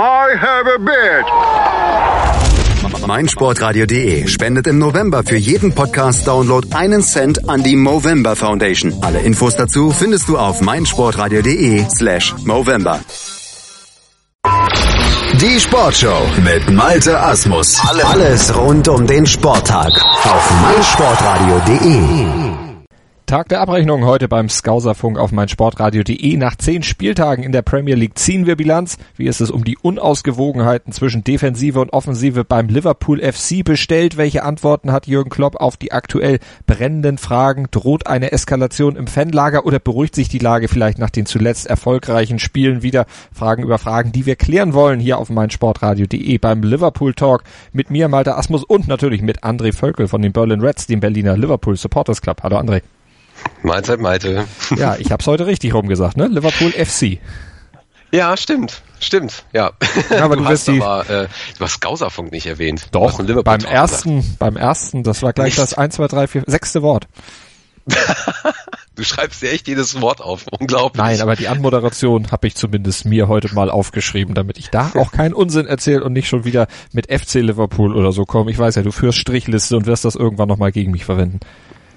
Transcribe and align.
I 0.00 0.36
have 0.36 0.68
a 0.68 0.78
bitch. 0.78 1.28
meinsportradio.de 3.06 4.28
spendet 4.28 4.68
im 4.68 4.78
November 4.78 5.24
für 5.24 5.34
jeden 5.34 5.74
Podcast-Download 5.74 6.68
einen 6.72 7.02
Cent 7.02 7.48
an 7.48 7.64
die 7.64 7.74
Movember 7.74 8.36
Foundation. 8.36 8.94
Alle 9.00 9.18
Infos 9.18 9.56
dazu 9.56 9.90
findest 9.90 10.28
du 10.28 10.38
auf 10.38 10.60
meinsportradio.de 10.60 11.84
slash 11.96 12.32
Movember. 12.44 13.00
Die 15.40 15.58
Sportshow 15.58 16.28
mit 16.44 16.70
Malte 16.70 17.18
Asmus. 17.18 17.80
Alles 18.04 18.54
rund 18.56 18.86
um 18.88 19.04
den 19.04 19.26
Sporttag 19.26 19.90
auf 19.90 20.50
meinsportradio.de. 20.62 22.47
Tag 23.28 23.50
der 23.50 23.60
Abrechnung 23.60 24.06
heute 24.06 24.26
beim 24.26 24.48
Skauserfunk 24.48 25.18
auf 25.18 25.32
meinsportradio.de. 25.32 26.34
Nach 26.38 26.56
zehn 26.56 26.82
Spieltagen 26.82 27.44
in 27.44 27.52
der 27.52 27.60
Premier 27.60 27.94
League 27.94 28.18
ziehen 28.18 28.46
wir 28.46 28.56
Bilanz. 28.56 28.96
Wie 29.18 29.26
ist 29.26 29.42
es 29.42 29.50
um 29.50 29.64
die 29.64 29.76
Unausgewogenheiten 29.76 30.94
zwischen 30.94 31.24
Defensive 31.24 31.78
und 31.78 31.92
Offensive 31.92 32.44
beim 32.44 32.68
Liverpool 32.68 33.20
FC 33.20 33.62
bestellt? 33.62 34.16
Welche 34.16 34.44
Antworten 34.44 34.92
hat 34.92 35.06
Jürgen 35.06 35.28
Klopp 35.28 35.56
auf 35.56 35.76
die 35.76 35.92
aktuell 35.92 36.38
brennenden 36.66 37.18
Fragen? 37.18 37.66
Droht 37.70 38.06
eine 38.06 38.32
Eskalation 38.32 38.96
im 38.96 39.06
Fanlager 39.06 39.66
oder 39.66 39.78
beruhigt 39.78 40.14
sich 40.14 40.30
die 40.30 40.38
Lage 40.38 40.66
vielleicht 40.66 40.98
nach 40.98 41.10
den 41.10 41.26
zuletzt 41.26 41.66
erfolgreichen 41.66 42.38
Spielen 42.38 42.82
wieder? 42.82 43.04
Fragen 43.30 43.62
über 43.62 43.76
Fragen, 43.76 44.10
die 44.10 44.24
wir 44.24 44.36
klären 44.36 44.72
wollen 44.72 45.00
hier 45.00 45.18
auf 45.18 45.28
meinsportradio.de 45.28 46.38
beim 46.38 46.62
Liverpool 46.62 47.12
Talk 47.12 47.44
mit 47.74 47.90
mir, 47.90 48.08
Malte 48.08 48.38
Asmus 48.38 48.64
und 48.64 48.88
natürlich 48.88 49.20
mit 49.20 49.44
André 49.44 49.74
Völkel 49.74 50.08
von 50.08 50.22
den 50.22 50.32
Berlin 50.32 50.62
Reds, 50.62 50.86
dem 50.86 51.00
Berliner 51.00 51.36
Liverpool 51.36 51.76
Supporters 51.76 52.22
Club. 52.22 52.42
Hallo 52.42 52.56
André. 52.56 52.80
Mahlzeit, 53.62 54.00
Malte. 54.00 54.46
Ja, 54.76 54.96
ich 54.96 55.10
habe 55.10 55.20
es 55.20 55.26
heute 55.26 55.46
richtig 55.46 55.74
rumgesagt, 55.74 56.16
ne? 56.16 56.28
Liverpool 56.28 56.72
FC. 56.72 57.18
Ja, 58.10 58.36
stimmt, 58.36 58.82
stimmt, 59.00 59.44
ja. 59.52 59.72
ja 60.10 60.24
aber 60.24 60.36
du, 60.36 60.42
du 60.42 60.48
hast 60.48 60.68
aber, 60.68 61.10
äh, 61.10 61.28
du 61.58 61.64
hast 61.64 61.80
Gauserfunk 61.80 62.32
nicht 62.32 62.46
erwähnt. 62.46 62.86
Doch, 62.92 63.20
beim 63.42 63.60
ersten, 63.60 64.16
gesagt. 64.16 64.38
beim 64.38 64.56
ersten, 64.56 65.02
das 65.02 65.22
war 65.22 65.34
gleich 65.34 65.56
Nicht. 65.56 65.58
das 65.58 65.74
1, 65.74 65.96
2, 65.96 66.08
3, 66.08 66.26
4, 66.26 66.42
sechste 66.46 66.82
Wort. 66.82 67.06
du 68.96 69.04
schreibst 69.04 69.42
dir 69.42 69.50
echt 69.50 69.68
jedes 69.68 70.00
Wort 70.00 70.20
auf, 70.20 70.46
unglaublich. 70.58 71.02
Nein, 71.02 71.20
aber 71.20 71.36
die 71.36 71.48
Anmoderation 71.48 72.30
habe 72.30 72.46
ich 72.46 72.54
zumindest 72.54 73.04
mir 73.04 73.28
heute 73.28 73.54
mal 73.54 73.70
aufgeschrieben, 73.70 74.34
damit 74.34 74.58
ich 74.58 74.70
da 74.70 74.92
auch 74.94 75.12
keinen 75.12 75.34
Unsinn 75.34 75.66
erzähle 75.66 76.02
und 76.04 76.12
nicht 76.12 76.28
schon 76.28 76.44
wieder 76.44 76.66
mit 76.92 77.12
FC 77.12 77.34
Liverpool 77.34 77.94
oder 77.94 78.12
so 78.12 78.24
komme. 78.24 78.50
Ich 78.50 78.58
weiß 78.58 78.74
ja, 78.76 78.82
du 78.82 78.92
führst 78.92 79.18
Strichliste 79.18 79.76
und 79.76 79.86
wirst 79.86 80.04
das 80.04 80.16
irgendwann 80.16 80.48
nochmal 80.48 80.72
gegen 80.72 80.92
mich 80.92 81.04
verwenden. 81.04 81.40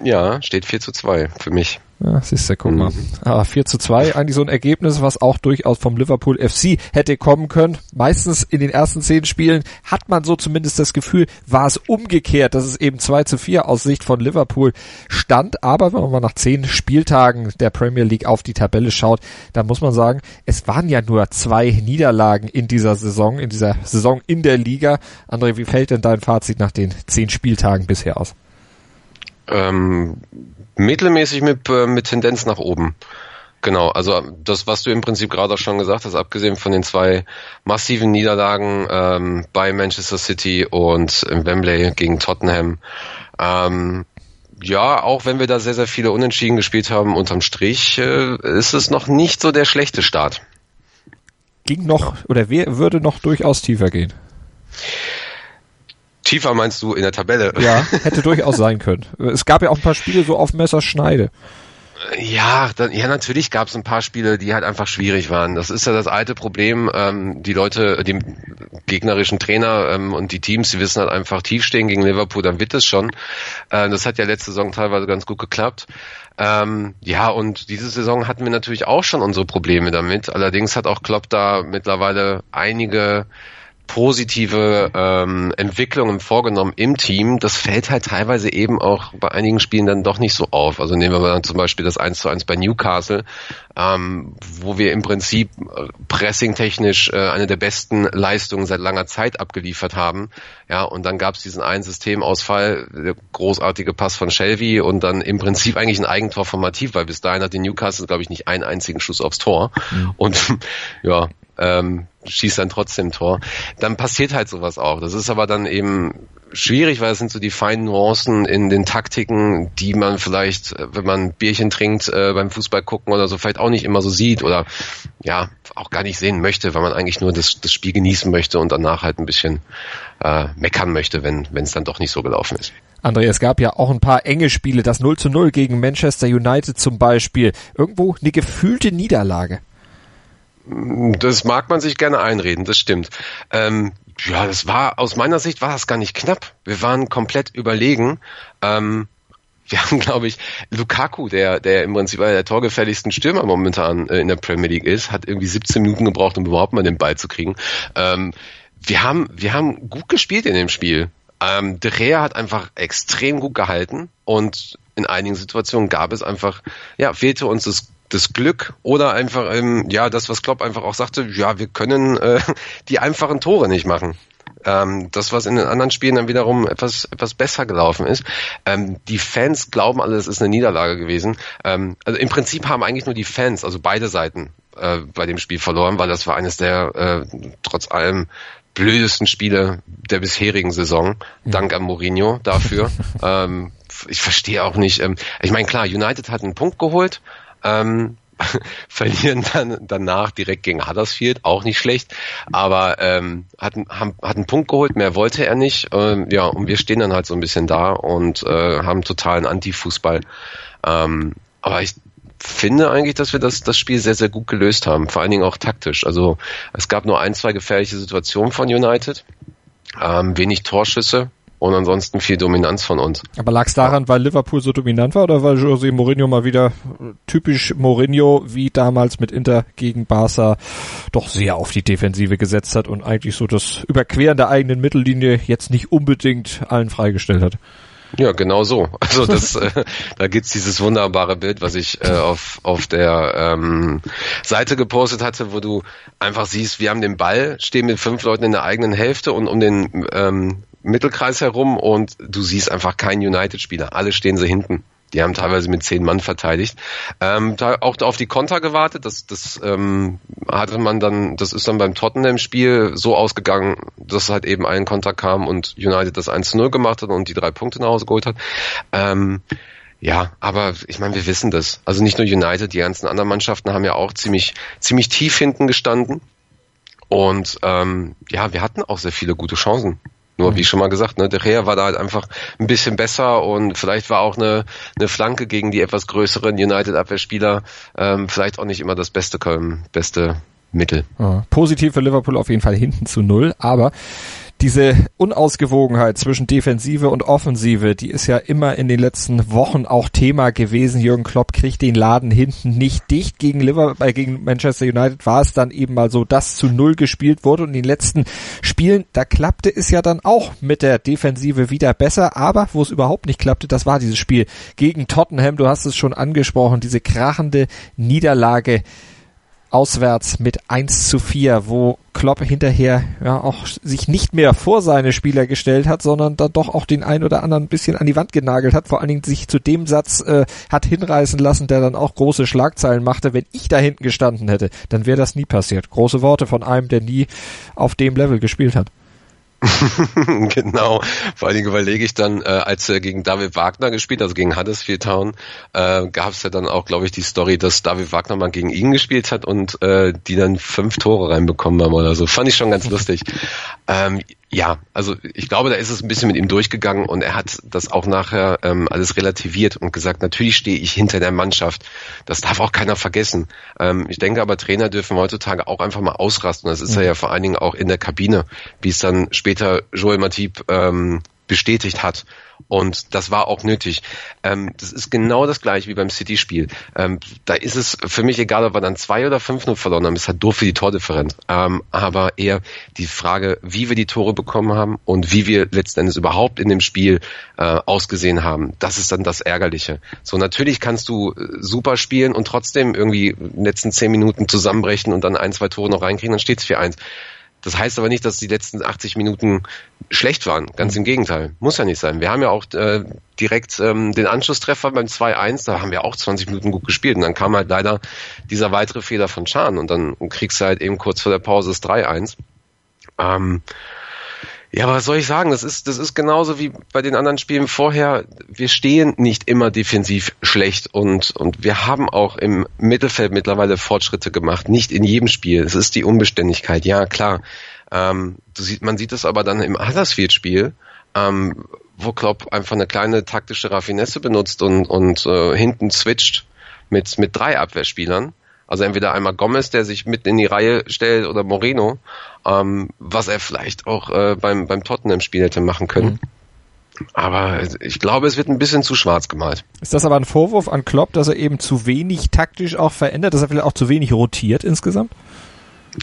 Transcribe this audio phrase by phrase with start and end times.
[0.02, 1.80] Ja, steht 4 zu 2 für mich.
[2.04, 2.90] Ja, siehst du, guck mal.
[2.90, 3.06] Mhm.
[3.22, 7.16] Aber 4 zu 2, eigentlich so ein Ergebnis, was auch durchaus vom Liverpool FC hätte
[7.16, 7.78] kommen können.
[7.94, 12.54] Meistens in den ersten zehn Spielen hat man so zumindest das Gefühl, war es umgekehrt,
[12.54, 14.72] dass es eben 2 zu 4 aus Sicht von Liverpool
[15.08, 15.62] stand.
[15.62, 19.20] Aber wenn man mal nach zehn Spieltagen der Premier League auf die Tabelle schaut,
[19.52, 23.76] dann muss man sagen, es waren ja nur zwei Niederlagen in dieser Saison, in dieser
[23.84, 24.98] Saison in der Liga.
[25.28, 28.34] André, wie fällt denn dein Fazit nach den zehn Spieltagen bisher aus?
[29.48, 30.18] Ähm,
[30.76, 32.94] mittelmäßig mit, äh, mit Tendenz nach oben.
[33.62, 36.82] Genau, also das, was du im Prinzip gerade auch schon gesagt hast, abgesehen von den
[36.82, 37.24] zwei
[37.64, 42.78] massiven Niederlagen ähm, bei Manchester City und im Wembley gegen Tottenham.
[43.38, 44.04] Ähm,
[44.60, 48.74] ja, auch wenn wir da sehr, sehr viele Unentschieden gespielt haben, unterm Strich äh, ist
[48.74, 50.42] es noch nicht so der schlechte Start.
[51.64, 54.12] Ging noch, oder wer würde noch durchaus tiefer gehen?
[56.32, 57.52] Tiefer meinst du in der Tabelle?
[57.60, 59.04] Ja, hätte durchaus sein können.
[59.18, 61.30] Es gab ja auch ein paar Spiele so auf Messerschneide.
[62.18, 65.54] Ja, dann, ja, natürlich gab es ein paar Spiele, die halt einfach schwierig waren.
[65.54, 66.90] Das ist ja das alte Problem.
[66.92, 68.18] Ähm, die Leute, die
[68.86, 72.58] gegnerischen Trainer ähm, und die Teams, die wissen halt einfach tief stehen gegen Liverpool, dann
[72.58, 73.10] wird es schon.
[73.68, 75.86] Äh, das hat ja letzte Saison teilweise ganz gut geklappt.
[76.38, 80.30] Ähm, ja, und diese Saison hatten wir natürlich auch schon unsere Probleme damit.
[80.30, 83.26] Allerdings hat auch Klopp da mittlerweile einige
[83.94, 87.38] positive ähm, Entwicklungen vorgenommen im Team.
[87.38, 90.80] Das fällt halt teilweise eben auch bei einigen Spielen dann doch nicht so auf.
[90.80, 93.24] Also nehmen wir mal dann zum Beispiel das 1 zu 1 bei Newcastle,
[93.76, 99.40] ähm, wo wir im Prinzip äh, pressingtechnisch äh, eine der besten Leistungen seit langer Zeit
[99.40, 100.30] abgeliefert haben.
[100.70, 105.20] Ja, und dann gab es diesen einen Systemausfall, der großartige Pass von Shelby und dann
[105.20, 108.30] im Prinzip eigentlich ein Eigentor von Mativ, weil bis dahin hat die Newcastle, glaube ich,
[108.30, 109.70] nicht einen einzigen Schuss aufs Tor.
[109.90, 110.14] Mhm.
[110.16, 110.56] Und
[111.02, 113.40] ja, ähm, schießt dann trotzdem Tor.
[113.78, 115.00] Dann passiert halt sowas auch.
[115.00, 118.84] Das ist aber dann eben schwierig, weil es sind so die feinen Nuancen in den
[118.84, 123.38] Taktiken, die man vielleicht, äh, wenn man Bierchen trinkt, äh, beim Fußball gucken oder so,
[123.38, 124.66] vielleicht auch nicht immer so sieht oder
[125.22, 128.58] ja, auch gar nicht sehen möchte, weil man eigentlich nur das, das Spiel genießen möchte
[128.58, 129.60] und danach halt ein bisschen
[130.22, 132.72] äh, meckern möchte, wenn es dann doch nicht so gelaufen ist.
[133.02, 136.28] André, es gab ja auch ein paar enge Spiele, das 0 zu 0 gegen Manchester
[136.28, 137.52] United zum Beispiel.
[137.76, 139.60] Irgendwo eine gefühlte Niederlage.
[140.64, 143.10] Das mag man sich gerne einreden, das stimmt.
[143.50, 143.92] Ähm,
[144.26, 146.52] ja, das war, aus meiner Sicht war das gar nicht knapp.
[146.64, 148.20] Wir waren komplett überlegen.
[148.60, 149.08] Ähm,
[149.66, 150.38] wir haben, glaube ich,
[150.70, 154.84] Lukaku, der, der im Prinzip einer der torgefährlichsten Stürmer momentan äh, in der Premier League
[154.84, 157.56] ist, hat irgendwie 17 Minuten gebraucht, um überhaupt mal den Ball zu kriegen.
[157.94, 158.32] Ähm,
[158.84, 161.10] wir haben, wir haben gut gespielt in dem Spiel.
[161.40, 166.62] Ähm, De Gea hat einfach extrem gut gehalten und in einigen Situationen gab es einfach,
[166.98, 170.94] ja, fehlte uns das das Glück oder einfach ähm, ja das, was Klopp einfach auch
[170.94, 172.40] sagte, ja, wir können äh,
[172.88, 174.16] die einfachen Tore nicht machen.
[174.64, 178.22] Ähm, das, was in den anderen Spielen dann wiederum etwas, etwas besser gelaufen ist.
[178.64, 181.36] Ähm, die Fans glauben alle, es ist eine Niederlage gewesen.
[181.64, 185.38] Ähm, also im Prinzip haben eigentlich nur die Fans, also beide Seiten, äh, bei dem
[185.38, 188.28] Spiel verloren, weil das war eines der äh, trotz allem
[188.74, 191.16] blödesten Spiele der bisherigen Saison.
[191.44, 192.90] Dank an Mourinho dafür.
[193.22, 193.72] ähm,
[194.08, 195.00] ich verstehe auch nicht.
[195.00, 197.20] Ähm, ich meine, klar, United hat einen Punkt geholt,
[197.64, 198.16] ähm,
[198.88, 202.14] verlieren dann danach direkt gegen Huddersfield, auch nicht schlecht,
[202.50, 205.88] aber ähm, hat, haben, hat einen Punkt geholt, mehr wollte er nicht.
[205.92, 209.46] Ähm, ja, und wir stehen dann halt so ein bisschen da und äh, haben totalen
[209.46, 210.20] Anti-Fußball.
[210.84, 211.94] Ähm, aber ich
[212.38, 215.08] finde eigentlich, dass wir das, das Spiel sehr, sehr gut gelöst haben.
[215.08, 216.04] Vor allen Dingen auch taktisch.
[216.04, 216.38] Also
[216.72, 219.24] es gab nur ein, zwei gefährliche Situationen von United.
[220.00, 221.30] Ähm, wenig Torschüsse,
[221.62, 223.22] und ansonsten viel Dominanz von uns.
[223.38, 226.72] Aber lag es daran, weil Liverpool so dominant war oder weil José Mourinho mal wieder
[227.28, 230.56] typisch Mourinho wie damals mit Inter gegen Barca
[231.12, 235.38] doch sehr auf die Defensive gesetzt hat und eigentlich so das Überqueren der eigenen Mittellinie
[235.46, 237.58] jetzt nicht unbedingt allen freigestellt hat?
[238.18, 238.88] Ja, genau so.
[238.98, 239.84] Also das, äh,
[240.18, 244.02] da gibt's dieses wunderbare Bild, was ich äh, auf, auf der ähm,
[244.42, 245.84] Seite gepostet hatte, wo du
[246.18, 249.46] einfach siehst, wir haben den Ball, stehen mit fünf Leuten in der eigenen Hälfte und
[249.46, 253.94] um den ähm, Mittelkreis herum und du siehst einfach keinen United-Spieler.
[253.94, 254.84] Alle stehen sie hinten.
[255.12, 256.78] Die haben teilweise mit zehn Mann verteidigt.
[257.20, 259.04] Ähm, da auch auf die Konter gewartet.
[259.04, 260.20] Das, das ähm,
[260.50, 265.12] hatte man dann, das ist dann beim Tottenham-Spiel so ausgegangen, dass halt eben ein Konter
[265.12, 268.24] kam und United das 1 0 gemacht hat und die drei Punkte nach Hause geholt
[268.24, 268.36] hat.
[268.92, 269.42] Ähm,
[270.00, 271.80] ja, aber ich meine, wir wissen das.
[271.84, 275.66] Also nicht nur United, die ganzen anderen Mannschaften haben ja auch ziemlich, ziemlich tief hinten
[275.66, 276.22] gestanden.
[277.08, 280.00] Und ähm, ja, wir hatten auch sehr viele gute Chancen.
[280.38, 282.26] Nur wie schon mal gesagt, ne, De Gea war da halt einfach
[282.58, 284.64] ein bisschen besser und vielleicht war auch eine,
[284.98, 287.62] eine Flanke gegen die etwas größeren United-Abwehrspieler
[287.96, 289.38] ähm, vielleicht auch nicht immer das beste,
[289.92, 290.36] beste
[290.72, 291.04] Mittel.
[291.18, 293.92] Ja, positiv für Liverpool auf jeden Fall hinten zu null, aber
[294.62, 300.08] diese Unausgewogenheit zwischen Defensive und Offensive, die ist ja immer in den letzten Wochen auch
[300.08, 301.00] Thema gewesen.
[301.00, 303.40] Jürgen Klopp kriegt den Laden hinten nicht dicht.
[303.40, 306.94] Gegen Liverpool, äh, gegen Manchester United war es dann eben mal so, dass zu Null
[306.94, 308.24] gespielt wurde und in den letzten
[308.60, 312.36] Spielen, da klappte es ja dann auch mit der Defensive wieder besser.
[312.36, 315.56] Aber wo es überhaupt nicht klappte, das war dieses Spiel gegen Tottenham.
[315.56, 317.66] Du hast es schon angesprochen, diese krachende
[317.96, 318.84] Niederlage
[319.72, 325.12] auswärts mit 1 zu 4, wo Klopp hinterher ja auch sich nicht mehr vor seine
[325.12, 328.16] Spieler gestellt hat, sondern dann doch auch den ein oder anderen ein bisschen an die
[328.16, 331.80] Wand genagelt hat, vor allen Dingen sich zu dem Satz äh, hat hinreißen lassen, der
[331.80, 333.32] dann auch große Schlagzeilen machte.
[333.32, 335.90] Wenn ich da hinten gestanden hätte, dann wäre das nie passiert.
[335.90, 337.26] Große Worte von einem, der nie
[337.74, 338.88] auf dem Level gespielt hat.
[340.54, 341.00] genau.
[341.36, 344.56] Vor allen Dingen überlege ich dann, äh, als er gegen David Wagner gespielt, also gegen
[344.56, 345.34] Huddersfield Town,
[345.72, 348.70] äh, gab es ja dann auch, glaube ich, die Story, dass David Wagner mal gegen
[348.70, 352.26] ihn gespielt hat und äh, die dann fünf Tore reinbekommen haben oder so.
[352.26, 353.22] Fand ich schon ganz lustig.
[353.86, 354.20] Ähm,
[354.54, 357.58] ja, also ich glaube, da ist es ein bisschen mit ihm durchgegangen und er hat
[357.64, 361.86] das auch nachher ähm, alles relativiert und gesagt, natürlich stehe ich hinter der Mannschaft.
[362.26, 363.48] Das darf auch keiner vergessen.
[363.80, 366.68] Ähm, ich denke aber, Trainer dürfen heutzutage auch einfach mal ausrasten.
[366.68, 366.98] Das ist mhm.
[366.98, 368.44] er ja vor allen Dingen auch in der Kabine,
[368.82, 372.24] wie es dann später Joel Matip ähm, bestätigt hat.
[372.68, 374.02] Und das war auch nötig.
[374.42, 376.68] Ähm, das ist genau das gleiche wie beim City-Spiel.
[376.96, 380.06] Ähm, da ist es für mich egal, ob wir dann zwei oder fünf nur verloren
[380.06, 380.16] haben.
[380.16, 381.36] Es hat doof für die Tordifferenz.
[381.48, 382.60] Ähm, aber eher
[382.96, 386.68] die Frage, wie wir die Tore bekommen haben und wie wir letzten Endes überhaupt in
[386.68, 387.20] dem Spiel
[387.58, 388.74] äh, ausgesehen haben.
[388.78, 390.00] Das ist dann das Ärgerliche.
[390.22, 394.48] So, natürlich kannst du äh, super spielen und trotzdem irgendwie in den letzten zehn Minuten
[394.48, 396.96] zusammenbrechen und dann ein, zwei Tore noch reinkriegen, dann steht es 4-1.
[397.62, 399.62] Das heißt aber nicht, dass die letzten 80 Minuten
[400.10, 400.66] schlecht waren.
[400.66, 401.54] Ganz im Gegenteil.
[401.60, 402.20] Muss ja nicht sein.
[402.20, 403.04] Wir haben ja auch äh,
[403.40, 407.16] direkt ähm, den Anschlusstreffer beim 2-1, da haben wir auch 20 Minuten gut gespielt.
[407.16, 408.00] Und dann kam halt leider
[408.50, 411.70] dieser weitere Fehler von Chan und dann kriegst du halt eben kurz vor der Pause
[411.70, 412.36] das 3-1.
[413.18, 413.62] Ähm,
[414.74, 415.50] ja, aber was soll ich sagen?
[415.50, 418.24] Das ist, das ist genauso wie bei den anderen Spielen vorher.
[418.48, 424.30] Wir stehen nicht immer defensiv schlecht und, und wir haben auch im Mittelfeld mittlerweile Fortschritte
[424.30, 424.70] gemacht.
[424.70, 425.62] Nicht in jedem Spiel.
[425.62, 426.86] Es ist die Unbeständigkeit.
[426.86, 427.42] Ja, klar.
[427.90, 430.72] Ähm, sieht, man sieht es aber dann im Huddersfield-Spiel,
[431.14, 431.66] ähm,
[431.98, 436.46] wo Klopp einfach eine kleine taktische Raffinesse benutzt und, und äh, hinten switcht
[436.88, 438.32] mit, mit drei Abwehrspielern
[438.66, 441.98] also entweder einmal Gomez, der sich mitten in die Reihe stellt, oder Moreno,
[442.46, 446.18] ähm, was er vielleicht auch äh, beim, beim Tottenham-Spiel hätte machen können.
[446.22, 446.28] Mhm.
[447.14, 449.64] Aber ich glaube, es wird ein bisschen zu schwarz gemalt.
[449.80, 453.34] Ist das aber ein Vorwurf an Klopp, dass er eben zu wenig taktisch auch verändert,
[453.34, 455.10] dass er vielleicht auch zu wenig rotiert insgesamt?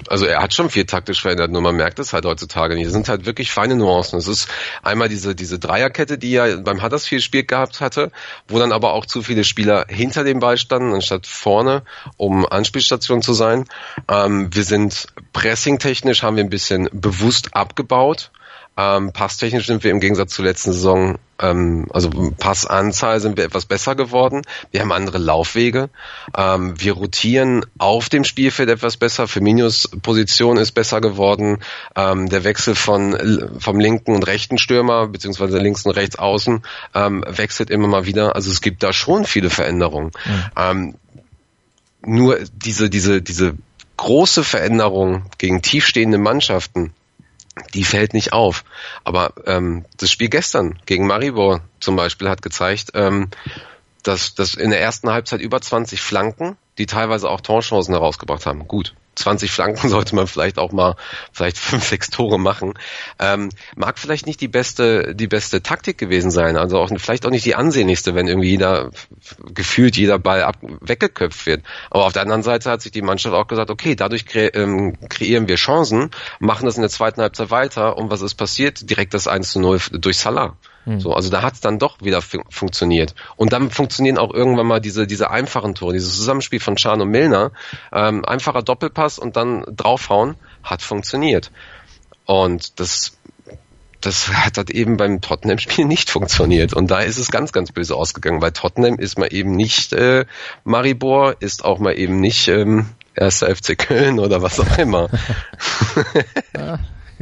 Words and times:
Also 0.08 0.26
er 0.26 0.42
hat 0.42 0.54
schon 0.54 0.70
viel 0.70 0.86
taktisch 0.86 1.22
verändert, 1.22 1.52
nur 1.52 1.62
man 1.62 1.76
merkt 1.76 2.00
es 2.00 2.14
halt 2.14 2.26
heutzutage 2.26 2.76
nicht. 2.76 2.86
Es 2.86 2.94
sind 2.94 3.10
halt 3.10 3.26
wirklich 3.26 3.52
feine 3.52 3.76
Nuancen. 3.76 4.20
Es 4.20 4.28
ist 4.28 4.48
einmal 4.84 5.10
diese, 5.10 5.36
diese 5.36 5.58
Dreierkette, 5.58 6.18
die 6.18 6.34
er 6.34 6.58
beim 6.58 6.84
Huddersfield-Spiel 6.84 7.46
gehabt 7.46 7.82
hatte, 7.82 8.12
wo 8.48 8.60
dann 8.60 8.72
aber 8.72 8.94
auch 8.94 9.06
zu 9.06 9.24
viele 9.24 9.44
Spieler 9.44 9.86
hinter 9.90 10.24
dem 10.24 10.40
Ball 10.40 10.58
standen, 10.58 10.94
anstatt 10.94 11.26
vorne, 11.26 11.84
um 12.18 12.46
Anspielstation 12.46 13.22
zu 13.22 13.34
sein. 13.34 13.66
Ähm, 14.08 14.54
wir 14.54 14.64
sind 14.64 15.08
pressing-technisch 15.34 16.24
haben 16.24 16.36
wir 16.36 16.44
ein 16.44 16.50
bisschen 16.50 16.90
bewusst 16.92 17.56
abgebaut. 17.56 18.32
Ähm, 18.80 19.12
passtechnisch 19.12 19.68
sind 19.68 19.84
wir 19.84 19.92
im 19.92 20.00
Gegensatz 20.00 20.34
zur 20.34 20.46
letzten 20.46 20.72
Saison, 20.72 21.18
ähm, 21.42 21.88
also 21.90 22.10
Passanzahl 22.38 23.20
sind 23.20 23.36
wir 23.36 23.44
etwas 23.44 23.66
besser 23.66 23.94
geworden. 23.94 24.44
Wir 24.72 24.80
haben 24.80 24.94
andere 24.94 25.18
Laufwege. 25.18 25.90
Ähm, 26.34 26.80
wir 26.80 26.94
rotieren 26.94 27.66
auf 27.78 28.08
dem 28.08 28.24
Spielfeld 28.24 28.70
etwas 28.70 28.96
besser. 28.96 29.28
Firminios 29.28 29.90
Position 30.02 30.56
ist 30.56 30.72
besser 30.72 31.02
geworden. 31.02 31.58
Ähm, 31.98 32.30
der 32.30 32.46
Wechsel 32.46 32.74
von 32.74 33.60
vom 33.60 33.82
linken 33.82 34.16
und 34.16 34.26
rechten 34.28 34.58
Stürmer 34.58 35.08
beziehungsweise 35.08 35.58
links 35.58 35.86
und 35.86 35.92
rechts 35.92 36.18
außen 36.18 36.62
ähm, 36.96 37.26
wechselt 37.28 37.70
immer 37.70 37.90
mal 37.90 38.06
wieder. 38.06 38.36
Also 38.38 38.50
es 38.50 38.62
gibt 38.62 38.82
da 38.82 38.94
schon 38.94 39.26
viele 39.26 39.50
Veränderungen. 39.50 40.12
Mhm. 40.56 40.96
nur 42.02 42.40
diese 42.54 42.90
diese 42.90 43.22
diese 43.22 43.56
große 43.98 44.46
Veränderung 44.46 45.26
gegen 45.38 45.62
tiefstehende 45.62 46.18
Mannschaften 46.18 46.94
die 47.74 47.84
fällt 47.84 48.14
nicht 48.14 48.34
auf. 48.34 48.64
Aber 49.04 49.34
ähm, 49.46 49.86
das 49.98 50.12
Spiel 50.12 50.30
gestern 50.30 50.80
gegen 50.86 51.08
Maribor 51.08 51.62
zum 51.80 51.96
Beispiel 51.96 52.30
hat 52.30 52.42
gezeigt, 52.42 52.92
ähm, 52.94 53.30
dass 54.04 54.36
das 54.36 54.56
in 54.56 54.70
der 54.70 54.82
ersten 54.82 55.10
Halbzeit 55.10 55.42
über 55.42 55.62
20 55.62 56.02
Flanken, 56.02 56.58
die 56.78 56.86
teilweise 56.86 57.30
auch 57.30 57.42
Torchancen 57.42 57.94
herausgebracht 57.94 58.46
haben. 58.46 58.68
Gut, 58.68 58.96
20 59.20 59.52
Flanken 59.52 59.90
sollte 59.90 60.16
man 60.16 60.28
vielleicht 60.28 60.58
auch 60.58 60.72
mal 60.72 60.96
vielleicht 61.32 61.58
fünf, 61.58 61.88
sechs 61.88 62.10
Tore 62.10 62.40
machen. 62.40 62.74
Ähm, 63.20 63.50
mag 63.76 64.00
vielleicht 64.00 64.26
nicht 64.26 64.42
die 64.42 64.48
beste, 64.48 65.16
die 65.16 65.28
beste 65.28 65.62
Taktik 65.62 65.98
gewesen 65.98 66.32
sein, 66.32 66.58
also 66.58 66.78
auch 66.80 66.90
vielleicht 66.98 67.26
auch 67.26 67.32
nicht 67.32 67.46
die 67.46 67.56
ansehnlichste, 67.56 68.16
wenn 68.16 68.28
irgendwie 68.28 68.50
jeder 68.50 68.92
gefühlt 69.54 69.98
jeder 69.98 70.20
Ball 70.20 70.44
ab, 70.44 70.58
weggeköpft 70.62 71.46
wird. 71.46 71.64
Aber 71.90 72.06
auf 72.06 72.14
der 72.14 72.24
anderen 72.24 72.44
Seite 72.44 72.72
hat 72.72 72.82
sich 72.82 72.92
die 72.92 73.02
Mannschaft 73.02 73.36
auch 73.36 73.48
gesagt, 73.48 73.70
okay, 73.70 73.96
dadurch 73.96 74.26
kre 74.26 74.48
ähm, 74.48 74.98
kreieren 75.10 75.48
wir 75.48 75.56
Chancen, 75.56 76.12
machen 76.40 76.66
das 76.66 76.76
in 76.76 76.82
der 76.82 76.90
zweiten 76.90 77.22
Halbzeit 77.22 77.52
weiter 77.52 77.98
und 77.98 78.10
was 78.10 78.22
ist 78.22 78.36
passiert? 78.36 78.90
Direkt 78.90 79.14
das 79.14 79.28
1 79.28 79.52
zu 79.52 79.60
0 79.60 79.80
durch 79.92 80.18
Salah. 80.18 80.58
Hm. 80.90 81.00
So, 81.00 81.14
also 81.14 81.30
da 81.30 81.44
hat 81.44 81.54
es 81.54 81.62
dann 81.62 81.78
doch 81.78 82.02
wieder 82.02 82.22
fun 82.22 82.42
funktioniert. 82.50 83.14
Und 83.36 83.54
dann 83.54 83.70
funktionieren 83.70 84.18
auch 84.18 84.34
irgendwann 84.34 84.66
mal 84.66 84.80
diese, 84.80 85.06
diese 85.06 85.30
einfachen 85.30 85.76
Tore, 85.76 85.94
dieses 85.94 86.16
Zusammenspiel 86.16 86.60
von 86.60 86.78
Chan 86.78 87.00
und 87.00 87.10
Milner. 87.10 87.52
Ähm, 87.94 88.26
einfacher 88.26 88.64
Doppelpass 88.64 89.20
und 89.20 89.36
dann 89.36 89.64
draufhauen, 89.68 90.36
hat 90.64 90.82
funktioniert. 90.82 91.52
Und 92.26 92.80
das 92.80 93.14
das 94.02 94.30
hat 94.30 94.58
halt 94.58 94.70
eben 94.70 94.98
beim 94.98 95.20
Tottenham-Spiel 95.20 95.86
nicht 95.86 96.10
funktioniert. 96.10 96.74
Und 96.74 96.90
da 96.90 97.02
ist 97.02 97.18
es 97.18 97.32
ganz, 97.32 97.52
ganz 97.52 97.72
böse 97.72 97.96
ausgegangen. 97.96 98.40
Bei 98.40 98.50
Tottenham 98.50 98.98
ist 98.98 99.20
man 99.20 99.28
eben 99.30 99.52
nicht 99.52 99.92
äh, 99.94 100.26
Maribor, 100.64 101.36
ist 101.42 101.66
auch 101.66 101.80
mal 101.80 102.00
eben 102.00 102.22
nicht 102.22 102.48
ähm, 102.48 102.86
erster 103.14 103.54
FC 103.54 103.78
Köln 103.78 104.20
oder 104.20 104.42
was 104.42 104.58
auch 104.60 104.78
immer. 104.78 105.10
ja, 106.56 106.80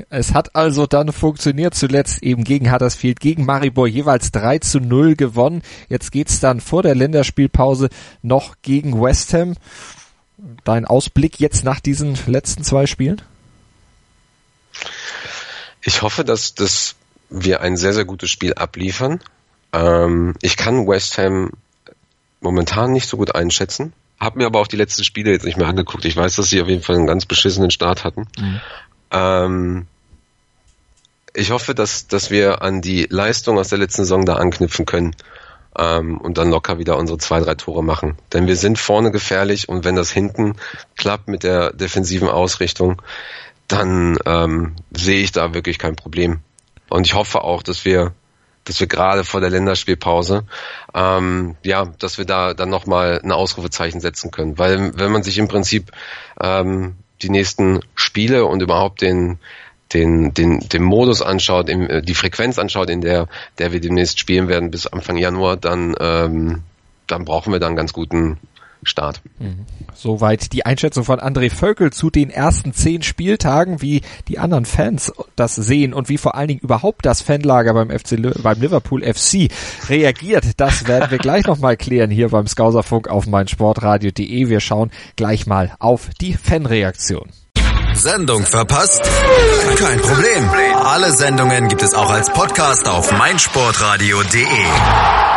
es 0.10 0.34
hat 0.34 0.56
also 0.56 0.86
dann 0.86 1.12
funktioniert, 1.12 1.74
zuletzt 1.76 2.22
eben 2.24 2.44
gegen 2.44 2.72
Huddersfield, 2.72 3.20
gegen 3.20 3.46
Maribor 3.46 3.88
jeweils 3.88 4.32
3 4.32 4.60
zu 4.60 4.80
0 4.80 5.16
gewonnen. 5.16 5.62
Jetzt 5.90 6.12
geht's 6.12 6.40
dann 6.40 6.62
vor 6.62 6.84
der 6.84 6.96
Länderspielpause 6.96 7.90
noch 8.22 8.56
gegen 8.62 9.02
West 9.02 9.34
Ham. 9.34 9.56
Dein 10.64 10.86
Ausblick 10.86 11.40
jetzt 11.40 11.64
nach 11.64 11.80
diesen 11.80 12.18
letzten 12.28 12.64
zwei 12.64 12.86
Spielen? 12.86 13.22
Ich 15.82 16.02
hoffe, 16.02 16.24
dass, 16.24 16.54
dass 16.54 16.96
wir 17.30 17.62
ein 17.62 17.78
sehr, 17.78 17.94
sehr 17.94 18.06
gutes 18.06 18.30
Spiel 18.30 18.54
abliefern. 18.54 19.20
Ähm, 19.74 20.36
ich 20.42 20.58
kann 20.58 20.88
West 20.88 21.18
Ham 21.18 21.52
momentan 22.40 22.92
nicht 22.92 23.08
so 23.08 23.18
gut 23.18 23.36
einschätzen. 23.36 23.94
Hab 24.20 24.36
mir 24.36 24.46
aber 24.46 24.60
auch 24.60 24.68
die 24.68 24.78
letzten 24.78 25.04
Spiele 25.04 25.32
jetzt 25.32 25.46
nicht 25.46 25.58
mehr 25.58 25.68
angeguckt. 25.68 26.06
Ich 26.06 26.16
weiß, 26.16 26.36
dass 26.36 26.50
sie 26.50 26.62
auf 26.62 26.68
jeden 26.68 26.82
Fall 26.82 26.96
einen 26.96 27.08
ganz 27.08 27.26
beschissenen 27.26 27.72
Start 27.72 28.04
hatten. 28.04 28.28
Mhm. 28.38 28.62
Ähm, 29.12 29.88
ich 31.34 31.52
hoffe, 31.52 31.76
dass, 31.76 32.08
dass 32.08 32.32
wir 32.32 32.62
an 32.62 32.82
die 32.82 33.06
Leistung 33.10 33.60
aus 33.60 33.70
der 33.70 33.78
letzten 33.78 34.04
Saison 34.04 34.26
da 34.26 34.36
anknüpfen 34.36 34.86
können 34.86 35.16
ähm, 35.78 36.18
und 36.18 36.38
dann 36.38 36.50
locker 36.50 36.80
wieder 36.80 36.98
unsere 36.98 37.20
zwei, 37.20 37.40
drei 37.40 37.56
Tore 37.56 37.84
machen. 37.84 38.18
Denn 38.34 38.48
wir 38.48 38.56
sind 38.56 38.80
vorne 38.80 39.12
gefährlich 39.12 39.70
und 39.70 39.86
wenn 39.86 39.96
das 39.96 40.12
hinten 40.12 40.56
klappt 40.96 41.28
mit 41.28 41.44
der 41.44 41.74
defensiven 41.74 42.28
Ausrichtung, 42.28 43.02
dann 43.68 44.18
ähm, 44.26 44.76
sehe 44.92 45.22
ich 45.22 45.32
da 45.32 45.54
wirklich 45.54 45.78
kein 45.78 45.96
Problem. 45.96 46.40
Und 46.90 47.06
ich 47.06 47.14
hoffe 47.14 47.44
auch, 47.44 47.64
dass 47.64 47.86
wir 47.86 48.14
dass 48.68 48.82
wir 48.82 48.88
gerade 48.88 49.24
vor 49.24 49.40
der 49.40 49.50
Länderspielpause, 49.50 50.44
ähm, 50.94 51.56
ja, 51.64 51.86
dass 52.00 52.18
wir 52.18 52.26
da 52.26 52.54
dann 52.54 52.70
nochmal 52.70 53.22
ein 53.24 53.32
Ausrufezeichen 53.32 54.02
setzen 54.02 54.30
können. 54.30 54.58
Weil 54.58 54.92
wenn 54.98 55.12
man 55.12 55.24
sich 55.24 55.38
im 55.38 55.48
Prinzip 55.48 55.92
ähm, 56.42 56.98
die 57.22 57.30
nächsten 57.30 57.80
Spiele 57.96 58.46
und 58.46 58.62
überhaupt 58.62 59.02
den, 59.02 59.40
den, 59.94 60.34
den, 60.34 60.60
den 60.60 60.84
Modus 60.84 61.22
anschaut, 61.22 61.70
im, 61.70 62.02
die 62.04 62.14
Frequenz 62.14 62.60
anschaut, 62.60 62.90
in 62.90 63.02
der, 63.02 63.28
der 63.58 63.72
wir 63.72 63.80
demnächst 63.80 64.20
spielen 64.20 64.48
werden 64.48 64.72
bis 64.72 64.88
Anfang 64.88 65.18
Januar, 65.18 65.58
dann, 65.58 65.96
ähm, 66.00 66.64
dann 67.08 67.26
brauchen 67.26 67.54
wir 67.54 67.60
dann 67.60 67.76
ganz 67.76 67.94
guten 67.94 68.38
Start. 68.84 69.22
Mhm. 69.40 69.66
Soweit 69.94 70.54
die 70.54 70.66
Einschätzung 70.66 71.04
von 71.04 71.20
André 71.20 71.50
Völkel 71.50 71.92
zu 71.92 72.10
den 72.10 72.30
ersten 72.30 72.74
zehn 72.74 73.02
Spieltagen, 73.02 73.82
wie 73.82 74.02
die 74.28 74.40
anderen 74.40 74.66
Fans 74.66 75.12
das 75.36 75.56
sehen 75.56 75.94
und 75.94 76.10
wie 76.10 76.18
vor 76.18 76.36
allen 76.36 76.48
Dingen 76.48 76.60
überhaupt 76.60 77.06
das 77.06 77.22
Fanlager 77.22 77.74
beim 77.74 77.90
FC 77.90 78.18
beim 78.42 78.62
Liverpool 78.62 79.04
FC 79.04 79.50
reagiert. 79.90 80.46
Das 80.58 80.88
werden 80.88 81.12
wir 81.12 81.18
gleich 81.18 81.46
nochmal 81.46 81.78
klären 81.78 82.12
hier 82.12 82.30
beim 82.30 82.48
Skauserfunk 82.48 83.08
auf 83.08 83.28
meinsportradio.de. 83.28 84.50
Wir 84.50 84.60
schauen 84.60 84.92
gleich 85.16 85.48
mal 85.48 85.74
auf 85.80 86.10
die 86.22 86.34
Fanreaktion. 86.34 87.30
Sendung 87.94 88.44
verpasst? 88.44 89.02
Kein 89.78 90.00
Problem. 90.00 90.50
Alle 90.84 91.12
Sendungen 91.12 91.68
gibt 91.68 91.82
es 91.82 91.94
auch 91.94 92.12
als 92.12 92.32
Podcast 92.32 92.88
auf 92.88 93.12
meinsportradio.de. 93.12 95.37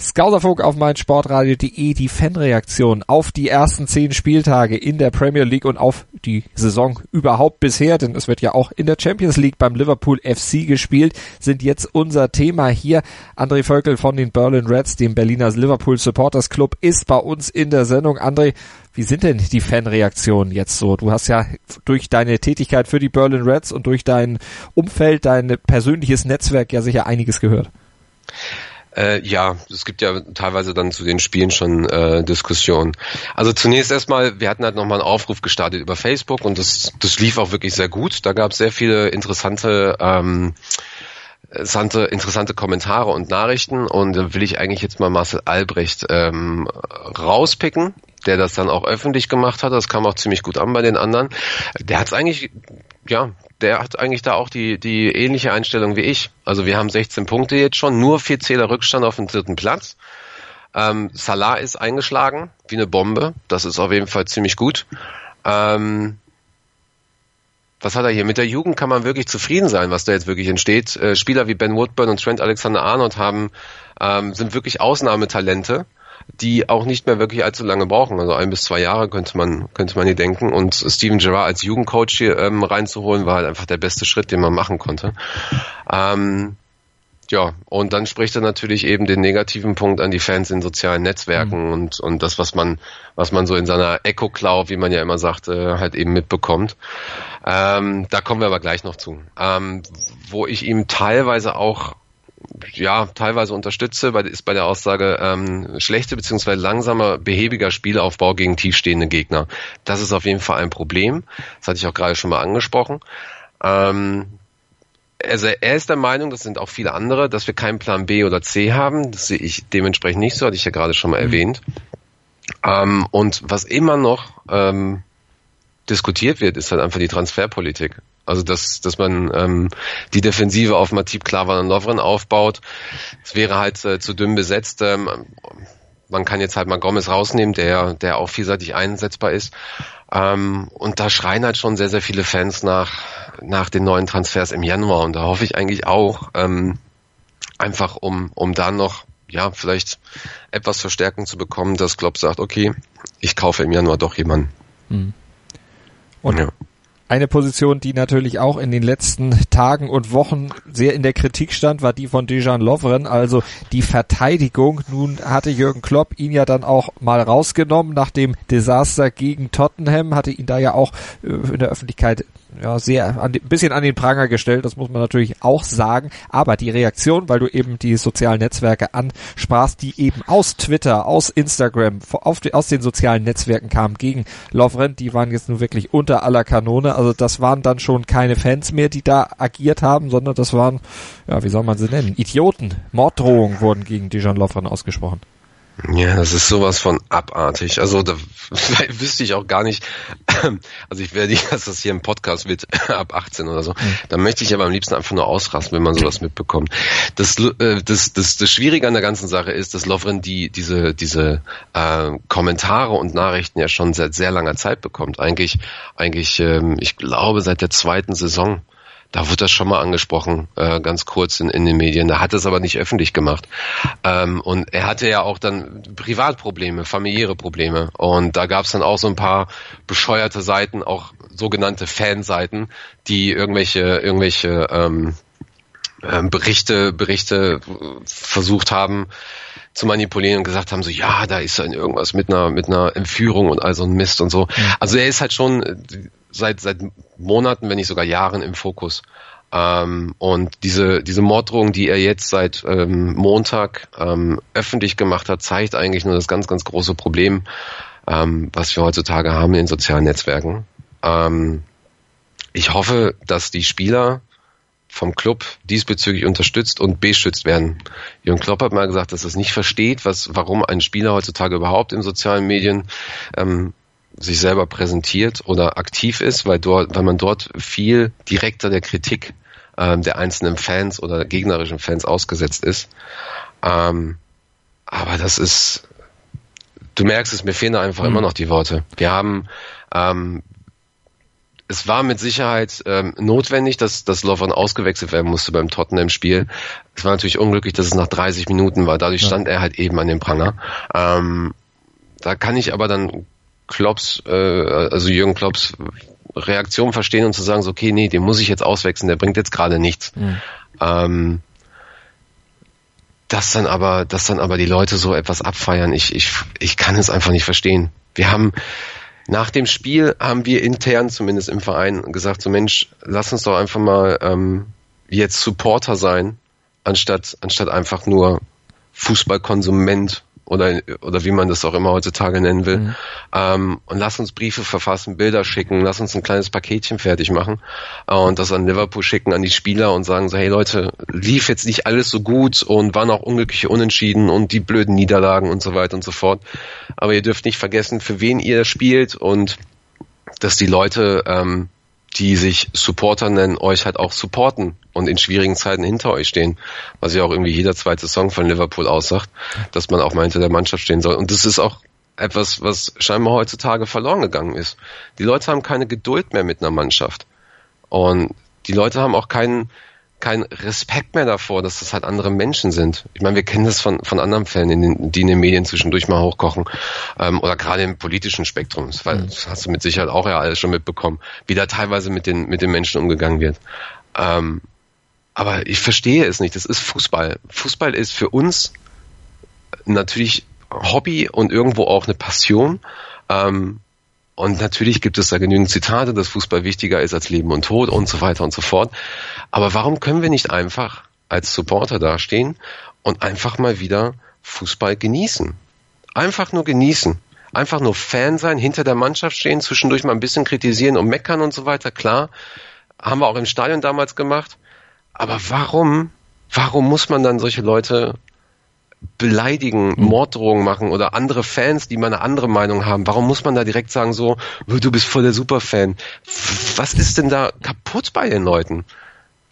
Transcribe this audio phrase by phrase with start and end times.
[0.00, 5.64] Skauserfunk auf mein Sportradio.de die Fanreaktion auf die ersten zehn Spieltage in der Premier League
[5.64, 9.58] und auf die Saison überhaupt bisher, denn es wird ja auch in der Champions League
[9.58, 13.02] beim Liverpool FC gespielt, sind jetzt unser Thema hier.
[13.36, 17.70] André Völkel von den Berlin Reds, dem Berliner Liverpool Supporters Club, ist bei uns in
[17.70, 18.18] der Sendung.
[18.18, 18.54] André,
[18.94, 20.96] wie sind denn die Fanreaktionen jetzt so?
[20.96, 21.44] Du hast ja
[21.84, 24.38] durch deine Tätigkeit für die Berlin Reds und durch dein
[24.74, 27.72] Umfeld, dein persönliches Netzwerk ja sicher einiges gehört.
[28.98, 32.92] Äh, ja, es gibt ja teilweise dann zu den Spielen schon äh, Diskussionen.
[33.34, 37.20] Also zunächst erstmal, wir hatten halt nochmal einen Aufruf gestartet über Facebook und das, das
[37.20, 38.26] lief auch wirklich sehr gut.
[38.26, 40.54] Da gab es sehr viele interessante ähm,
[41.50, 46.68] interessante, interessante Kommentare und Nachrichten und da will ich eigentlich jetzt mal Marcel Albrecht ähm,
[46.68, 47.94] rauspicken,
[48.26, 49.72] der das dann auch öffentlich gemacht hat.
[49.72, 51.28] Das kam auch ziemlich gut an bei den anderen.
[51.80, 52.50] Der hat es eigentlich
[53.10, 56.30] ja der hat eigentlich da auch die, die ähnliche Einstellung wie ich.
[56.44, 59.96] Also wir haben 16 Punkte jetzt schon, nur vier Zähler Rückstand auf den dritten Platz.
[60.74, 63.34] Ähm, Salah ist eingeschlagen wie eine Bombe.
[63.48, 64.86] Das ist auf jeden Fall ziemlich gut.
[65.44, 66.18] Ähm,
[67.80, 68.24] was hat er hier?
[68.24, 70.96] Mit der Jugend kann man wirklich zufrieden sein, was da jetzt wirklich entsteht.
[70.96, 73.50] Äh, Spieler wie Ben Woodburn und Trent Alexander-Arnold haben,
[74.00, 75.86] ähm, sind wirklich Ausnahmetalente
[76.40, 78.20] die auch nicht mehr wirklich allzu lange brauchen.
[78.20, 80.52] Also ein bis zwei Jahre könnte man, könnte man hier denken.
[80.52, 84.40] Und Steven Gerrard als Jugendcoach hier ähm, reinzuholen, war halt einfach der beste Schritt, den
[84.40, 85.14] man machen konnte.
[85.90, 86.56] Ähm,
[87.30, 91.02] ja, und dann spricht er natürlich eben den negativen Punkt an die Fans in sozialen
[91.02, 91.72] Netzwerken mhm.
[91.72, 92.78] und, und das, was man,
[93.16, 96.76] was man so in seiner Echo-Cloud, wie man ja immer sagt, äh, halt eben mitbekommt.
[97.44, 99.20] Ähm, da kommen wir aber gleich noch zu.
[99.38, 99.82] Ähm,
[100.30, 101.96] wo ich ihm teilweise auch
[102.72, 106.54] ja, teilweise unterstütze, ist bei der Aussage ähm, schlechte bzw.
[106.54, 109.46] langsamer, behäbiger Spielaufbau gegen tiefstehende Gegner.
[109.84, 111.24] Das ist auf jeden Fall ein Problem.
[111.58, 113.00] Das hatte ich auch gerade schon mal angesprochen.
[113.62, 114.26] Ähm,
[115.24, 118.24] also er ist der Meinung, das sind auch viele andere, dass wir keinen Plan B
[118.24, 119.10] oder C haben.
[119.10, 121.26] Das sehe ich dementsprechend nicht so, hatte ich ja gerade schon mal mhm.
[121.26, 121.60] erwähnt.
[122.64, 125.02] Ähm, und was immer noch ähm,
[125.90, 127.96] diskutiert wird, ist halt einfach die Transferpolitik.
[128.28, 129.68] Also dass, dass man ähm,
[130.12, 132.60] die Defensive auf Matip Klavan und Lovren aufbaut.
[133.24, 134.82] Es wäre halt äh, zu dünn besetzt.
[134.82, 135.08] Ähm,
[136.08, 139.54] man kann jetzt halt mal Gomez rausnehmen, der, der auch vielseitig einsetzbar ist.
[140.12, 143.02] Ähm, und da schreien halt schon sehr, sehr viele Fans nach,
[143.40, 145.04] nach den neuen Transfers im Januar.
[145.04, 146.78] Und da hoffe ich eigentlich auch, ähm,
[147.58, 149.98] einfach um, um da noch, ja, vielleicht
[150.50, 152.72] etwas Verstärkung zu bekommen, dass Klopp sagt, okay,
[153.20, 154.50] ich kaufe im Januar doch jemanden.
[154.88, 155.12] Hm.
[156.22, 156.48] Und ja.
[157.10, 161.54] Eine Position, die natürlich auch in den letzten Tagen und Wochen sehr in der Kritik
[161.54, 164.82] stand, war die von Dejan Lovren, also die Verteidigung.
[164.88, 170.14] Nun hatte Jürgen Klopp ihn ja dann auch mal rausgenommen nach dem Desaster gegen Tottenham,
[170.14, 172.26] hatte ihn da ja auch äh, in der Öffentlichkeit
[172.62, 176.10] ja, sehr ein bisschen an den Pranger gestellt, das muss man natürlich auch sagen.
[176.28, 181.28] Aber die Reaktion, weil du eben die sozialen Netzwerke ansprachst, die eben aus Twitter, aus
[181.30, 186.22] Instagram, auf, aus den sozialen Netzwerken kamen gegen Lovren, die waren jetzt nur wirklich unter
[186.22, 186.94] aller Kanone.
[186.94, 190.80] Also das waren dann schon keine Fans mehr, die da agiert haben, sondern das waren,
[191.26, 192.14] ja, wie soll man sie nennen?
[192.16, 192.74] Idioten.
[192.92, 195.20] Morddrohungen wurden gegen Dijon Lovren ausgesprochen.
[195.86, 197.80] Ja, das ist sowas von abartig.
[197.80, 198.16] Also da
[198.88, 199.84] wüsste ich auch gar nicht,
[200.90, 203.72] also ich werde nicht, dass das hier im Podcast wird ab 18 oder so.
[203.72, 203.98] Mhm.
[204.08, 206.70] Da möchte ich aber am liebsten einfach nur ausrasten, wenn man sowas mitbekommt.
[207.14, 210.94] Das, äh, das, das, das Schwierige an der ganzen Sache ist, dass Lovren die, diese,
[210.94, 211.42] diese
[211.74, 215.20] äh, Kommentare und Nachrichten ja schon seit sehr langer Zeit bekommt.
[215.20, 215.58] Eigentlich,
[215.94, 218.62] eigentlich, ähm, ich glaube, seit der zweiten Saison
[219.10, 222.08] da wird das schon mal angesprochen, äh, ganz kurz in, in den Medien.
[222.08, 223.48] Da hat es aber nicht öffentlich gemacht.
[224.04, 227.90] Ähm, und er hatte ja auch dann Privatprobleme, familiäre Probleme.
[227.96, 229.48] Und da gab es dann auch so ein paar
[229.86, 232.68] bescheuerte Seiten, auch sogenannte Fanseiten,
[233.06, 235.14] die irgendwelche, irgendwelche ähm,
[236.02, 237.60] äh, Berichte, Berichte
[238.04, 239.06] versucht haben,
[239.72, 242.94] zu manipulieren und gesagt haben so, ja, da ist dann irgendwas mit einer, mit einer
[242.96, 244.48] Entführung und all so ein Mist und so.
[244.80, 245.62] Also er ist halt schon
[246.30, 246.78] seit, seit
[247.16, 249.02] Monaten, wenn nicht sogar Jahren im Fokus.
[249.50, 255.42] Ähm, und diese, diese Morddrohung, die er jetzt seit ähm, Montag ähm, öffentlich gemacht hat,
[255.42, 257.44] zeigt eigentlich nur das ganz, ganz große Problem,
[258.06, 260.66] ähm, was wir heutzutage haben in sozialen Netzwerken.
[261.02, 261.62] Ähm,
[262.52, 264.20] ich hoffe, dass die Spieler
[264.88, 267.78] vom Club diesbezüglich unterstützt und beschützt werden.
[268.22, 271.56] Jürgen Klopp hat mal gesagt, dass er es nicht versteht, was, warum ein Spieler heutzutage
[271.56, 272.84] überhaupt in sozialen Medien
[273.36, 273.74] ähm,
[274.20, 279.34] sich selber präsentiert oder aktiv ist, weil dort, weil man dort viel direkter der Kritik
[279.76, 282.88] ähm, der einzelnen Fans oder gegnerischen Fans ausgesetzt ist.
[283.62, 284.16] Ähm,
[284.86, 285.88] aber das ist,
[286.94, 288.10] du merkst es, mir fehlen da einfach mhm.
[288.10, 288.84] immer noch die Worte.
[288.96, 289.46] Wir haben,
[289.94, 290.42] ähm,
[291.68, 296.46] es war mit Sicherheit ähm, notwendig, dass, dass Lovren ausgewechselt werden musste beim Tottenham-Spiel.
[296.96, 298.98] Es war natürlich unglücklich, dass es nach 30 Minuten war.
[298.98, 299.28] Dadurch ja.
[299.28, 300.54] stand er halt eben an dem Pranger.
[300.94, 301.54] Ähm,
[302.20, 303.26] da kann ich aber dann
[303.68, 305.74] Klopps, äh, also Jürgen Klopps
[306.34, 309.36] Reaktion verstehen und zu sagen, so, okay, nee, den muss ich jetzt auswechseln, der bringt
[309.36, 310.12] jetzt gerade nichts.
[310.16, 310.40] Mhm.
[310.80, 311.40] Ähm,
[313.28, 316.96] dass dann aber, dass dann aber die Leute so etwas abfeiern, ich, ich, ich kann
[316.96, 317.90] es einfach nicht verstehen.
[318.14, 318.52] Wir haben
[319.26, 323.56] nach dem Spiel haben wir intern zumindest im Verein gesagt, so Mensch, lass uns doch
[323.56, 324.66] einfach mal ähm,
[325.10, 326.38] jetzt Supporter sein,
[326.84, 328.40] anstatt anstatt einfach nur
[328.94, 332.78] Fußballkonsument oder, oder wie man das auch immer heutzutage nennen will.
[332.78, 332.94] Mhm.
[333.34, 337.60] Ähm, und lass uns Briefe verfassen, Bilder schicken, lass uns ein kleines Paketchen fertig machen
[338.06, 341.48] äh, und das an Liverpool schicken, an die Spieler und sagen so, hey Leute, lief
[341.48, 345.62] jetzt nicht alles so gut und waren auch unglückliche Unentschieden und die blöden Niederlagen und
[345.62, 346.40] so weiter und so fort.
[346.96, 349.58] Aber ihr dürft nicht vergessen, für wen ihr spielt und
[350.40, 351.68] dass die Leute ähm,
[352.16, 356.58] die sich Supporter nennen, euch halt auch supporten und in schwierigen Zeiten hinter euch stehen.
[357.00, 359.30] Was ja auch irgendwie jeder zweite Song von Liverpool aussagt,
[359.72, 361.14] dass man auch mal hinter der Mannschaft stehen soll.
[361.14, 361.80] Und das ist auch
[362.16, 364.76] etwas, was scheinbar heutzutage verloren gegangen ist.
[365.18, 367.26] Die Leute haben keine Geduld mehr mit einer Mannschaft.
[367.88, 368.34] Und
[368.66, 369.70] die Leute haben auch keinen,
[370.20, 373.04] kein Respekt mehr davor, dass das halt andere Menschen sind.
[373.14, 375.64] Ich meine, wir kennen das von, von anderen Fällen, in den, die in den Medien
[375.64, 376.64] zwischendurch mal hochkochen
[377.18, 378.86] ähm, oder gerade im politischen Spektrum.
[378.88, 379.26] Das, war, mhm.
[379.26, 382.48] das hast du mit Sicherheit auch ja alles schon mitbekommen, wie da teilweise mit den,
[382.48, 383.58] mit den Menschen umgegangen wird.
[384.16, 384.60] Ähm,
[385.34, 386.56] aber ich verstehe es nicht.
[386.56, 387.38] Das ist Fußball.
[387.48, 388.72] Fußball ist für uns
[389.84, 392.80] natürlich Hobby und irgendwo auch eine Passion.
[393.28, 393.80] Ähm,
[394.38, 397.88] und natürlich gibt es da genügend Zitate, dass Fußball wichtiger ist als Leben und Tod
[397.88, 398.92] und so weiter und so fort.
[399.50, 402.54] Aber warum können wir nicht einfach als Supporter dastehen
[403.02, 405.54] und einfach mal wieder Fußball genießen?
[406.14, 407.18] Einfach nur genießen.
[407.52, 411.40] Einfach nur Fan sein, hinter der Mannschaft stehen, zwischendurch mal ein bisschen kritisieren und meckern
[411.40, 411.90] und so weiter.
[411.90, 412.30] Klar,
[413.02, 414.56] haben wir auch im Stadion damals gemacht.
[415.14, 416.12] Aber warum,
[416.54, 418.14] warum muss man dann solche Leute
[419.16, 420.04] beleidigen, mhm.
[420.04, 423.06] Morddrohungen machen oder andere Fans, die mal eine andere Meinung haben.
[423.06, 425.96] Warum muss man da direkt sagen so, du bist voll der Superfan?
[426.76, 428.84] Was ist denn da kaputt bei den Leuten?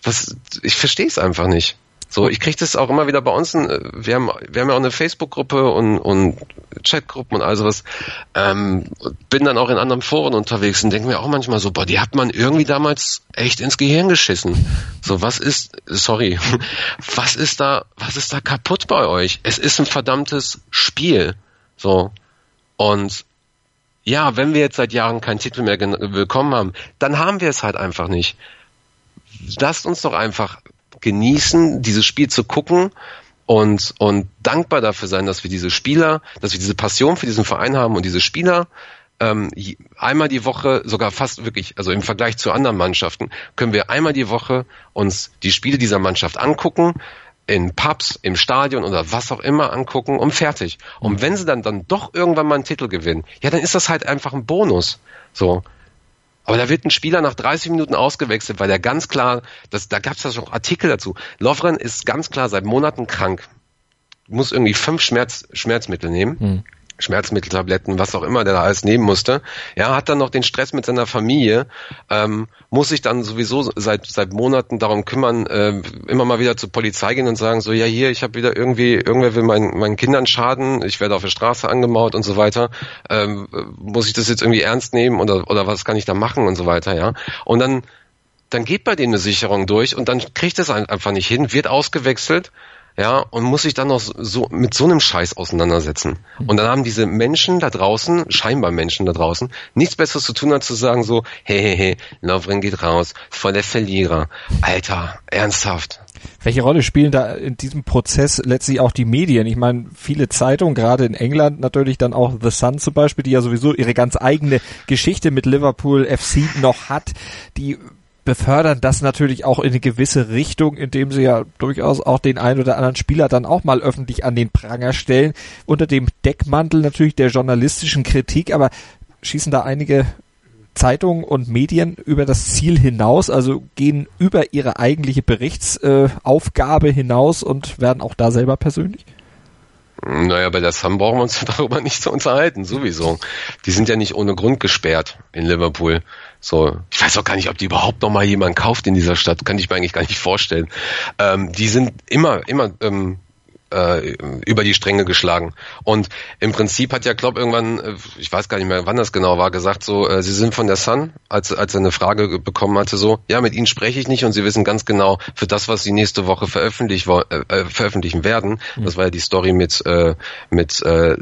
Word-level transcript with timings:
Was, 0.02 0.36
ich 0.62 0.76
verstehe 0.76 1.06
es 1.06 1.18
einfach 1.18 1.46
nicht. 1.46 1.76
So, 2.08 2.28
ich 2.28 2.40
kriege 2.40 2.56
das 2.56 2.76
auch 2.76 2.88
immer 2.88 3.06
wieder 3.06 3.20
bei 3.20 3.30
uns. 3.30 3.54
Äh, 3.54 3.80
wir 3.92 4.14
haben, 4.14 4.30
wir 4.48 4.62
haben 4.62 4.68
ja 4.68 4.74
auch 4.74 4.80
eine 4.80 4.90
Facebook-Gruppe 4.90 5.70
und, 5.70 5.98
und 5.98 6.38
Chatgruppen 6.84 7.38
und 7.38 7.42
all 7.42 7.56
sowas. 7.56 7.84
Ähm, 8.34 8.86
bin 9.28 9.44
dann 9.44 9.58
auch 9.58 9.70
in 9.70 9.76
anderen 9.76 10.02
Foren 10.02 10.34
unterwegs 10.34 10.84
und 10.84 10.90
denke 10.90 11.08
mir 11.08 11.18
auch 11.18 11.28
manchmal 11.28 11.58
so, 11.58 11.70
boah, 11.70 11.86
die 11.86 12.00
hat 12.00 12.14
man 12.14 12.30
irgendwie 12.30 12.64
damals 12.64 13.22
echt 13.32 13.60
ins 13.60 13.76
Gehirn 13.76 14.08
geschissen. 14.08 14.54
So, 15.02 15.20
was 15.20 15.38
ist, 15.38 15.76
sorry, 15.86 16.38
was 17.14 17.36
ist 17.36 17.60
da, 17.60 17.84
was 17.96 18.16
ist 18.16 18.32
da 18.32 18.40
kaputt 18.40 18.86
bei 18.86 19.06
euch? 19.06 19.40
Es 19.42 19.58
ist 19.58 19.80
ein 19.80 19.86
verdammtes 19.86 20.60
Spiel. 20.70 21.34
So. 21.76 22.12
Und 22.76 23.24
ja, 24.04 24.36
wenn 24.36 24.54
wir 24.54 24.60
jetzt 24.60 24.76
seit 24.76 24.92
Jahren 24.92 25.20
keinen 25.20 25.40
Titel 25.40 25.62
mehr 25.62 25.76
bekommen 25.76 26.54
haben, 26.54 26.72
dann 26.98 27.18
haben 27.18 27.40
wir 27.40 27.48
es 27.48 27.64
halt 27.64 27.76
einfach 27.76 28.06
nicht. 28.06 28.36
Lasst 29.58 29.84
uns 29.84 30.00
doch 30.02 30.12
einfach 30.12 30.60
genießen, 31.06 31.82
dieses 31.82 32.04
Spiel 32.04 32.28
zu 32.28 32.42
gucken 32.42 32.90
und, 33.46 33.94
und 34.00 34.28
dankbar 34.42 34.80
dafür 34.80 35.06
sein, 35.06 35.24
dass 35.24 35.44
wir 35.44 35.50
diese 35.50 35.70
Spieler, 35.70 36.20
dass 36.40 36.52
wir 36.52 36.58
diese 36.58 36.74
Passion 36.74 37.16
für 37.16 37.26
diesen 37.26 37.44
Verein 37.44 37.76
haben 37.76 37.94
und 37.94 38.04
diese 38.04 38.20
Spieler 38.20 38.66
ähm, 39.20 39.52
einmal 39.96 40.26
die 40.26 40.44
Woche, 40.44 40.82
sogar 40.84 41.12
fast 41.12 41.44
wirklich, 41.44 41.74
also 41.78 41.92
im 41.92 42.02
Vergleich 42.02 42.38
zu 42.38 42.50
anderen 42.50 42.76
Mannschaften, 42.76 43.30
können 43.54 43.72
wir 43.72 43.88
einmal 43.88 44.14
die 44.14 44.28
Woche 44.28 44.66
uns 44.94 45.30
die 45.44 45.52
Spiele 45.52 45.78
dieser 45.78 46.00
Mannschaft 46.00 46.38
angucken, 46.38 46.94
in 47.46 47.72
Pubs, 47.76 48.18
im 48.22 48.34
Stadion 48.34 48.82
oder 48.82 49.12
was 49.12 49.30
auch 49.30 49.38
immer 49.38 49.72
angucken 49.72 50.18
und 50.18 50.32
fertig. 50.32 50.78
Und 50.98 51.22
wenn 51.22 51.36
sie 51.36 51.44
dann, 51.44 51.62
dann 51.62 51.86
doch 51.86 52.12
irgendwann 52.14 52.48
mal 52.48 52.56
einen 52.56 52.64
Titel 52.64 52.88
gewinnen, 52.88 53.22
ja, 53.40 53.50
dann 53.50 53.60
ist 53.60 53.76
das 53.76 53.88
halt 53.88 54.04
einfach 54.08 54.34
ein 54.34 54.44
Bonus. 54.44 54.98
So. 55.32 55.62
Aber 56.46 56.56
da 56.56 56.68
wird 56.68 56.84
ein 56.84 56.90
Spieler 56.90 57.20
nach 57.20 57.34
30 57.34 57.72
Minuten 57.72 57.94
ausgewechselt, 57.94 58.60
weil 58.60 58.70
er 58.70 58.78
ganz 58.78 59.08
klar, 59.08 59.42
das, 59.70 59.88
da 59.88 59.98
gab 59.98 60.14
es 60.14 60.22
ja 60.22 60.30
schon 60.30 60.48
Artikel 60.48 60.88
dazu. 60.88 61.14
Lovren 61.38 61.76
ist 61.76 62.06
ganz 62.06 62.30
klar 62.30 62.48
seit 62.48 62.64
Monaten 62.64 63.08
krank, 63.08 63.48
muss 64.28 64.52
irgendwie 64.52 64.74
fünf 64.74 65.02
Schmerz, 65.02 65.48
Schmerzmittel 65.52 66.08
nehmen. 66.08 66.38
Hm. 66.38 66.64
Schmerzmitteltabletten, 66.98 67.98
was 67.98 68.14
auch 68.14 68.22
immer 68.22 68.44
der 68.44 68.54
da 68.54 68.62
alles 68.62 68.84
nehmen 68.84 69.04
musste. 69.04 69.42
Ja, 69.76 69.94
hat 69.94 70.08
dann 70.08 70.18
noch 70.18 70.30
den 70.30 70.42
Stress 70.42 70.72
mit 70.72 70.86
seiner 70.86 71.06
Familie, 71.06 71.66
ähm, 72.10 72.48
muss 72.70 72.88
sich 72.88 73.02
dann 73.02 73.22
sowieso 73.22 73.70
seit 73.76 74.06
seit 74.06 74.32
Monaten 74.32 74.78
darum 74.78 75.04
kümmern, 75.04 75.46
äh, 75.46 75.82
immer 76.08 76.24
mal 76.24 76.38
wieder 76.38 76.56
zur 76.56 76.70
Polizei 76.70 77.14
gehen 77.14 77.28
und 77.28 77.36
sagen 77.36 77.60
so, 77.60 77.72
ja 77.72 77.84
hier, 77.84 78.10
ich 78.10 78.22
habe 78.22 78.34
wieder 78.34 78.56
irgendwie, 78.56 78.94
irgendwer 78.94 79.34
will 79.34 79.42
meinen 79.42 79.78
meinen 79.78 79.96
Kindern 79.96 80.26
schaden, 80.26 80.82
ich 80.82 81.00
werde 81.00 81.14
auf 81.14 81.22
der 81.22 81.28
Straße 81.28 81.68
angemaut 81.68 82.14
und 82.14 82.22
so 82.22 82.36
weiter. 82.36 82.70
Ähm, 83.10 83.48
muss 83.78 84.06
ich 84.06 84.12
das 84.12 84.28
jetzt 84.28 84.42
irgendwie 84.42 84.62
ernst 84.62 84.94
nehmen 84.94 85.20
oder 85.20 85.50
oder 85.50 85.66
was 85.66 85.84
kann 85.84 85.96
ich 85.96 86.04
da 86.04 86.14
machen 86.14 86.46
und 86.46 86.56
so 86.56 86.66
weiter, 86.66 86.94
ja. 86.94 87.14
Und 87.44 87.58
dann 87.58 87.82
dann 88.50 88.64
geht 88.64 88.84
bei 88.84 88.94
denen 88.94 89.12
eine 89.12 89.18
Sicherung 89.18 89.66
durch 89.66 89.96
und 89.96 90.08
dann 90.08 90.22
kriegt 90.34 90.58
es 90.58 90.70
einfach 90.70 91.10
nicht 91.10 91.26
hin, 91.26 91.52
wird 91.52 91.66
ausgewechselt 91.66 92.52
ja, 92.96 93.18
und 93.18 93.44
muss 93.44 93.62
sich 93.62 93.74
dann 93.74 93.88
noch 93.88 94.00
so 94.00 94.48
mit 94.50 94.74
so 94.74 94.84
einem 94.84 95.00
Scheiß 95.00 95.36
auseinandersetzen. 95.36 96.18
Und 96.46 96.56
dann 96.56 96.68
haben 96.68 96.84
diese 96.84 97.06
Menschen 97.06 97.60
da 97.60 97.70
draußen, 97.70 98.24
scheinbar 98.30 98.70
Menschen 98.70 99.06
da 99.06 99.12
draußen, 99.12 99.50
nichts 99.74 99.96
Besseres 99.96 100.24
zu 100.24 100.32
tun, 100.32 100.52
als 100.52 100.66
zu 100.66 100.74
sagen 100.74 101.04
so, 101.04 101.22
hey, 101.44 101.60
hey, 101.60 101.76
hey, 101.76 101.96
Lovren 102.20 102.60
geht 102.60 102.82
raus, 102.82 103.14
voll 103.30 103.52
der 103.52 103.64
Verlierer. 103.64 104.28
Alter, 104.62 105.18
ernsthaft. 105.26 106.00
Welche 106.42 106.62
Rolle 106.62 106.82
spielen 106.82 107.10
da 107.10 107.34
in 107.34 107.56
diesem 107.56 107.84
Prozess 107.84 108.40
letztlich 108.44 108.80
auch 108.80 108.92
die 108.92 109.04
Medien? 109.04 109.46
Ich 109.46 109.56
meine, 109.56 109.86
viele 109.94 110.28
Zeitungen, 110.28 110.74
gerade 110.74 111.04
in 111.04 111.14
England 111.14 111.60
natürlich 111.60 111.98
dann 111.98 112.14
auch 112.14 112.34
The 112.40 112.50
Sun 112.50 112.78
zum 112.78 112.94
Beispiel, 112.94 113.22
die 113.22 113.30
ja 113.30 113.42
sowieso 113.42 113.74
ihre 113.74 113.94
ganz 113.94 114.16
eigene 114.16 114.60
Geschichte 114.86 115.30
mit 115.30 115.46
Liverpool 115.46 116.06
FC 116.06 116.60
noch 116.60 116.88
hat, 116.88 117.12
die 117.56 117.78
befördern 118.26 118.80
das 118.82 119.00
natürlich 119.00 119.46
auch 119.46 119.60
in 119.60 119.70
eine 119.70 119.80
gewisse 119.80 120.28
Richtung, 120.28 120.76
indem 120.76 121.10
sie 121.10 121.22
ja 121.22 121.44
durchaus 121.56 122.02
auch 122.02 122.18
den 122.18 122.36
einen 122.36 122.60
oder 122.60 122.76
anderen 122.76 122.96
Spieler 122.96 123.28
dann 123.28 123.46
auch 123.46 123.64
mal 123.64 123.80
öffentlich 123.80 124.24
an 124.24 124.36
den 124.36 124.50
Pranger 124.50 124.92
stellen, 124.92 125.32
unter 125.64 125.86
dem 125.86 126.08
Deckmantel 126.26 126.82
natürlich 126.82 127.14
der 127.14 127.28
journalistischen 127.28 128.02
Kritik, 128.02 128.52
aber 128.52 128.68
schießen 129.22 129.50
da 129.50 129.62
einige 129.62 130.04
Zeitungen 130.74 131.24
und 131.24 131.48
Medien 131.48 131.96
über 132.04 132.26
das 132.26 132.54
Ziel 132.54 132.78
hinaus, 132.78 133.30
also 133.30 133.62
gehen 133.76 134.08
über 134.18 134.52
ihre 134.52 134.78
eigentliche 134.78 135.22
Berichtsaufgabe 135.22 136.90
hinaus 136.90 137.42
und 137.42 137.80
werden 137.80 138.02
auch 138.02 138.14
da 138.14 138.30
selber 138.30 138.58
persönlich? 138.58 139.06
Naja, 140.04 140.50
bei 140.50 140.60
der 140.60 140.72
Sun 140.72 140.98
brauchen 140.98 141.18
wir 141.18 141.22
uns 141.22 141.44
darüber 141.56 141.80
nicht 141.80 142.02
zu 142.02 142.12
unterhalten, 142.12 142.64
sowieso. 142.64 143.18
Die 143.64 143.70
sind 143.70 143.88
ja 143.88 143.96
nicht 143.96 144.14
ohne 144.14 144.34
Grund 144.34 144.60
gesperrt 144.60 145.18
in 145.32 145.46
Liverpool. 145.46 146.02
So, 146.40 146.78
ich 146.90 147.00
weiß 147.00 147.18
auch 147.18 147.24
gar 147.24 147.36
nicht, 147.36 147.48
ob 147.48 147.58
die 147.58 147.66
überhaupt 147.66 148.02
noch 148.02 148.10
mal 148.10 148.24
jemand 148.24 148.56
kauft 148.56 148.86
in 148.86 148.94
dieser 148.94 149.16
Stadt. 149.16 149.44
Kann 149.44 149.58
ich 149.58 149.68
mir 149.68 149.76
eigentlich 149.76 149.92
gar 149.92 150.02
nicht 150.02 150.18
vorstellen. 150.18 150.68
Ähm, 151.18 151.52
die 151.52 151.68
sind 151.68 151.92
immer, 152.08 152.46
immer 152.48 152.70
ähm, 152.80 153.18
äh, 153.72 154.14
über 154.46 154.64
die 154.64 154.74
Stränge 154.74 155.04
geschlagen. 155.04 155.52
Und 155.84 156.08
im 156.40 156.52
Prinzip 156.52 156.92
hat 156.92 157.04
ja 157.04 157.14
Klopp 157.14 157.36
irgendwann, 157.36 157.78
äh, 157.80 157.94
ich 158.18 158.30
weiß 158.30 158.48
gar 158.48 158.58
nicht 158.58 158.68
mehr, 158.68 158.86
wann 158.86 158.96
das 158.96 159.12
genau 159.12 159.38
war, 159.38 159.50
gesagt 159.50 159.82
so, 159.82 160.08
äh, 160.08 160.22
Sie 160.22 160.32
sind 160.32 160.54
von 160.54 160.66
der 160.66 160.76
Sun, 160.76 161.12
als, 161.28 161.52
als 161.52 161.74
er 161.74 161.80
eine 161.80 161.92
Frage 161.92 162.38
bekommen 162.38 162.78
hatte, 162.78 162.96
so, 162.96 163.18
ja, 163.28 163.40
mit 163.40 163.54
Ihnen 163.54 163.66
spreche 163.66 163.98
ich 163.98 164.08
nicht 164.08 164.24
und 164.24 164.32
Sie 164.32 164.44
wissen 164.44 164.64
ganz 164.64 164.84
genau, 164.84 165.18
für 165.34 165.46
das, 165.46 165.68
was 165.68 165.82
Sie 165.82 165.92
nächste 165.92 166.26
Woche 166.26 166.46
veröffentlicht, 166.46 167.08
äh, 167.08 167.42
äh, 167.48 167.64
veröffentlichen 167.64 168.24
werden, 168.24 168.60
mhm. 168.76 168.84
das 168.84 168.96
war 168.96 169.04
ja 169.04 169.10
die 169.10 169.20
Story 169.20 169.52
mit, 169.52 169.84
äh, 169.84 170.14
mit 170.50 170.80
äh, 170.82 171.16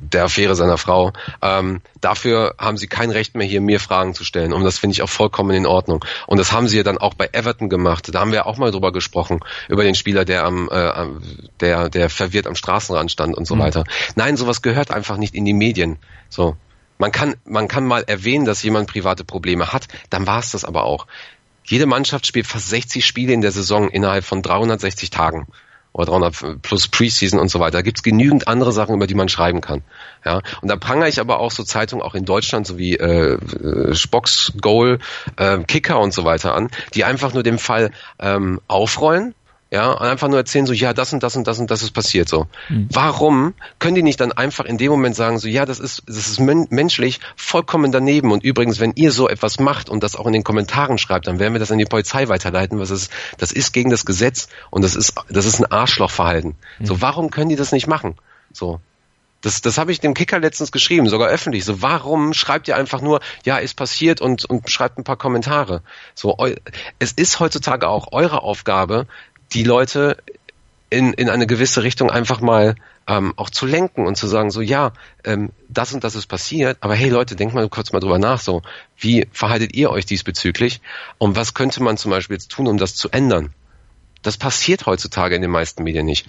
der 0.00 0.24
Affäre 0.24 0.54
seiner 0.54 0.78
Frau. 0.78 1.12
Ähm, 1.42 1.80
dafür 2.00 2.54
haben 2.58 2.76
sie 2.76 2.86
kein 2.86 3.10
Recht 3.10 3.34
mehr, 3.34 3.46
hier 3.46 3.60
mir 3.60 3.80
Fragen 3.80 4.14
zu 4.14 4.24
stellen. 4.24 4.52
Und 4.52 4.64
das 4.64 4.78
finde 4.78 4.92
ich 4.92 5.02
auch 5.02 5.08
vollkommen 5.08 5.50
in 5.50 5.66
Ordnung. 5.66 6.04
Und 6.26 6.38
das 6.38 6.52
haben 6.52 6.68
sie 6.68 6.76
ja 6.76 6.82
dann 6.82 6.98
auch 6.98 7.14
bei 7.14 7.28
Everton 7.32 7.68
gemacht. 7.68 8.12
Da 8.12 8.20
haben 8.20 8.32
wir 8.32 8.46
auch 8.46 8.56
mal 8.56 8.70
drüber 8.70 8.92
gesprochen, 8.92 9.40
über 9.68 9.84
den 9.84 9.94
Spieler, 9.94 10.24
der 10.24 10.44
am, 10.44 10.68
äh, 10.70 11.06
der, 11.60 11.88
der 11.88 12.10
verwirrt 12.10 12.46
am 12.46 12.54
Straßenrand 12.54 13.10
stand 13.10 13.36
und 13.36 13.46
so 13.46 13.56
mhm. 13.56 13.60
weiter. 13.60 13.84
Nein, 14.14 14.36
sowas 14.36 14.62
gehört 14.62 14.90
einfach 14.90 15.16
nicht 15.16 15.34
in 15.34 15.44
die 15.44 15.54
Medien. 15.54 15.98
So. 16.28 16.56
Man 16.98 17.12
kann, 17.12 17.36
man 17.44 17.68
kann 17.68 17.86
mal 17.86 18.02
erwähnen, 18.06 18.44
dass 18.44 18.62
jemand 18.62 18.90
private 18.90 19.24
Probleme 19.24 19.72
hat, 19.72 19.86
dann 20.10 20.26
war 20.26 20.40
es 20.40 20.50
das 20.50 20.64
aber 20.64 20.82
auch. 20.84 21.06
Jede 21.64 21.86
Mannschaft 21.86 22.26
spielt 22.26 22.46
fast 22.46 22.70
60 22.70 23.04
Spiele 23.04 23.32
in 23.32 23.40
der 23.40 23.52
Saison 23.52 23.88
innerhalb 23.88 24.24
von 24.24 24.42
360 24.42 25.10
Tagen 25.10 25.46
oder 25.92 26.06
300 26.06 26.62
plus 26.62 26.88
Preseason 26.88 27.40
und 27.40 27.48
so 27.48 27.60
weiter. 27.60 27.78
Da 27.78 27.82
gibt's 27.82 28.02
genügend 28.02 28.48
andere 28.48 28.72
Sachen, 28.72 28.94
über 28.94 29.06
die 29.06 29.14
man 29.14 29.28
schreiben 29.28 29.60
kann. 29.60 29.82
Ja, 30.24 30.40
und 30.60 30.68
da 30.68 30.76
prangere 30.76 31.08
ich 31.08 31.20
aber 31.20 31.40
auch 31.40 31.50
so 31.50 31.62
Zeitungen 31.64 32.04
auch 32.04 32.14
in 32.14 32.24
Deutschland, 32.24 32.66
so 32.66 32.78
wie 32.78 32.96
äh, 32.96 33.34
äh, 33.34 33.94
Spocks, 33.94 34.52
Goal, 34.60 34.98
äh, 35.36 35.58
Kicker 35.64 36.00
und 36.00 36.12
so 36.12 36.24
weiter 36.24 36.54
an, 36.54 36.68
die 36.94 37.04
einfach 37.04 37.34
nur 37.34 37.42
den 37.42 37.58
Fall 37.58 37.90
ähm, 38.18 38.60
aufrollen 38.68 39.34
ja, 39.70 39.90
und 39.90 40.00
einfach 40.00 40.28
nur 40.28 40.38
erzählen 40.38 40.66
so, 40.66 40.72
ja, 40.72 40.94
das 40.94 41.12
und 41.12 41.22
das 41.22 41.36
und 41.36 41.46
das 41.46 41.58
und 41.58 41.70
das 41.70 41.82
ist 41.82 41.90
passiert 41.90 42.28
so. 42.28 42.46
Mhm. 42.70 42.88
Warum 42.90 43.54
können 43.78 43.96
die 43.96 44.02
nicht 44.02 44.18
dann 44.20 44.32
einfach 44.32 44.64
in 44.64 44.78
dem 44.78 44.90
Moment 44.90 45.14
sagen 45.14 45.38
so, 45.38 45.46
ja, 45.46 45.66
das 45.66 45.78
ist, 45.78 46.02
das 46.06 46.16
ist 46.16 46.40
men 46.40 46.66
menschlich 46.70 47.20
vollkommen 47.36 47.92
daneben 47.92 48.32
und 48.32 48.42
übrigens, 48.44 48.80
wenn 48.80 48.92
ihr 48.94 49.12
so 49.12 49.28
etwas 49.28 49.60
macht 49.60 49.90
und 49.90 50.02
das 50.02 50.16
auch 50.16 50.26
in 50.26 50.32
den 50.32 50.44
Kommentaren 50.44 50.96
schreibt, 50.96 51.26
dann 51.26 51.38
werden 51.38 51.52
wir 51.52 51.60
das 51.60 51.70
an 51.70 51.78
die 51.78 51.84
Polizei 51.84 52.28
weiterleiten, 52.28 52.78
was 52.78 52.90
ist, 52.90 53.12
das 53.36 53.52
ist 53.52 53.72
gegen 53.72 53.90
das 53.90 54.06
Gesetz 54.06 54.48
und 54.70 54.82
das 54.82 54.96
ist, 54.96 55.14
das 55.28 55.44
ist 55.44 55.60
ein 55.60 55.70
Arschlochverhalten. 55.70 56.54
Mhm. 56.78 56.86
So, 56.86 57.02
warum 57.02 57.30
können 57.30 57.50
die 57.50 57.56
das 57.56 57.72
nicht 57.72 57.86
machen? 57.86 58.14
So. 58.52 58.80
Das, 59.40 59.60
das 59.60 59.78
habe 59.78 59.92
ich 59.92 60.00
dem 60.00 60.14
Kicker 60.14 60.40
letztens 60.40 60.72
geschrieben, 60.72 61.08
sogar 61.08 61.28
öffentlich. 61.28 61.64
So, 61.64 61.80
warum 61.80 62.34
schreibt 62.34 62.66
ihr 62.66 62.76
einfach 62.76 63.00
nur, 63.00 63.20
ja, 63.44 63.58
ist 63.58 63.74
passiert 63.74 64.20
und, 64.20 64.44
und 64.44 64.68
schreibt 64.68 64.98
ein 64.98 65.04
paar 65.04 65.16
Kommentare? 65.16 65.82
So, 66.14 66.36
es 66.98 67.12
ist 67.12 67.38
heutzutage 67.38 67.88
auch 67.88 68.08
eure 68.10 68.42
Aufgabe, 68.42 69.06
die 69.52 69.64
Leute 69.64 70.16
in, 70.90 71.12
in 71.12 71.28
eine 71.28 71.46
gewisse 71.46 71.82
Richtung 71.82 72.10
einfach 72.10 72.40
mal 72.40 72.74
ähm, 73.06 73.32
auch 73.36 73.50
zu 73.50 73.66
lenken 73.66 74.06
und 74.06 74.16
zu 74.16 74.26
sagen, 74.26 74.50
so 74.50 74.60
ja, 74.60 74.92
ähm, 75.24 75.50
das 75.68 75.92
und 75.92 76.04
das 76.04 76.14
ist 76.14 76.26
passiert, 76.26 76.78
aber 76.80 76.94
hey 76.94 77.08
Leute, 77.08 77.36
denkt 77.36 77.54
mal 77.54 77.68
kurz 77.68 77.92
mal 77.92 78.00
drüber 78.00 78.18
nach, 78.18 78.40
so, 78.40 78.62
wie 78.98 79.26
verhaltet 79.32 79.74
ihr 79.74 79.90
euch 79.90 80.06
diesbezüglich 80.06 80.80
und 81.18 81.36
was 81.36 81.54
könnte 81.54 81.82
man 81.82 81.96
zum 81.96 82.10
Beispiel 82.10 82.36
jetzt 82.36 82.50
tun, 82.50 82.66
um 82.66 82.78
das 82.78 82.94
zu 82.94 83.10
ändern? 83.10 83.52
Das 84.22 84.36
passiert 84.36 84.86
heutzutage 84.86 85.36
in 85.36 85.42
den 85.42 85.50
meisten 85.50 85.84
Medien 85.84 86.06
nicht 86.06 86.26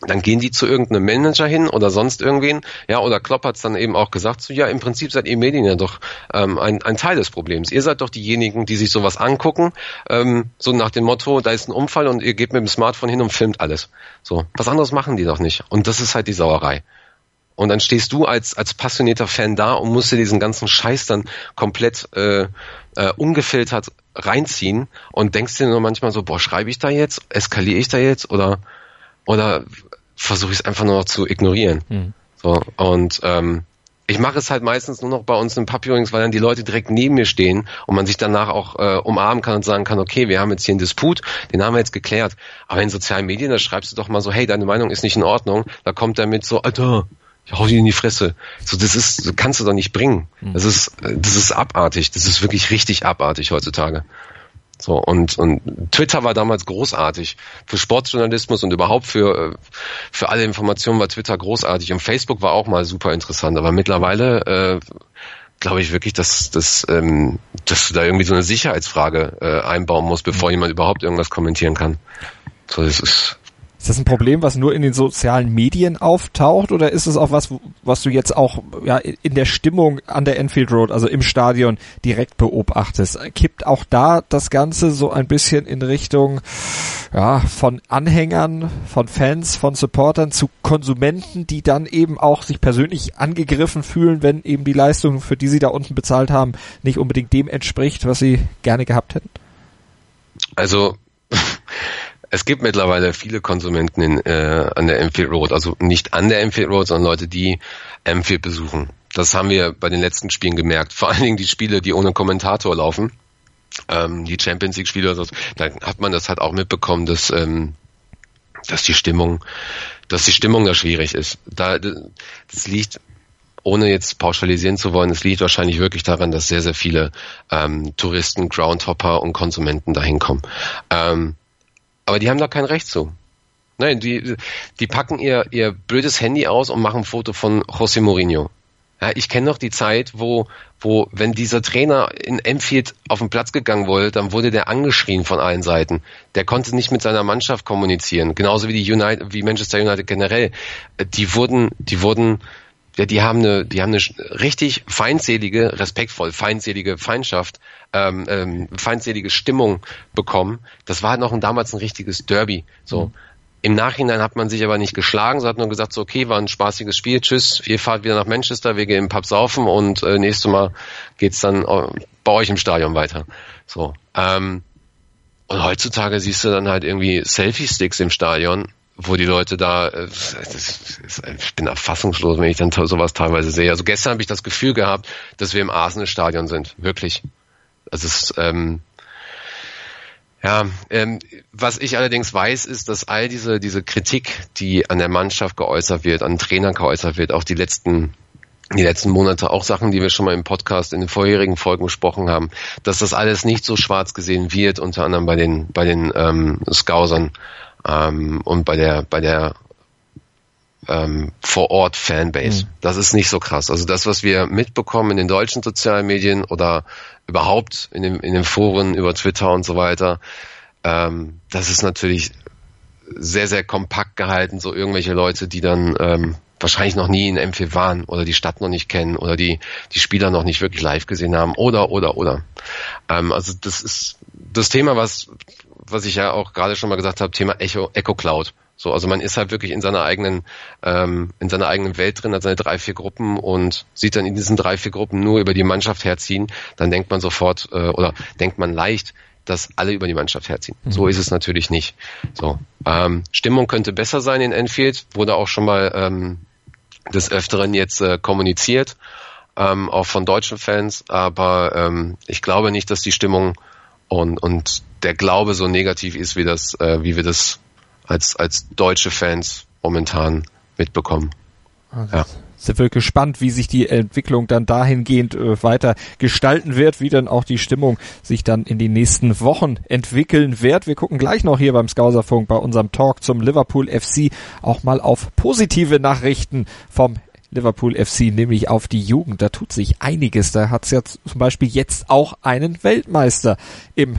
dann 0.00 0.22
gehen 0.22 0.38
die 0.38 0.50
zu 0.50 0.66
irgendeinem 0.66 1.04
Manager 1.04 1.46
hin 1.46 1.68
oder 1.68 1.90
sonst 1.90 2.20
irgendwen, 2.20 2.60
ja, 2.88 3.00
oder 3.00 3.20
Klopp 3.20 3.44
hat's 3.44 3.62
dann 3.62 3.76
eben 3.76 3.96
auch 3.96 4.10
gesagt, 4.10 4.42
so 4.42 4.52
ja, 4.52 4.66
im 4.66 4.80
Prinzip 4.80 5.10
seid 5.10 5.26
ihr 5.26 5.36
Medien 5.36 5.64
ja 5.64 5.74
doch 5.74 6.00
ähm, 6.32 6.58
ein, 6.58 6.82
ein 6.82 6.96
Teil 6.96 7.16
des 7.16 7.30
Problems. 7.30 7.72
Ihr 7.72 7.82
seid 7.82 8.00
doch 8.00 8.10
diejenigen, 8.10 8.64
die 8.66 8.76
sich 8.76 8.90
sowas 8.90 9.16
angucken, 9.16 9.72
ähm, 10.08 10.50
so 10.58 10.72
nach 10.72 10.90
dem 10.90 11.04
Motto, 11.04 11.40
da 11.40 11.50
ist 11.50 11.68
ein 11.68 11.72
Unfall 11.72 12.06
und 12.06 12.22
ihr 12.22 12.34
geht 12.34 12.52
mit 12.52 12.60
dem 12.60 12.68
Smartphone 12.68 13.08
hin 13.08 13.22
und 13.22 13.32
filmt 13.32 13.60
alles. 13.60 13.90
So, 14.22 14.44
was 14.54 14.68
anderes 14.68 14.92
machen 14.92 15.16
die 15.16 15.24
doch 15.24 15.40
nicht. 15.40 15.64
Und 15.68 15.86
das 15.86 16.00
ist 16.00 16.14
halt 16.14 16.28
die 16.28 16.32
Sauerei. 16.32 16.82
Und 17.56 17.70
dann 17.70 17.80
stehst 17.80 18.12
du 18.12 18.24
als, 18.24 18.56
als 18.56 18.72
passionierter 18.72 19.26
Fan 19.26 19.56
da 19.56 19.72
und 19.72 19.90
musst 19.92 20.12
dir 20.12 20.16
diesen 20.16 20.38
ganzen 20.38 20.68
Scheiß 20.68 21.06
dann 21.06 21.24
komplett 21.56 22.08
äh, 22.14 22.46
äh, 22.94 23.12
ungefiltert 23.16 23.88
reinziehen 24.14 24.86
und 25.10 25.34
denkst 25.34 25.56
dir 25.58 25.66
nur 25.66 25.80
manchmal 25.80 26.12
so, 26.12 26.22
boah, 26.22 26.38
schreibe 26.38 26.70
ich 26.70 26.78
da 26.78 26.88
jetzt? 26.88 27.22
Eskaliere 27.30 27.78
ich 27.80 27.88
da 27.88 27.98
jetzt? 27.98 28.30
Oder 28.30 28.60
oder 29.28 29.64
versuche 30.16 30.52
ich 30.52 30.60
es 30.60 30.64
einfach 30.64 30.84
nur 30.84 30.96
noch 30.96 31.04
zu 31.04 31.26
ignorieren. 31.26 31.84
Mhm. 31.90 32.14
So, 32.36 32.62
und 32.76 33.20
ähm, 33.22 33.64
ich 34.06 34.18
mache 34.18 34.38
es 34.38 34.50
halt 34.50 34.62
meistens 34.62 35.02
nur 35.02 35.10
noch 35.10 35.22
bei 35.24 35.34
uns 35.34 35.54
in 35.58 35.66
Papierings, 35.66 36.14
weil 36.14 36.22
dann 36.22 36.30
die 36.30 36.38
Leute 36.38 36.64
direkt 36.64 36.90
neben 36.90 37.14
mir 37.14 37.26
stehen 37.26 37.68
und 37.86 37.94
man 37.94 38.06
sich 38.06 38.16
danach 38.16 38.48
auch 38.48 38.78
äh, 38.78 38.96
umarmen 38.96 39.42
kann 39.42 39.56
und 39.56 39.66
sagen 39.66 39.84
kann, 39.84 39.98
okay, 39.98 40.28
wir 40.28 40.40
haben 40.40 40.50
jetzt 40.50 40.64
hier 40.64 40.72
einen 40.72 40.78
Disput, 40.78 41.20
den 41.52 41.62
haben 41.62 41.74
wir 41.74 41.78
jetzt 41.78 41.92
geklärt. 41.92 42.36
Aber 42.68 42.80
in 42.80 42.88
sozialen 42.88 43.26
Medien, 43.26 43.50
da 43.50 43.58
schreibst 43.58 43.92
du 43.92 43.96
doch 43.96 44.08
mal 44.08 44.22
so, 44.22 44.32
hey, 44.32 44.46
deine 44.46 44.64
Meinung 44.64 44.90
ist 44.90 45.02
nicht 45.02 45.16
in 45.16 45.24
Ordnung. 45.24 45.66
Da 45.84 45.92
kommt 45.92 46.18
er 46.18 46.26
mit 46.26 46.46
so, 46.46 46.62
Alter, 46.62 47.06
ich 47.44 47.52
hau 47.52 47.66
dir 47.66 47.78
in 47.78 47.84
die 47.84 47.92
Fresse. 47.92 48.34
So, 48.64 48.78
das 48.78 48.96
ist, 48.96 49.26
das 49.26 49.36
kannst 49.36 49.60
du 49.60 49.64
doch 49.66 49.74
nicht 49.74 49.92
bringen. 49.92 50.26
Hm. 50.40 50.54
Das 50.54 50.64
ist, 50.64 50.92
das 51.02 51.36
ist 51.36 51.52
abartig. 51.52 52.12
Das 52.12 52.24
ist 52.24 52.40
wirklich 52.40 52.70
richtig 52.70 53.04
abartig 53.04 53.50
heutzutage. 53.50 54.04
So, 54.80 54.96
und, 54.96 55.38
und 55.38 55.90
Twitter 55.90 56.22
war 56.22 56.34
damals 56.34 56.64
großartig. 56.64 57.36
Für 57.66 57.78
Sportjournalismus 57.78 58.62
und 58.62 58.72
überhaupt 58.72 59.06
für, 59.06 59.58
für 60.12 60.28
alle 60.28 60.44
Informationen 60.44 61.00
war 61.00 61.08
Twitter 61.08 61.36
großartig. 61.36 61.92
Und 61.92 62.00
Facebook 62.00 62.42
war 62.42 62.52
auch 62.52 62.66
mal 62.68 62.84
super 62.84 63.12
interessant. 63.12 63.58
Aber 63.58 63.72
mittlerweile 63.72 64.40
äh, 64.46 64.80
glaube 65.60 65.80
ich 65.80 65.92
wirklich, 65.92 66.12
dass, 66.12 66.50
dass, 66.50 66.86
ähm, 66.88 67.38
dass 67.64 67.88
du 67.88 67.94
da 67.94 68.04
irgendwie 68.04 68.24
so 68.24 68.34
eine 68.34 68.44
Sicherheitsfrage 68.44 69.38
äh, 69.40 69.60
einbauen 69.66 70.04
musst, 70.04 70.24
bevor 70.24 70.50
jemand 70.50 70.70
überhaupt 70.70 71.02
irgendwas 71.02 71.30
kommentieren 71.30 71.74
kann. 71.74 71.98
So, 72.70 72.84
das 72.84 73.00
ist 73.00 73.38
ist 73.78 73.88
das 73.88 73.98
ein 73.98 74.04
Problem, 74.04 74.42
was 74.42 74.56
nur 74.56 74.74
in 74.74 74.82
den 74.82 74.92
sozialen 74.92 75.54
Medien 75.54 75.96
auftaucht 75.96 76.72
oder 76.72 76.90
ist 76.92 77.06
es 77.06 77.16
auch 77.16 77.30
was, 77.30 77.54
was 77.84 78.02
du 78.02 78.10
jetzt 78.10 78.36
auch 78.36 78.62
ja, 78.84 78.98
in 78.98 79.34
der 79.34 79.44
Stimmung 79.44 80.00
an 80.06 80.24
der 80.24 80.38
Enfield 80.38 80.72
Road, 80.72 80.90
also 80.90 81.06
im 81.06 81.22
Stadion, 81.22 81.78
direkt 82.04 82.36
beobachtest? 82.36 83.18
Kippt 83.34 83.66
auch 83.66 83.84
da 83.88 84.22
das 84.28 84.50
Ganze 84.50 84.90
so 84.90 85.12
ein 85.12 85.28
bisschen 85.28 85.64
in 85.64 85.82
Richtung 85.82 86.40
ja, 87.14 87.38
von 87.38 87.80
Anhängern, 87.88 88.68
von 88.86 89.06
Fans, 89.06 89.54
von 89.54 89.76
Supportern 89.76 90.32
zu 90.32 90.50
Konsumenten, 90.62 91.46
die 91.46 91.62
dann 91.62 91.86
eben 91.86 92.18
auch 92.18 92.42
sich 92.42 92.60
persönlich 92.60 93.16
angegriffen 93.16 93.84
fühlen, 93.84 94.24
wenn 94.24 94.42
eben 94.42 94.64
die 94.64 94.72
Leistung, 94.72 95.20
für 95.20 95.36
die 95.36 95.48
sie 95.48 95.60
da 95.60 95.68
unten 95.68 95.94
bezahlt 95.94 96.32
haben, 96.32 96.52
nicht 96.82 96.98
unbedingt 96.98 97.32
dem 97.32 97.46
entspricht, 97.46 98.06
was 98.06 98.18
sie 98.18 98.40
gerne 98.62 98.84
gehabt 98.84 99.14
hätten? 99.14 99.30
Also 100.56 100.96
es 102.30 102.44
gibt 102.44 102.62
mittlerweile 102.62 103.12
viele 103.12 103.40
Konsumenten 103.40 104.02
in, 104.02 104.20
äh, 104.26 104.70
an 104.74 104.86
der 104.86 105.00
Enfield 105.00 105.30
Road, 105.30 105.52
also 105.52 105.76
nicht 105.80 106.14
an 106.14 106.28
der 106.28 106.40
Enfield 106.40 106.68
Road, 106.68 106.86
sondern 106.86 107.10
Leute, 107.10 107.28
die 107.28 107.58
Enfield 108.04 108.42
besuchen. 108.42 108.90
Das 109.14 109.34
haben 109.34 109.48
wir 109.48 109.72
bei 109.72 109.88
den 109.88 110.00
letzten 110.00 110.30
Spielen 110.30 110.56
gemerkt. 110.56 110.92
Vor 110.92 111.08
allen 111.08 111.22
Dingen 111.22 111.36
die 111.36 111.46
Spiele, 111.46 111.80
die 111.80 111.92
ohne 111.92 112.12
Kommentator 112.12 112.76
laufen, 112.76 113.12
ähm, 113.88 114.24
die 114.24 114.36
Champions 114.40 114.76
League 114.76 114.88
Spiele, 114.88 115.08
also, 115.08 115.24
da 115.56 115.66
hat 115.66 116.00
man 116.00 116.12
das 116.12 116.28
halt 116.28 116.40
auch 116.40 116.52
mitbekommen, 116.52 117.06
dass 117.06 117.30
ähm, 117.30 117.74
dass 118.66 118.82
die 118.82 118.94
Stimmung, 118.94 119.44
dass 120.08 120.24
die 120.24 120.32
Stimmung 120.32 120.64
da 120.64 120.74
schwierig 120.74 121.14
ist. 121.14 121.38
Da 121.46 121.78
das 121.78 122.66
liegt 122.66 123.00
ohne 123.62 123.90
jetzt 123.90 124.18
pauschalisieren 124.18 124.76
zu 124.76 124.92
wollen, 124.92 125.10
es 125.10 125.24
liegt 125.24 125.40
wahrscheinlich 125.40 125.78
wirklich 125.78 126.02
daran, 126.02 126.30
dass 126.30 126.48
sehr, 126.48 126.62
sehr 126.62 126.74
viele 126.74 127.12
ähm, 127.50 127.94
Touristen, 127.96 128.48
Groundhopper 128.48 129.22
und 129.22 129.32
Konsumenten 129.32 129.92
dahin 129.94 130.18
kommen. 130.18 130.42
Ähm, 130.90 131.34
aber 132.08 132.18
die 132.18 132.30
haben 132.30 132.38
da 132.38 132.48
kein 132.48 132.64
Recht 132.64 132.86
zu. 132.86 133.12
Nein, 133.76 134.00
die, 134.00 134.34
die 134.80 134.86
packen 134.88 135.20
ihr, 135.20 135.46
ihr 135.52 135.72
blödes 135.72 136.20
Handy 136.20 136.48
aus 136.48 136.68
und 136.68 136.80
machen 136.80 137.02
ein 137.02 137.04
Foto 137.04 137.32
von 137.32 137.62
José 137.62 138.00
Mourinho. 138.00 138.50
Ja, 139.00 139.12
ich 139.14 139.28
kenne 139.28 139.46
noch 139.46 139.58
die 139.58 139.70
Zeit, 139.70 140.12
wo, 140.14 140.48
wo, 140.80 141.08
wenn 141.12 141.32
dieser 141.32 141.62
Trainer 141.62 142.10
in 142.20 142.40
Enfield 142.40 142.94
auf 143.08 143.20
den 143.20 143.30
Platz 143.30 143.52
gegangen 143.52 143.86
wurde, 143.86 144.10
dann 144.10 144.32
wurde 144.32 144.50
der 144.50 144.66
angeschrien 144.66 145.24
von 145.24 145.38
allen 145.38 145.62
Seiten. 145.62 146.02
Der 146.34 146.44
konnte 146.44 146.74
nicht 146.74 146.90
mit 146.90 147.02
seiner 147.02 147.22
Mannschaft 147.22 147.64
kommunizieren. 147.64 148.34
Genauso 148.34 148.66
wie 148.66 148.72
die 148.72 148.92
United, 148.92 149.32
wie 149.32 149.44
Manchester 149.44 149.80
United 149.80 150.08
generell. 150.08 150.50
Die 151.14 151.34
wurden, 151.34 151.70
die 151.78 152.02
wurden 152.02 152.40
ja, 152.98 153.06
die 153.06 153.22
haben 153.22 153.38
eine, 153.38 153.64
die 153.64 153.80
haben 153.80 153.94
eine 153.94 154.02
richtig 154.40 154.82
feindselige, 154.88 155.78
respektvoll 155.78 156.32
feindselige 156.32 156.98
Feindschaft, 156.98 157.60
ähm, 157.92 158.26
ähm, 158.28 158.68
feindselige 158.76 159.30
Stimmung 159.30 159.80
bekommen. 160.14 160.58
Das 160.84 161.02
war 161.02 161.10
halt 161.10 161.20
noch 161.20 161.32
ein, 161.32 161.40
damals 161.40 161.72
ein 161.72 161.78
richtiges 161.78 162.26
Derby. 162.26 162.64
So. 162.84 163.06
Mhm. 163.06 163.14
Im 163.60 163.74
Nachhinein 163.74 164.22
hat 164.22 164.36
man 164.36 164.48
sich 164.48 164.62
aber 164.62 164.78
nicht 164.78 164.94
geschlagen, 164.94 165.40
so 165.40 165.48
hat 165.48 165.58
nur 165.58 165.68
gesagt, 165.68 165.92
so, 165.92 166.00
okay, 166.00 166.28
war 166.28 166.38
ein 166.38 166.46
spaßiges 166.46 166.96
Spiel, 166.96 167.20
tschüss, 167.20 167.60
ihr 167.66 167.80
fahrt 167.80 168.04
wieder 168.04 168.14
nach 168.14 168.26
Manchester, 168.26 168.76
wir 168.76 168.86
gehen 168.86 169.04
im 169.04 169.08
Pub 169.08 169.26
saufen 169.26 169.66
und 169.66 170.04
äh, 170.04 170.18
nächstes 170.18 170.50
Mal 170.50 170.70
geht's 171.16 171.40
dann 171.40 171.64
äh, 171.64 171.88
bei 172.22 172.32
euch 172.32 172.50
im 172.50 172.56
Stadion 172.56 172.94
weiter. 172.94 173.26
So. 173.66 173.94
Ähm, 174.14 174.62
und 175.48 175.64
heutzutage 175.64 176.20
siehst 176.20 176.44
du 176.44 176.50
dann 176.50 176.68
halt 176.68 176.84
irgendwie 176.84 177.22
Selfie-Sticks 177.24 177.98
im 178.00 178.10
Stadion 178.10 178.68
wo 178.98 179.14
die 179.14 179.24
Leute 179.24 179.56
da, 179.56 179.88
äh, 179.88 180.08
das 180.08 180.34
ist, 180.34 181.02
ich 181.38 181.54
bin 181.54 181.68
erfassungslos, 181.68 182.38
wenn 182.38 182.50
ich 182.50 182.56
dann 182.56 182.72
sowas 182.72 183.12
teilweise 183.12 183.52
sehe. 183.52 183.70
Also 183.70 183.84
gestern 183.84 184.12
habe 184.12 184.22
ich 184.22 184.26
das 184.26 184.42
Gefühl 184.42 184.74
gehabt, 184.74 185.08
dass 185.36 185.54
wir 185.54 185.62
im 185.62 185.70
Arsenal-Stadion 185.70 186.48
sind, 186.48 186.74
wirklich. 186.78 187.22
Also 187.90 188.06
es 188.06 188.34
ähm, 188.36 188.80
ja, 190.42 190.66
ähm, 190.90 191.18
was 191.52 191.78
ich 191.78 191.96
allerdings 191.96 192.32
weiß, 192.32 192.64
ist, 192.66 192.88
dass 192.88 193.08
all 193.08 193.28
diese, 193.28 193.58
diese 193.58 193.82
Kritik, 193.82 194.38
die 194.56 194.88
an 194.88 194.98
der 194.98 195.08
Mannschaft 195.08 195.56
geäußert 195.56 196.04
wird, 196.04 196.22
an 196.22 196.38
Trainern 196.38 196.74
geäußert 196.74 197.16
wird, 197.16 197.32
auch 197.32 197.44
die 197.44 197.54
letzten 197.54 198.14
die 198.76 198.82
letzten 198.82 199.08
Monate 199.08 199.48
auch 199.48 199.64
Sachen, 199.64 199.92
die 199.92 200.02
wir 200.02 200.10
schon 200.10 200.26
mal 200.26 200.34
im 200.34 200.44
Podcast 200.44 200.92
in 200.92 201.00
den 201.00 201.08
vorherigen 201.08 201.56
Folgen 201.56 201.84
besprochen 201.84 202.28
haben, 202.28 202.50
dass 202.82 202.98
das 202.98 203.14
alles 203.14 203.46
nicht 203.46 203.64
so 203.64 203.76
schwarz 203.76 204.12
gesehen 204.12 204.52
wird, 204.52 204.78
unter 204.78 205.04
anderem 205.04 205.24
bei 205.24 205.36
den 205.36 205.68
bei 205.72 205.86
den 205.86 206.12
ähm, 206.14 206.60
Scousern 206.70 207.30
ähm, 207.86 208.42
und 208.44 208.64
bei 208.64 208.76
der 208.76 209.06
bei 209.08 209.20
der 209.20 209.54
ähm, 210.88 211.32
vor 211.40 211.70
Ort 211.70 211.96
Fanbase. 211.96 212.64
Mhm. 212.64 212.68
Das 212.80 212.96
ist 212.96 213.14
nicht 213.14 213.28
so 213.28 213.38
krass. 213.38 213.70
Also 213.70 213.84
das, 213.84 214.06
was 214.06 214.22
wir 214.22 214.46
mitbekommen 214.46 215.12
in 215.12 215.16
den 215.16 215.28
deutschen 215.28 215.62
sozialen 215.62 216.06
Medien 216.06 216.44
oder 216.44 216.84
überhaupt 217.26 217.88
in, 217.92 218.02
dem, 218.02 218.20
in 218.20 218.34
den 218.34 218.44
Foren 218.44 218.94
über 218.94 219.14
Twitter 219.14 219.52
und 219.52 219.64
so 219.64 219.76
weiter, 219.76 220.20
ähm, 220.84 221.40
das 221.50 221.70
ist 221.70 221.82
natürlich 221.82 222.32
sehr, 223.14 223.48
sehr 223.48 223.64
kompakt 223.64 224.16
gehalten, 224.16 224.60
so 224.60 224.74
irgendwelche 224.74 225.12
Leute, 225.12 225.48
die 225.48 225.60
dann 225.60 225.96
ähm, 225.98 226.34
wahrscheinlich 226.60 226.96
noch 226.96 227.08
nie 227.08 227.28
in 227.28 227.38
M4 227.38 227.74
waren 227.74 228.04
oder 228.04 228.24
die 228.24 228.34
Stadt 228.34 228.60
noch 228.60 228.68
nicht 228.68 228.88
kennen 228.88 229.16
oder 229.16 229.36
die, 229.36 229.60
die 229.92 230.00
Spieler 230.00 230.30
noch 230.30 230.44
nicht 230.44 230.60
wirklich 230.60 230.82
live 230.82 231.06
gesehen 231.06 231.36
haben 231.36 231.54
oder, 231.54 231.90
oder, 231.90 232.16
oder. 232.16 232.44
Ähm, 233.08 233.32
also 233.32 233.52
das 233.60 233.80
ist 233.80 234.18
das 234.32 234.68
Thema, 234.68 234.96
was 234.96 235.28
was 235.90 236.04
ich 236.04 236.16
ja 236.16 236.32
auch 236.32 236.52
gerade 236.52 236.76
schon 236.76 236.88
mal 236.88 236.96
gesagt 236.96 237.20
habe, 237.20 237.30
Thema 237.30 237.54
Echo, 237.58 237.90
Echo 237.94 238.14
Cloud. 238.14 238.52
So, 238.80 238.92
also 238.92 239.08
man 239.08 239.20
ist 239.20 239.36
halt 239.36 239.50
wirklich 239.50 239.72
in 239.72 239.80
seiner 239.80 240.04
eigenen, 240.04 240.44
ähm, 240.84 241.30
in 241.40 241.48
seiner 241.48 241.66
eigenen 241.66 241.96
Welt 241.96 242.22
drin, 242.22 242.32
hat 242.32 242.44
seine 242.44 242.54
drei, 242.54 242.78
vier 242.78 242.94
Gruppen 242.94 243.36
und 243.36 243.86
sieht 243.92 244.14
dann 244.14 244.24
in 244.24 244.36
diesen 244.36 244.56
drei, 244.56 244.76
vier 244.76 244.92
Gruppen 244.92 245.18
nur 245.18 245.40
über 245.40 245.52
die 245.52 245.64
Mannschaft 245.64 246.04
herziehen, 246.04 246.46
dann 246.76 246.92
denkt 246.92 247.10
man 247.10 247.20
sofort 247.20 247.68
äh, 247.72 247.88
oder 247.88 248.14
denkt 248.38 248.58
man 248.58 248.72
leicht, 248.72 249.14
dass 249.44 249.70
alle 249.74 249.92
über 249.92 250.06
die 250.06 250.14
Mannschaft 250.14 250.48
herziehen. 250.48 250.76
Mhm. 250.84 250.92
So 250.92 251.08
ist 251.08 251.18
es 251.18 251.32
natürlich 251.32 251.70
nicht. 251.70 251.96
So, 252.34 252.60
ähm, 252.86 253.24
Stimmung 253.32 253.66
könnte 253.66 253.92
besser 253.92 254.20
sein 254.20 254.40
in 254.40 254.52
Enfield, 254.52 255.06
wurde 255.12 255.34
auch 255.34 255.48
schon 255.48 255.64
mal 255.64 255.90
ähm, 255.96 256.38
des 257.12 257.32
Öfteren 257.32 257.74
jetzt 257.74 258.00
äh, 258.00 258.16
kommuniziert, 258.16 258.96
ähm, 259.56 259.90
auch 259.90 260.06
von 260.06 260.24
deutschen 260.24 260.56
Fans, 260.56 261.04
aber 261.08 261.72
ähm, 261.74 262.16
ich 262.28 262.42
glaube 262.42 262.70
nicht, 262.70 262.92
dass 262.92 263.00
die 263.00 263.10
Stimmung 263.10 263.54
und, 264.06 264.40
und 264.40 264.82
der 265.02 265.14
Glaube 265.14 265.54
so 265.54 265.66
negativ 265.66 266.14
ist, 266.14 266.36
wie 266.36 266.44
das, 266.44 266.74
äh, 266.78 267.02
wie 267.02 267.16
wir 267.16 267.24
das 267.24 267.58
als, 268.08 268.36
als 268.36 268.68
deutsche 268.74 269.10
Fans 269.10 269.66
momentan 269.82 270.44
mitbekommen. 270.76 271.30
Also 271.90 272.16
ja. 272.16 272.26
Sind 272.60 272.80
wir 272.80 272.88
gespannt, 272.88 273.40
wie 273.40 273.50
sich 273.50 273.68
die 273.68 273.88
Entwicklung 273.88 274.48
dann 274.48 274.66
dahingehend 274.66 275.36
äh, 275.36 275.62
weiter 275.62 275.94
gestalten 276.18 276.74
wird, 276.74 277.00
wie 277.00 277.08
dann 277.08 277.28
auch 277.28 277.44
die 277.44 277.56
Stimmung 277.56 277.98
sich 278.22 278.42
dann 278.42 278.64
in 278.64 278.78
den 278.78 278.92
nächsten 278.92 279.38
Wochen 279.40 279.76
entwickeln 279.88 280.60
wird. 280.60 280.88
Wir 280.88 280.96
gucken 280.96 281.18
gleich 281.18 281.44
noch 281.44 281.60
hier 281.60 281.72
beim 281.72 281.86
Skauserfunk 281.86 282.48
bei 282.48 282.56
unserem 282.56 282.90
Talk 282.90 283.22
zum 283.22 283.40
Liverpool 283.40 283.88
FC 283.88 284.32
auch 284.60 284.82
mal 284.82 285.00
auf 285.00 285.28
positive 285.36 286.00
Nachrichten 286.00 286.66
vom 286.90 287.14
Liverpool 287.52 287.94
FC, 287.94 288.32
nämlich 288.32 288.68
auf 288.68 288.88
die 288.88 289.00
Jugend. 289.00 289.40
Da 289.40 289.50
tut 289.50 289.72
sich 289.72 290.02
einiges. 290.02 290.50
Da 290.50 290.68
hat 290.68 290.84
es 290.84 290.90
ja 290.90 291.02
zum 291.04 291.38
Beispiel 291.38 291.68
jetzt 291.68 292.10
auch 292.10 292.38
einen 292.42 292.82
Weltmeister 292.82 293.56
im 293.94 294.16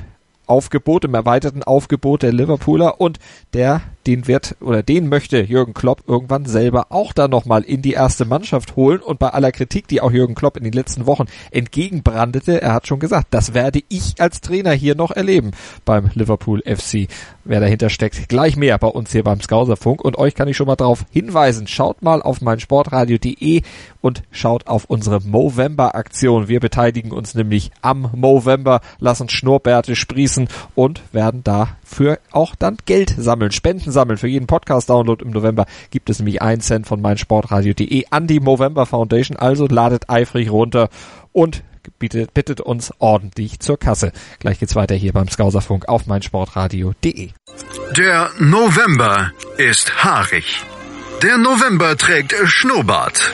Aufgebot, 0.49 1.05
im 1.05 1.13
erweiterten 1.13 1.63
Aufgebot 1.63 2.23
der 2.23 2.33
Liverpooler 2.33 2.99
und 2.99 3.19
der 3.53 3.81
den 4.07 4.27
wird 4.27 4.55
oder 4.61 4.83
den 4.83 5.09
möchte 5.09 5.41
Jürgen 5.41 5.73
Klopp 5.73 6.03
irgendwann 6.07 6.45
selber 6.45 6.87
auch 6.89 7.13
da 7.13 7.27
nochmal 7.27 7.63
in 7.63 7.81
die 7.81 7.93
erste 7.93 8.25
Mannschaft 8.25 8.75
holen 8.75 8.99
und 9.01 9.19
bei 9.19 9.29
aller 9.29 9.51
Kritik, 9.51 9.87
die 9.87 10.01
auch 10.01 10.11
Jürgen 10.11 10.35
Klopp 10.35 10.57
in 10.57 10.63
den 10.63 10.73
letzten 10.73 11.05
Wochen 11.05 11.25
entgegenbrandete, 11.51 12.61
er 12.61 12.73
hat 12.73 12.87
schon 12.87 12.99
gesagt, 12.99 13.27
das 13.31 13.53
werde 13.53 13.81
ich 13.89 14.15
als 14.19 14.41
Trainer 14.41 14.71
hier 14.71 14.95
noch 14.95 15.11
erleben 15.11 15.51
beim 15.85 16.09
Liverpool 16.13 16.61
FC. 16.61 17.07
Wer 17.43 17.59
dahinter 17.59 17.89
steckt, 17.89 18.29
gleich 18.29 18.55
mehr 18.55 18.77
bei 18.77 18.87
uns 18.87 19.11
hier 19.11 19.23
beim 19.23 19.41
Skauserfunk 19.41 20.03
und 20.03 20.17
euch 20.17 20.35
kann 20.35 20.47
ich 20.47 20.57
schon 20.57 20.67
mal 20.67 20.75
darauf 20.75 21.05
hinweisen, 21.11 21.67
schaut 21.67 22.01
mal 22.01 22.21
auf 22.21 22.41
mein 22.41 22.59
Sportradio.de 22.59 23.61
und 24.01 24.23
schaut 24.31 24.67
auf 24.67 24.85
unsere 24.85 25.19
Movember 25.21 25.95
Aktion. 25.95 26.47
Wir 26.47 26.59
beteiligen 26.59 27.11
uns 27.11 27.35
nämlich 27.35 27.71
am 27.81 28.09
Movember, 28.15 28.81
lassen 28.99 29.29
Schnurrbärte 29.29 29.95
sprießen 29.95 30.47
und 30.75 31.01
werden 31.11 31.43
dafür 31.43 32.19
auch 32.31 32.55
dann 32.55 32.77
Geld 32.85 33.13
sammeln. 33.17 33.51
Spenden 33.51 33.88
Spenden 33.89 33.91
sammeln. 33.91 34.17
Für 34.17 34.27
jeden 34.27 34.47
Podcast-Download 34.47 35.23
im 35.23 35.31
November 35.31 35.65
gibt 35.91 36.09
es 36.09 36.19
nämlich 36.19 36.41
einen 36.41 36.61
Cent 36.61 36.87
von 36.87 37.01
meinsportradio.de 37.01 38.05
an 38.09 38.27
die 38.27 38.39
Movember 38.39 38.85
Foundation. 38.85 39.37
Also 39.37 39.67
ladet 39.67 40.09
eifrig 40.09 40.51
runter 40.51 40.89
und 41.31 41.63
bittet, 41.97 42.33
bittet 42.33 42.61
uns 42.61 42.93
ordentlich 42.99 43.59
zur 43.59 43.77
Kasse. 43.77 44.11
Gleich 44.39 44.59
geht's 44.59 44.75
weiter 44.75 44.95
hier 44.95 45.13
beim 45.13 45.27
Skauserfunk 45.27 45.87
auf 45.89 46.07
meinsportradio.de. 46.07 47.29
Der 47.97 48.29
November 48.39 49.31
ist 49.57 50.03
haarig. 50.03 50.63
Der 51.21 51.37
November 51.37 51.97
trägt 51.97 52.33
Schnurrbart. 52.45 53.33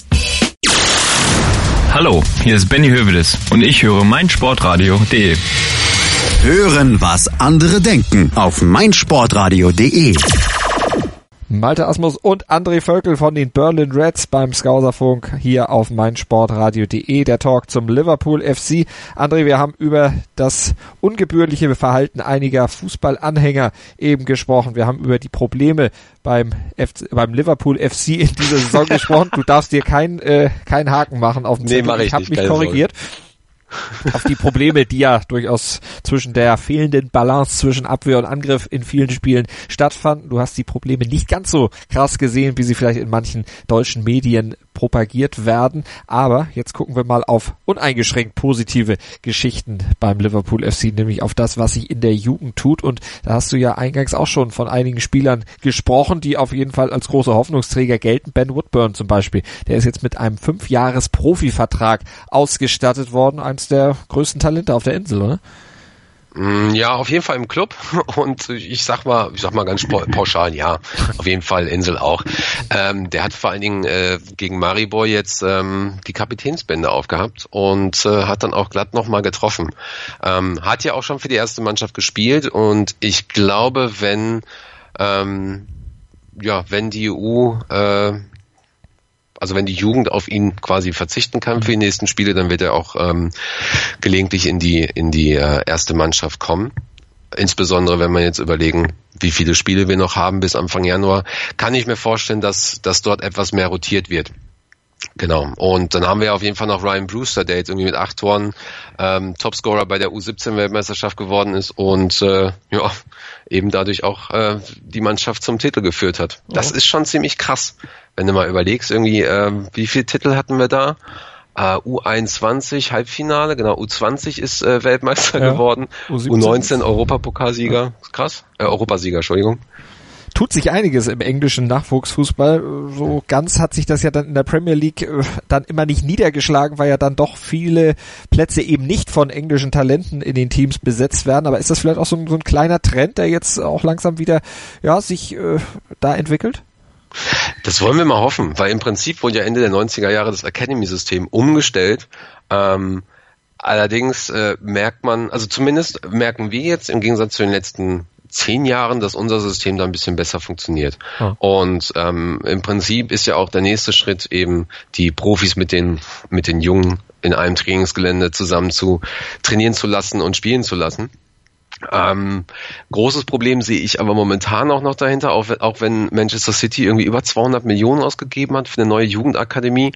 Hallo, 1.93 2.23
hier 2.43 2.55
ist 2.55 2.69
Benny 2.69 2.89
Hövedes 2.89 3.37
und 3.51 3.61
ich 3.61 3.83
höre 3.83 4.03
meinsportradio.de. 4.03 5.35
Hören, 6.43 7.01
was 7.01 7.27
andere 7.39 7.81
denken 7.81 8.31
auf 8.35 8.61
meinsportradio.de. 8.61 10.15
Malte 11.51 11.85
Asmus 11.85 12.15
und 12.15 12.49
André 12.49 12.79
Völkel 12.79 13.17
von 13.17 13.35
den 13.35 13.51
Berlin 13.51 13.91
Reds 13.91 14.25
beim 14.25 14.53
Skauserfunk 14.53 15.33
hier 15.37 15.69
auf 15.69 15.89
meinsportradio.de. 15.89 17.25
Der 17.25 17.39
Talk 17.39 17.69
zum 17.69 17.89
Liverpool 17.89 18.41
FC. 18.41 18.87
André, 19.17 19.45
wir 19.45 19.57
haben 19.57 19.73
über 19.77 20.13
das 20.37 20.75
ungebührliche 21.01 21.75
Verhalten 21.75 22.21
einiger 22.21 22.69
Fußballanhänger 22.69 23.73
eben 23.97 24.23
gesprochen. 24.23 24.75
Wir 24.75 24.87
haben 24.87 24.99
über 24.99 25.19
die 25.19 25.27
Probleme 25.27 25.91
beim, 26.23 26.51
FC, 26.77 27.09
beim 27.11 27.33
Liverpool 27.33 27.77
FC 27.77 28.07
in 28.09 28.29
dieser 28.33 28.57
Saison 28.57 28.85
gesprochen. 28.89 29.31
Du 29.33 29.43
darfst 29.43 29.73
dir 29.73 29.81
keinen 29.81 30.19
äh, 30.19 30.51
kein 30.63 30.89
Haken 30.89 31.19
machen 31.19 31.45
auf 31.45 31.57
dem 31.57 31.65
nee, 31.65 31.83
Zettel. 31.83 31.99
Ich, 31.99 32.07
ich 32.07 32.13
habe 32.13 32.25
mich 32.29 32.47
korrigiert. 32.47 32.93
Sorge 32.95 33.30
auf 34.13 34.23
die 34.23 34.35
Probleme, 34.35 34.85
die 34.85 34.99
ja 34.99 35.19
durchaus 35.27 35.79
zwischen 36.03 36.33
der 36.33 36.57
fehlenden 36.57 37.09
Balance 37.09 37.57
zwischen 37.57 37.85
Abwehr 37.85 38.17
und 38.17 38.25
Angriff 38.25 38.67
in 38.69 38.83
vielen 38.83 39.09
Spielen 39.09 39.47
stattfanden. 39.67 40.29
Du 40.29 40.39
hast 40.39 40.57
die 40.57 40.63
Probleme 40.63 41.05
nicht 41.05 41.27
ganz 41.27 41.51
so 41.51 41.69
krass 41.89 42.17
gesehen, 42.17 42.57
wie 42.57 42.63
sie 42.63 42.75
vielleicht 42.75 42.99
in 42.99 43.09
manchen 43.09 43.45
deutschen 43.67 44.03
Medien 44.03 44.55
propagiert 44.73 45.45
werden. 45.45 45.83
Aber 46.07 46.47
jetzt 46.53 46.73
gucken 46.73 46.95
wir 46.95 47.03
mal 47.03 47.23
auf 47.23 47.55
uneingeschränkt 47.65 48.35
positive 48.35 48.97
Geschichten 49.21 49.79
beim 49.99 50.19
Liverpool 50.19 50.69
FC, 50.69 50.93
nämlich 50.95 51.21
auf 51.21 51.33
das, 51.33 51.57
was 51.57 51.73
sich 51.73 51.89
in 51.89 52.01
der 52.01 52.15
Jugend 52.15 52.55
tut. 52.55 52.83
Und 52.83 52.99
da 53.23 53.33
hast 53.33 53.51
du 53.51 53.57
ja 53.57 53.77
eingangs 53.77 54.13
auch 54.13 54.27
schon 54.27 54.51
von 54.51 54.67
einigen 54.67 54.99
Spielern 54.99 55.45
gesprochen, 55.61 56.21
die 56.21 56.37
auf 56.37 56.53
jeden 56.53 56.71
Fall 56.71 56.91
als 56.91 57.07
große 57.07 57.33
Hoffnungsträger 57.33 57.99
gelten. 57.99 58.31
Ben 58.31 58.53
Woodburn 58.53 58.93
zum 58.93 59.07
Beispiel, 59.07 59.43
der 59.67 59.77
ist 59.77 59.85
jetzt 59.85 60.03
mit 60.03 60.17
einem 60.17 60.37
fünfjahres 60.37 61.09
Profivertrag 61.09 62.01
ausgestattet 62.27 63.11
worden, 63.11 63.39
eines 63.39 63.67
der 63.67 63.95
größten 64.09 64.39
Talente 64.39 64.73
auf 64.73 64.83
der 64.83 64.93
Insel, 64.93 65.21
oder? 65.21 65.39
Mm, 66.33 66.73
ja, 66.73 66.95
auf 66.95 67.09
jeden 67.09 67.23
Fall 67.23 67.35
im 67.35 67.47
Club 67.47 67.75
und 68.15 68.47
ich 68.49 68.83
sag 68.83 69.05
mal, 69.05 69.31
ich 69.33 69.41
sag 69.41 69.53
mal 69.53 69.65
ganz 69.65 69.85
pauschal, 69.87 70.55
ja, 70.55 70.79
auf 71.17 71.25
jeden 71.25 71.41
Fall 71.41 71.67
Insel 71.67 71.97
auch. 71.97 72.23
Ähm, 72.69 73.09
der 73.09 73.23
hat 73.23 73.33
vor 73.33 73.49
allen 73.49 73.61
Dingen 73.61 73.83
äh, 73.83 74.19
gegen 74.37 74.57
Maribor 74.57 75.05
jetzt 75.05 75.43
ähm, 75.43 75.99
die 76.07 76.13
Kapitänsbände 76.13 76.89
aufgehabt 76.89 77.47
und 77.49 78.05
äh, 78.05 78.23
hat 78.23 78.43
dann 78.43 78.53
auch 78.53 78.69
glatt 78.69 78.93
nochmal 78.93 79.21
getroffen. 79.21 79.71
Ähm, 80.23 80.59
hat 80.61 80.83
ja 80.83 80.93
auch 80.93 81.03
schon 81.03 81.19
für 81.19 81.27
die 81.27 81.35
erste 81.35 81.61
Mannschaft 81.61 81.93
gespielt 81.93 82.47
und 82.47 82.95
ich 83.01 83.27
glaube, 83.27 83.99
wenn 83.99 84.41
ähm, 84.99 85.67
ja, 86.41 86.63
wenn 86.69 86.89
die 86.89 87.09
EU 87.09 87.55
äh, 87.69 88.13
also 89.41 89.55
wenn 89.55 89.65
die 89.65 89.73
Jugend 89.73 90.11
auf 90.11 90.27
ihn 90.27 90.55
quasi 90.61 90.93
verzichten 90.93 91.39
kann 91.39 91.63
für 91.63 91.71
die 91.71 91.77
nächsten 91.77 92.05
Spiele, 92.05 92.35
dann 92.35 92.51
wird 92.51 92.61
er 92.61 92.73
auch 92.73 92.95
ähm, 92.95 93.31
gelegentlich 93.99 94.45
in 94.45 94.59
die 94.59 94.83
in 94.83 95.09
die 95.09 95.33
äh, 95.33 95.61
erste 95.65 95.95
Mannschaft 95.95 96.39
kommen. 96.39 96.71
Insbesondere 97.35 97.97
wenn 97.97 98.11
wir 98.11 98.21
jetzt 98.21 98.37
überlegen, 98.37 98.93
wie 99.19 99.31
viele 99.31 99.55
Spiele 99.55 99.87
wir 99.87 99.97
noch 99.97 100.15
haben 100.15 100.41
bis 100.41 100.55
Anfang 100.55 100.83
Januar, 100.83 101.23
kann 101.57 101.73
ich 101.73 101.87
mir 101.87 101.95
vorstellen, 101.95 102.41
dass, 102.41 102.81
dass 102.83 103.01
dort 103.01 103.23
etwas 103.23 103.51
mehr 103.51 103.67
rotiert 103.67 104.11
wird. 104.11 104.31
Genau. 105.15 105.51
Und 105.57 105.95
dann 105.95 106.05
haben 106.05 106.21
wir 106.21 106.33
auf 106.33 106.43
jeden 106.43 106.55
Fall 106.55 106.67
noch 106.67 106.83
Ryan 106.83 107.07
Brewster, 107.07 107.43
der 107.43 107.57
jetzt 107.57 107.69
irgendwie 107.69 107.85
mit 107.85 107.95
acht 107.95 108.17
Toren 108.17 108.53
ähm, 108.99 109.35
Topscorer 109.35 109.85
bei 109.85 109.97
der 109.97 110.09
U17-Weltmeisterschaft 110.09 111.17
geworden 111.17 111.55
ist 111.55 111.71
und 111.71 112.21
äh, 112.21 112.51
ja, 112.69 112.91
eben 113.49 113.71
dadurch 113.71 114.03
auch 114.03 114.29
äh, 114.29 114.59
die 114.81 115.01
Mannschaft 115.01 115.43
zum 115.43 115.57
Titel 115.57 115.81
geführt 115.81 116.19
hat. 116.19 116.43
Das 116.47 116.71
oh. 116.71 116.75
ist 116.75 116.85
schon 116.85 117.05
ziemlich 117.05 117.37
krass, 117.37 117.75
wenn 118.15 118.27
du 118.27 118.33
mal 118.33 118.49
überlegst, 118.49 118.91
irgendwie, 118.91 119.21
äh, 119.21 119.51
wie 119.73 119.87
viele 119.87 120.05
Titel 120.05 120.35
hatten 120.35 120.57
wir 120.59 120.67
da? 120.67 120.97
Uh, 121.53 121.99
U21 121.99 122.91
Halbfinale, 122.91 123.57
genau, 123.57 123.75
U20 123.75 124.39
ist 124.41 124.61
äh, 124.61 124.85
Weltmeister 124.85 125.41
ja. 125.41 125.51
geworden, 125.51 125.89
U17. 126.07 126.29
U19 126.29 126.81
Europapokalsieger, 126.81 127.91
krass, 128.13 128.45
äh, 128.57 128.63
Europasieger, 128.63 129.17
Entschuldigung 129.17 129.59
tut 130.33 130.53
sich 130.53 130.71
einiges 130.71 131.07
im 131.07 131.21
englischen 131.21 131.67
Nachwuchsfußball. 131.67 132.63
So 132.97 133.23
ganz 133.27 133.59
hat 133.59 133.73
sich 133.73 133.85
das 133.85 134.01
ja 134.03 134.11
dann 134.11 134.27
in 134.27 134.33
der 134.33 134.43
Premier 134.43 134.73
League 134.73 135.01
äh, 135.01 135.23
dann 135.47 135.63
immer 135.65 135.85
nicht 135.85 136.03
niedergeschlagen, 136.03 136.77
weil 136.77 136.89
ja 136.89 136.97
dann 136.97 137.15
doch 137.15 137.37
viele 137.37 137.95
Plätze 138.29 138.61
eben 138.61 138.85
nicht 138.85 139.09
von 139.09 139.29
englischen 139.29 139.71
Talenten 139.71 140.21
in 140.21 140.35
den 140.35 140.49
Teams 140.49 140.79
besetzt 140.79 141.25
werden. 141.25 141.47
Aber 141.47 141.59
ist 141.59 141.69
das 141.69 141.79
vielleicht 141.79 141.99
auch 141.99 142.05
so 142.05 142.15
ein, 142.15 142.27
so 142.27 142.35
ein 142.35 142.43
kleiner 142.43 142.81
Trend, 142.81 143.17
der 143.17 143.29
jetzt 143.29 143.59
auch 143.59 143.83
langsam 143.83 144.17
wieder 144.17 144.41
ja 144.81 145.01
sich 145.01 145.35
äh, 145.35 145.59
da 145.99 146.15
entwickelt? 146.15 146.63
Das 147.63 147.81
wollen 147.81 147.97
wir 147.97 148.05
mal 148.05 148.19
hoffen, 148.19 148.57
weil 148.57 148.71
im 148.71 148.79
Prinzip 148.79 149.23
wurde 149.23 149.39
ja 149.39 149.43
Ende 149.43 149.59
der 149.59 149.69
90er 149.69 150.09
Jahre 150.09 150.31
das 150.31 150.43
Academy-System 150.43 151.27
umgestellt. 151.27 152.07
Ähm, 152.49 153.03
allerdings 153.57 154.29
äh, 154.29 154.57
merkt 154.61 155.03
man, 155.03 155.29
also 155.29 155.45
zumindest 155.45 156.09
merken 156.09 156.51
wir 156.51 156.61
jetzt 156.61 156.89
im 156.89 157.01
Gegensatz 157.01 157.35
zu 157.35 157.43
den 157.43 157.51
letzten 157.51 158.07
zehn 158.31 158.65
Jahren, 158.65 158.99
dass 158.99 159.13
unser 159.13 159.39
System 159.39 159.77
da 159.77 159.83
ein 159.83 159.91
bisschen 159.91 160.15
besser 160.15 160.39
funktioniert. 160.39 160.97
Oh. 161.19 161.35
Und 161.61 161.91
ähm, 161.95 162.39
im 162.45 162.61
Prinzip 162.61 163.11
ist 163.11 163.27
ja 163.27 163.35
auch 163.35 163.49
der 163.49 163.61
nächste 163.61 163.93
Schritt 163.93 164.27
eben 164.31 164.67
die 164.95 165.11
Profis 165.11 165.55
mit 165.55 165.71
den 165.71 165.99
mit 166.29 166.47
den 166.47 166.61
Jungen 166.61 166.99
in 167.21 167.33
einem 167.33 167.55
Trainingsgelände 167.55 168.31
zusammen 168.31 168.71
zu 168.71 169.01
trainieren 169.43 169.73
zu 169.73 169.85
lassen 169.85 170.21
und 170.21 170.35
spielen 170.35 170.63
zu 170.63 170.75
lassen. 170.75 171.09
Ähm, 171.91 172.45
großes 172.91 173.25
Problem 173.25 173.61
sehe 173.61 173.79
ich 173.79 173.99
aber 173.99 174.13
momentan 174.13 174.71
auch 174.71 174.81
noch 174.81 174.95
dahinter, 174.95 175.31
auch, 175.31 175.49
auch 175.59 175.81
wenn 175.81 176.09
Manchester 176.11 176.53
City 176.53 176.85
irgendwie 176.85 177.05
über 177.05 177.23
200 177.23 177.65
Millionen 177.65 178.01
ausgegeben 178.01 178.55
hat 178.57 178.67
für 178.67 178.81
eine 178.81 178.89
neue 178.89 179.05
Jugendakademie. 179.05 179.93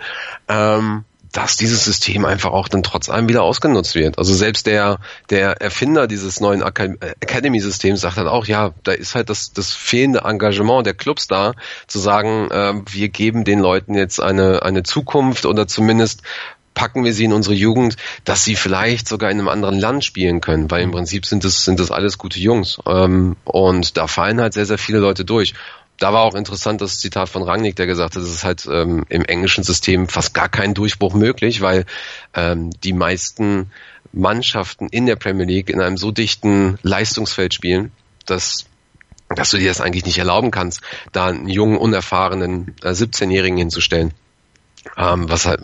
Ähm, 0.47 1.05
dass 1.35 1.57
dieses 1.57 1.83
System 1.83 2.23
einfach 2.23 2.51
auch 2.51 2.69
dann 2.69 2.81
trotz 2.81 3.09
allem 3.09 3.27
wieder 3.27 3.43
ausgenutzt 3.43 3.93
wird. 3.93 4.17
Also 4.17 4.33
selbst 4.33 4.67
der, 4.67 4.99
der 5.29 5.61
Erfinder 5.61 6.07
dieses 6.07 6.39
neuen 6.39 6.61
äh, 6.61 6.95
Academy-Systems 7.19 7.99
sagt 7.99 8.17
dann 8.17 8.29
auch, 8.29 8.45
ja, 8.45 8.71
da 8.83 8.93
ist 8.93 9.15
halt 9.15 9.29
das, 9.29 9.51
das 9.51 9.73
fehlende 9.73 10.21
Engagement 10.23 10.85
der 10.85 10.93
Clubs 10.93 11.27
da, 11.27 11.51
zu 11.87 11.99
sagen, 11.99 12.49
äh, 12.51 12.73
wir 12.89 13.09
geben 13.09 13.43
den 13.43 13.59
Leuten 13.59 13.95
jetzt 13.95 14.21
eine, 14.21 14.63
eine 14.63 14.83
Zukunft 14.83 15.45
oder 15.45 15.67
zumindest 15.67 16.21
packen 16.75 17.03
wir 17.03 17.13
sie 17.13 17.25
in 17.25 17.33
unsere 17.33 17.55
Jugend, 17.55 17.95
dass 18.23 18.43
sie 18.43 18.55
vielleicht 18.55 19.07
sogar 19.07 19.31
in 19.31 19.39
einem 19.39 19.47
anderen 19.47 19.79
Land 19.79 20.05
spielen 20.05 20.41
können, 20.41 20.69
weil 20.69 20.83
im 20.83 20.91
Prinzip 20.91 21.25
sind 21.25 21.43
das, 21.43 21.65
sind 21.65 21.79
das 21.79 21.89
alles 21.89 22.19
gute 22.19 22.39
Jungs. 22.39 22.77
Ähm, 22.85 23.35
und 23.43 23.97
da 23.97 24.05
fallen 24.07 24.39
halt 24.39 24.53
sehr, 24.53 24.67
sehr 24.67 24.77
viele 24.77 24.99
Leute 24.99 25.25
durch 25.25 25.55
da 25.97 26.11
war 26.13 26.23
auch 26.23 26.35
interessant 26.35 26.81
das 26.81 26.99
Zitat 26.99 27.29
von 27.29 27.43
Rangnick, 27.43 27.75
der 27.75 27.87
gesagt 27.87 28.15
hat, 28.15 28.21
es 28.21 28.29
ist 28.29 28.43
halt 28.43 28.67
ähm, 28.69 29.05
im 29.09 29.23
englischen 29.23 29.63
System 29.63 30.07
fast 30.07 30.33
gar 30.33 30.49
kein 30.49 30.73
Durchbruch 30.73 31.13
möglich, 31.13 31.61
weil 31.61 31.85
ähm, 32.33 32.71
die 32.83 32.93
meisten 32.93 33.71
Mannschaften 34.11 34.87
in 34.89 35.05
der 35.05 35.15
Premier 35.15 35.45
League 35.45 35.69
in 35.69 35.81
einem 35.81 35.97
so 35.97 36.11
dichten 36.11 36.77
Leistungsfeld 36.83 37.53
spielen, 37.53 37.91
dass 38.25 38.65
dass 39.29 39.49
du 39.49 39.57
dir 39.57 39.69
das 39.69 39.81
eigentlich 39.81 40.05
nicht 40.05 40.19
erlauben 40.19 40.51
kannst, 40.51 40.81
da 41.11 41.27
einen 41.27 41.49
jungen, 41.49 41.77
unerfahrenen 41.77 42.75
äh, 42.83 42.89
17-Jährigen 42.89 43.57
hinzustellen. 43.57 44.13
Ähm, 44.97 45.27
was 45.27 45.47
halt 45.47 45.61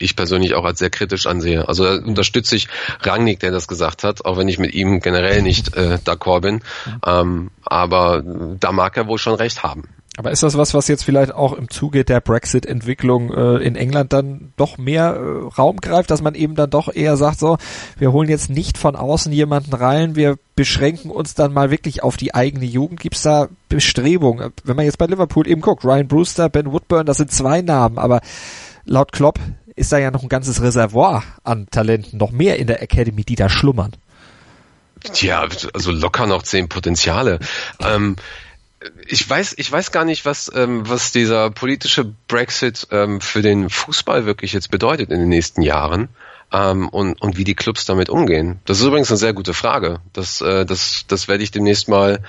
ich 0.00 0.16
persönlich 0.16 0.54
auch 0.54 0.64
als 0.64 0.78
sehr 0.78 0.90
kritisch 0.90 1.26
ansehe. 1.26 1.68
Also 1.68 1.84
da 1.84 2.04
unterstütze 2.04 2.56
ich 2.56 2.68
Rangnick, 3.00 3.40
der 3.40 3.50
das 3.50 3.68
gesagt 3.68 4.04
hat, 4.04 4.24
auch 4.24 4.38
wenn 4.38 4.48
ich 4.48 4.58
mit 4.58 4.74
ihm 4.74 5.00
generell 5.00 5.42
nicht 5.42 5.76
äh, 5.76 5.98
d'accord 6.04 6.40
bin. 6.40 6.60
Ähm, 7.06 7.50
aber 7.64 8.22
da 8.58 8.72
mag 8.72 8.96
er 8.96 9.06
wohl 9.06 9.18
schon 9.18 9.34
recht 9.34 9.62
haben. 9.62 9.84
Aber 10.18 10.30
ist 10.30 10.42
das 10.42 10.58
was, 10.58 10.74
was 10.74 10.88
jetzt 10.88 11.04
vielleicht 11.04 11.32
auch 11.32 11.54
im 11.54 11.70
Zuge 11.70 12.04
der 12.04 12.20
Brexit-Entwicklung 12.20 13.32
äh, 13.32 13.56
in 13.64 13.76
England 13.76 14.12
dann 14.12 14.52
doch 14.56 14.76
mehr 14.76 15.14
äh, 15.16 15.54
Raum 15.56 15.78
greift, 15.78 16.10
dass 16.10 16.20
man 16.20 16.34
eben 16.34 16.54
dann 16.54 16.68
doch 16.68 16.94
eher 16.94 17.16
sagt, 17.16 17.38
so, 17.38 17.56
wir 17.98 18.12
holen 18.12 18.28
jetzt 18.28 18.50
nicht 18.50 18.76
von 18.76 18.94
außen 18.94 19.32
jemanden 19.32 19.72
rein, 19.72 20.14
wir 20.14 20.36
beschränken 20.54 21.10
uns 21.10 21.32
dann 21.32 21.54
mal 21.54 21.70
wirklich 21.70 22.02
auf 22.02 22.18
die 22.18 22.34
eigene 22.34 22.66
Jugend. 22.66 23.00
Gibt 23.00 23.16
es 23.16 23.22
da 23.22 23.48
Bestrebungen? 23.70 24.52
Wenn 24.64 24.76
man 24.76 24.84
jetzt 24.84 24.98
bei 24.98 25.06
Liverpool 25.06 25.48
eben 25.48 25.62
guckt, 25.62 25.82
Ryan 25.82 26.08
Brewster, 26.08 26.50
Ben 26.50 26.72
Woodburn, 26.72 27.06
das 27.06 27.16
sind 27.16 27.32
zwei 27.32 27.62
Namen, 27.62 27.96
aber 27.96 28.20
laut 28.84 29.12
Klopp 29.12 29.38
ist 29.76 29.92
da 29.92 29.98
ja 29.98 30.10
noch 30.10 30.22
ein 30.22 30.28
ganzes 30.28 30.62
Reservoir 30.62 31.22
an 31.44 31.66
Talenten, 31.70 32.18
noch 32.18 32.30
mehr 32.30 32.58
in 32.58 32.66
der 32.66 32.82
Academy, 32.82 33.24
die 33.24 33.36
da 33.36 33.48
schlummern. 33.48 33.92
Tja, 35.02 35.48
also 35.74 35.90
locker 35.90 36.26
noch 36.26 36.42
zehn 36.42 36.68
Potenziale. 36.68 37.40
Ähm, 37.80 38.16
ich 39.06 39.28
weiß, 39.28 39.54
ich 39.58 39.70
weiß 39.70 39.92
gar 39.92 40.04
nicht, 40.04 40.24
was, 40.24 40.50
ähm, 40.54 40.88
was 40.88 41.12
dieser 41.12 41.50
politische 41.50 42.04
Brexit 42.28 42.86
ähm, 42.90 43.20
für 43.20 43.42
den 43.42 43.70
Fußball 43.70 44.26
wirklich 44.26 44.52
jetzt 44.52 44.70
bedeutet 44.70 45.10
in 45.10 45.18
den 45.18 45.28
nächsten 45.28 45.62
Jahren 45.62 46.08
ähm, 46.52 46.88
und, 46.88 47.20
und 47.20 47.36
wie 47.36 47.44
die 47.44 47.54
Clubs 47.54 47.84
damit 47.84 48.08
umgehen. 48.10 48.60
Das 48.64 48.80
ist 48.80 48.86
übrigens 48.86 49.10
eine 49.10 49.18
sehr 49.18 49.32
gute 49.32 49.54
Frage. 49.54 50.00
Das, 50.12 50.40
äh, 50.40 50.64
das, 50.64 51.04
das 51.08 51.28
werde 51.28 51.42
ich 51.42 51.50
demnächst 51.50 51.88
mal 51.88 52.20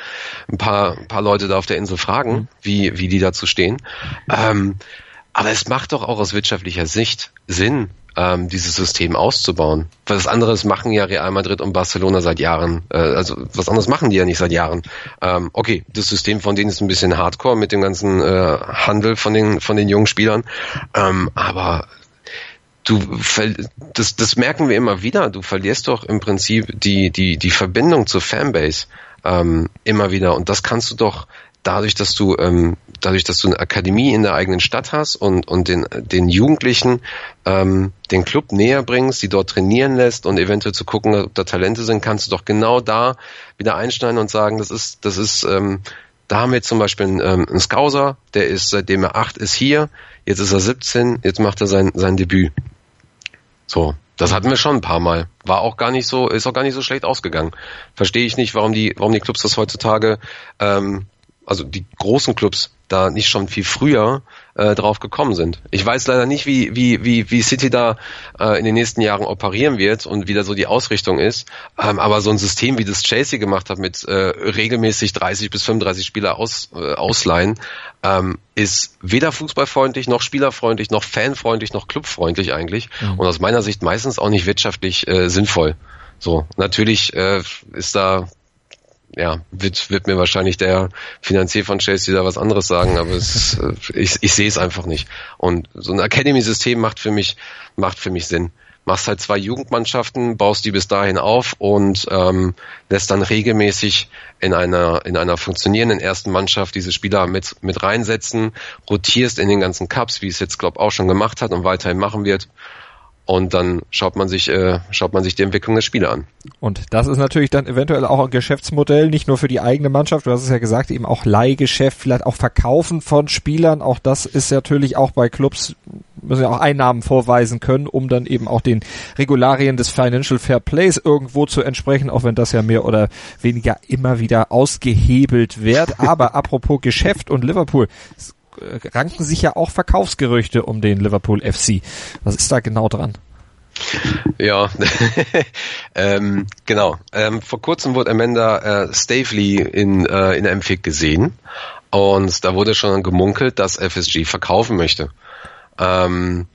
ein 0.51 0.57
paar, 0.57 0.97
ein 0.97 1.07
paar 1.07 1.21
Leute 1.21 1.47
da 1.47 1.57
auf 1.57 1.65
der 1.65 1.77
Insel 1.77 1.97
fragen, 1.97 2.33
mhm. 2.33 2.47
wie, 2.61 2.97
wie 2.97 3.07
die 3.07 3.19
dazu 3.19 3.45
stehen. 3.45 3.77
Ähm, 4.29 4.75
aber 5.33 5.49
es 5.49 5.67
macht 5.67 5.91
doch 5.91 6.03
auch 6.03 6.19
aus 6.19 6.33
wirtschaftlicher 6.33 6.85
Sicht 6.85 7.31
Sinn, 7.47 7.89
ähm, 8.15 8.47
dieses 8.47 8.75
System 8.75 9.15
auszubauen. 9.15 9.87
Was 10.05 10.27
anderes 10.27 10.63
machen 10.63 10.91
ja 10.91 11.05
Real 11.05 11.31
Madrid 11.31 11.61
und 11.61 11.73
Barcelona 11.73 12.21
seit 12.21 12.39
Jahren. 12.39 12.83
Äh, 12.89 12.97
also 12.97 13.35
was 13.53 13.67
anderes 13.67 13.87
machen 13.87 14.11
die 14.11 14.17
ja 14.17 14.25
nicht 14.25 14.37
seit 14.37 14.51
Jahren. 14.51 14.83
Ähm, 15.21 15.49
okay, 15.53 15.83
das 15.91 16.09
System 16.09 16.39
von 16.39 16.55
denen 16.55 16.69
ist 16.69 16.81
ein 16.81 16.87
bisschen 16.87 17.17
Hardcore 17.17 17.57
mit 17.57 17.71
dem 17.71 17.81
ganzen 17.81 18.21
äh, 18.21 18.57
Handel 18.61 19.15
von 19.15 19.33
den 19.33 19.59
von 19.59 19.75
den 19.75 19.89
jungen 19.89 20.07
Spielern, 20.07 20.43
ähm, 20.93 21.29
aber 21.33 21.87
du 22.83 22.99
das, 23.93 24.15
das 24.15 24.35
merken 24.35 24.69
wir 24.69 24.77
immer 24.77 25.01
wieder. 25.01 25.29
Du 25.29 25.41
verlierst 25.41 25.87
doch 25.87 26.03
im 26.03 26.19
Prinzip 26.19 26.67
die 26.79 27.09
die 27.09 27.37
die 27.37 27.51
Verbindung 27.51 28.05
zur 28.05 28.21
Fanbase 28.21 28.85
ähm, 29.23 29.69
immer 29.83 30.11
wieder 30.11 30.35
und 30.35 30.49
das 30.49 30.61
kannst 30.61 30.91
du 30.91 30.95
doch 30.95 31.27
dadurch, 31.63 31.95
dass 31.95 32.13
du 32.13 32.35
ähm, 32.37 32.77
dadurch, 33.01 33.23
dass 33.23 33.37
du 33.37 33.47
eine 33.47 33.59
Akademie 33.59 34.13
in 34.13 34.23
der 34.23 34.33
eigenen 34.33 34.59
Stadt 34.59 34.91
hast 34.91 35.15
und 35.15 35.47
und 35.47 35.67
den 35.67 35.85
den 35.91 36.29
Jugendlichen 36.29 37.01
ähm, 37.45 37.93
den 38.11 38.25
Club 38.25 38.51
näher 38.51 38.83
bringst, 38.83 39.21
die 39.23 39.29
dort 39.29 39.49
trainieren 39.49 39.95
lässt 39.95 40.25
und 40.25 40.37
eventuell 40.37 40.73
zu 40.73 40.85
gucken, 40.85 41.15
ob 41.15 41.33
da 41.33 41.43
Talente 41.43 41.83
sind, 41.83 42.01
kannst 42.01 42.27
du 42.27 42.31
doch 42.31 42.45
genau 42.45 42.81
da 42.81 43.15
wieder 43.57 43.75
einschneiden 43.75 44.17
und 44.17 44.29
sagen, 44.29 44.57
das 44.57 44.71
ist 44.71 45.05
das 45.05 45.17
ist 45.17 45.43
ähm, 45.43 45.81
da 46.27 46.41
haben 46.41 46.53
wir 46.53 46.61
zum 46.61 46.79
Beispiel 46.79 47.05
einen, 47.05 47.21
ähm, 47.21 47.45
einen 47.49 47.59
Scouser, 47.59 48.17
der 48.33 48.47
ist 48.47 48.69
seitdem 48.69 49.03
er 49.03 49.15
acht 49.15 49.37
ist 49.37 49.53
hier, 49.53 49.89
jetzt 50.25 50.39
ist 50.39 50.53
er 50.53 50.59
17, 50.59 51.19
jetzt 51.23 51.39
macht 51.39 51.61
er 51.61 51.67
sein 51.67 51.91
sein 51.93 52.17
Debüt. 52.17 52.53
So, 53.65 53.95
das 54.17 54.33
hatten 54.33 54.49
wir 54.49 54.57
schon 54.57 54.77
ein 54.77 54.81
paar 54.81 54.99
Mal. 54.99 55.27
War 55.45 55.61
auch 55.61 55.77
gar 55.77 55.91
nicht 55.91 56.07
so, 56.07 56.27
ist 56.27 56.45
auch 56.45 56.53
gar 56.53 56.63
nicht 56.63 56.75
so 56.75 56.81
schlecht 56.81 57.05
ausgegangen. 57.05 57.51
Verstehe 57.95 58.25
ich 58.25 58.37
nicht, 58.37 58.53
warum 58.53 58.73
die, 58.73 58.93
warum 58.97 59.11
die 59.11 59.19
Clubs 59.19 59.41
das 59.41 59.57
heutzutage 59.57 60.19
ähm, 60.59 61.07
also 61.45 61.63
die 61.63 61.85
großen 61.97 62.35
Clubs 62.35 62.71
da 62.87 63.09
nicht 63.09 63.27
schon 63.27 63.47
viel 63.47 63.63
früher 63.63 64.21
äh, 64.55 64.75
drauf 64.75 64.99
gekommen 64.99 65.33
sind. 65.33 65.61
Ich 65.71 65.83
weiß 65.83 66.05
leider 66.07 66.25
nicht, 66.25 66.45
wie, 66.45 66.75
wie, 66.75 67.03
wie, 67.03 67.31
wie 67.31 67.41
City 67.41 67.69
da 67.69 67.97
äh, 68.39 68.59
in 68.59 68.65
den 68.65 68.75
nächsten 68.75 69.01
Jahren 69.01 69.25
operieren 69.25 69.77
wird 69.77 70.05
und 70.05 70.27
wie 70.27 70.33
da 70.33 70.43
so 70.43 70.53
die 70.53 70.67
Ausrichtung 70.67 71.17
ist. 71.17 71.47
Ähm, 71.81 71.99
aber 71.99 72.21
so 72.21 72.29
ein 72.29 72.37
System, 72.37 72.77
wie 72.77 72.85
das 72.85 73.01
Chelsea 73.01 73.39
gemacht 73.39 73.69
hat, 73.69 73.79
mit 73.79 74.03
äh, 74.03 74.13
regelmäßig 74.13 75.13
30 75.13 75.49
bis 75.49 75.63
35 75.63 76.05
Spieler 76.05 76.37
aus, 76.37 76.69
äh, 76.75 76.93
ausleihen, 76.93 77.59
ähm, 78.03 78.37
ist 78.53 78.97
weder 79.01 79.31
fußballfreundlich, 79.31 80.07
noch 80.07 80.21
spielerfreundlich, 80.21 80.91
noch 80.91 81.03
fanfreundlich, 81.03 81.73
noch 81.73 81.87
clubfreundlich 81.87 82.53
eigentlich. 82.53 82.89
Mhm. 83.01 83.19
Und 83.19 83.27
aus 83.27 83.39
meiner 83.39 83.63
Sicht 83.63 83.81
meistens 83.81 84.19
auch 84.19 84.29
nicht 84.29 84.45
wirtschaftlich 84.45 85.07
äh, 85.07 85.29
sinnvoll. 85.29 85.75
So, 86.19 86.45
natürlich 86.57 87.13
äh, 87.15 87.41
ist 87.73 87.95
da 87.95 88.27
ja, 89.15 89.41
wird, 89.51 89.89
wird 89.89 90.07
mir 90.07 90.17
wahrscheinlich 90.17 90.57
der 90.57 90.89
Finanzier 91.21 91.65
von 91.65 91.79
Chelsea 91.79 92.15
da 92.15 92.25
was 92.25 92.37
anderes 92.37 92.67
sagen, 92.67 92.97
aber 92.97 93.11
es, 93.11 93.59
äh, 93.59 93.73
ich, 93.93 94.17
ich 94.21 94.33
sehe 94.33 94.47
es 94.47 94.57
einfach 94.57 94.85
nicht. 94.85 95.07
Und 95.37 95.69
so 95.73 95.93
ein 95.93 95.99
Academy-System 95.99 96.79
macht 96.79 96.99
für 96.99 97.11
mich, 97.11 97.37
macht 97.75 97.99
für 97.99 98.09
mich 98.09 98.27
Sinn. 98.27 98.51
Machst 98.85 99.07
halt 99.07 99.21
zwei 99.21 99.37
Jugendmannschaften, 99.37 100.35
baust 100.35 100.65
die 100.65 100.71
bis 100.71 100.89
dahin 100.89 101.17
auf 101.17 101.55
und 101.57 102.05
ähm, 102.11 102.53
lässt 102.89 103.11
dann 103.11 103.21
regelmäßig 103.21 104.09
in 104.41 104.53
einer 104.53 105.05
in 105.05 105.15
einer 105.15 105.37
funktionierenden 105.37 106.01
ersten 106.01 106.31
Mannschaft 106.31 106.75
diese 106.75 106.91
Spieler 106.91 107.25
mit 107.27 107.55
mit 107.61 107.81
reinsetzen, 107.81 108.51
rotierst 108.89 109.39
in 109.39 109.47
den 109.47 109.61
ganzen 109.61 109.87
Cups, 109.87 110.21
wie 110.21 110.27
es 110.27 110.39
jetzt 110.39 110.59
glaube 110.59 110.81
auch 110.81 110.91
schon 110.91 111.07
gemacht 111.07 111.41
hat 111.41 111.53
und 111.53 111.63
weiterhin 111.63 111.97
machen 111.97 112.25
wird 112.25 112.49
und 113.25 113.53
dann 113.53 113.81
schaut 113.89 114.15
man 114.15 114.27
sich 114.27 114.49
äh, 114.49 114.79
schaut 114.91 115.13
man 115.13 115.23
sich 115.23 115.35
die 115.35 115.43
Entwicklung 115.43 115.75
der 115.75 115.81
Spiele 115.81 116.09
an. 116.09 116.25
Und 116.59 116.81
das 116.91 117.07
ist 117.07 117.17
natürlich 117.17 117.49
dann 117.49 117.67
eventuell 117.67 118.05
auch 118.05 118.25
ein 118.25 118.29
Geschäftsmodell, 118.29 119.09
nicht 119.09 119.27
nur 119.27 119.37
für 119.37 119.47
die 119.47 119.61
eigene 119.61 119.89
Mannschaft, 119.89 120.25
du 120.25 120.31
hast 120.31 120.43
es 120.43 120.49
ja 120.49 120.57
gesagt, 120.57 120.91
eben 120.91 121.05
auch 121.05 121.25
Leihgeschäft, 121.25 121.97
vielleicht 121.97 122.25
auch 122.25 122.35
Verkaufen 122.35 123.01
von 123.01 123.27
Spielern, 123.27 123.81
auch 123.81 123.99
das 123.99 124.25
ist 124.25 124.51
natürlich 124.51 124.97
auch 124.97 125.11
bei 125.11 125.29
Clubs 125.29 125.75
müssen 126.23 126.43
ja 126.43 126.49
auch 126.49 126.59
Einnahmen 126.59 127.01
vorweisen 127.01 127.59
können, 127.59 127.87
um 127.87 128.07
dann 128.07 128.25
eben 128.25 128.47
auch 128.47 128.61
den 128.61 128.81
Regularien 129.17 129.77
des 129.77 129.89
Financial 129.89 130.39
Fair 130.39 130.59
Plays 130.59 131.01
irgendwo 131.03 131.45
zu 131.45 131.61
entsprechen, 131.61 132.09
auch 132.09 132.23
wenn 132.23 132.35
das 132.35 132.51
ja 132.51 132.61
mehr 132.61 132.85
oder 132.85 133.09
weniger 133.41 133.77
immer 133.87 134.19
wieder 134.19 134.51
ausgehebelt 134.51 135.63
wird. 135.63 135.99
Aber 136.03 136.35
apropos 136.35 136.81
Geschäft 136.81 137.29
und 137.29 137.43
Liverpool, 137.43 137.87
ranken 138.93 139.23
sich 139.23 139.41
ja 139.41 139.55
auch 139.55 139.71
Verkaufsgerüchte 139.71 140.63
um 140.63 140.81
den 140.81 140.99
Liverpool 140.99 141.41
FC. 141.41 141.81
Was 142.23 142.35
ist 142.35 142.51
da 142.51 142.59
genau 142.59 142.89
dran? 142.89 143.13
Ja, 144.37 144.69
ähm, 145.95 146.47
genau. 146.65 146.97
Ähm, 147.11 147.41
vor 147.41 147.61
kurzem 147.61 147.95
wurde 147.95 148.11
Amanda 148.11 148.83
äh, 148.83 148.93
Stavely 148.93 149.57
in, 149.57 150.05
äh, 150.05 150.33
in 150.33 150.43
der 150.43 150.55
MFIG 150.55 150.83
gesehen 150.83 151.33
und 151.89 152.43
da 152.43 152.55
wurde 152.55 152.75
schon 152.75 153.03
gemunkelt, 153.03 153.59
dass 153.59 153.77
FSG 153.77 154.25
verkaufen 154.25 154.77
möchte. 154.77 155.09
Ähm, 155.79 156.47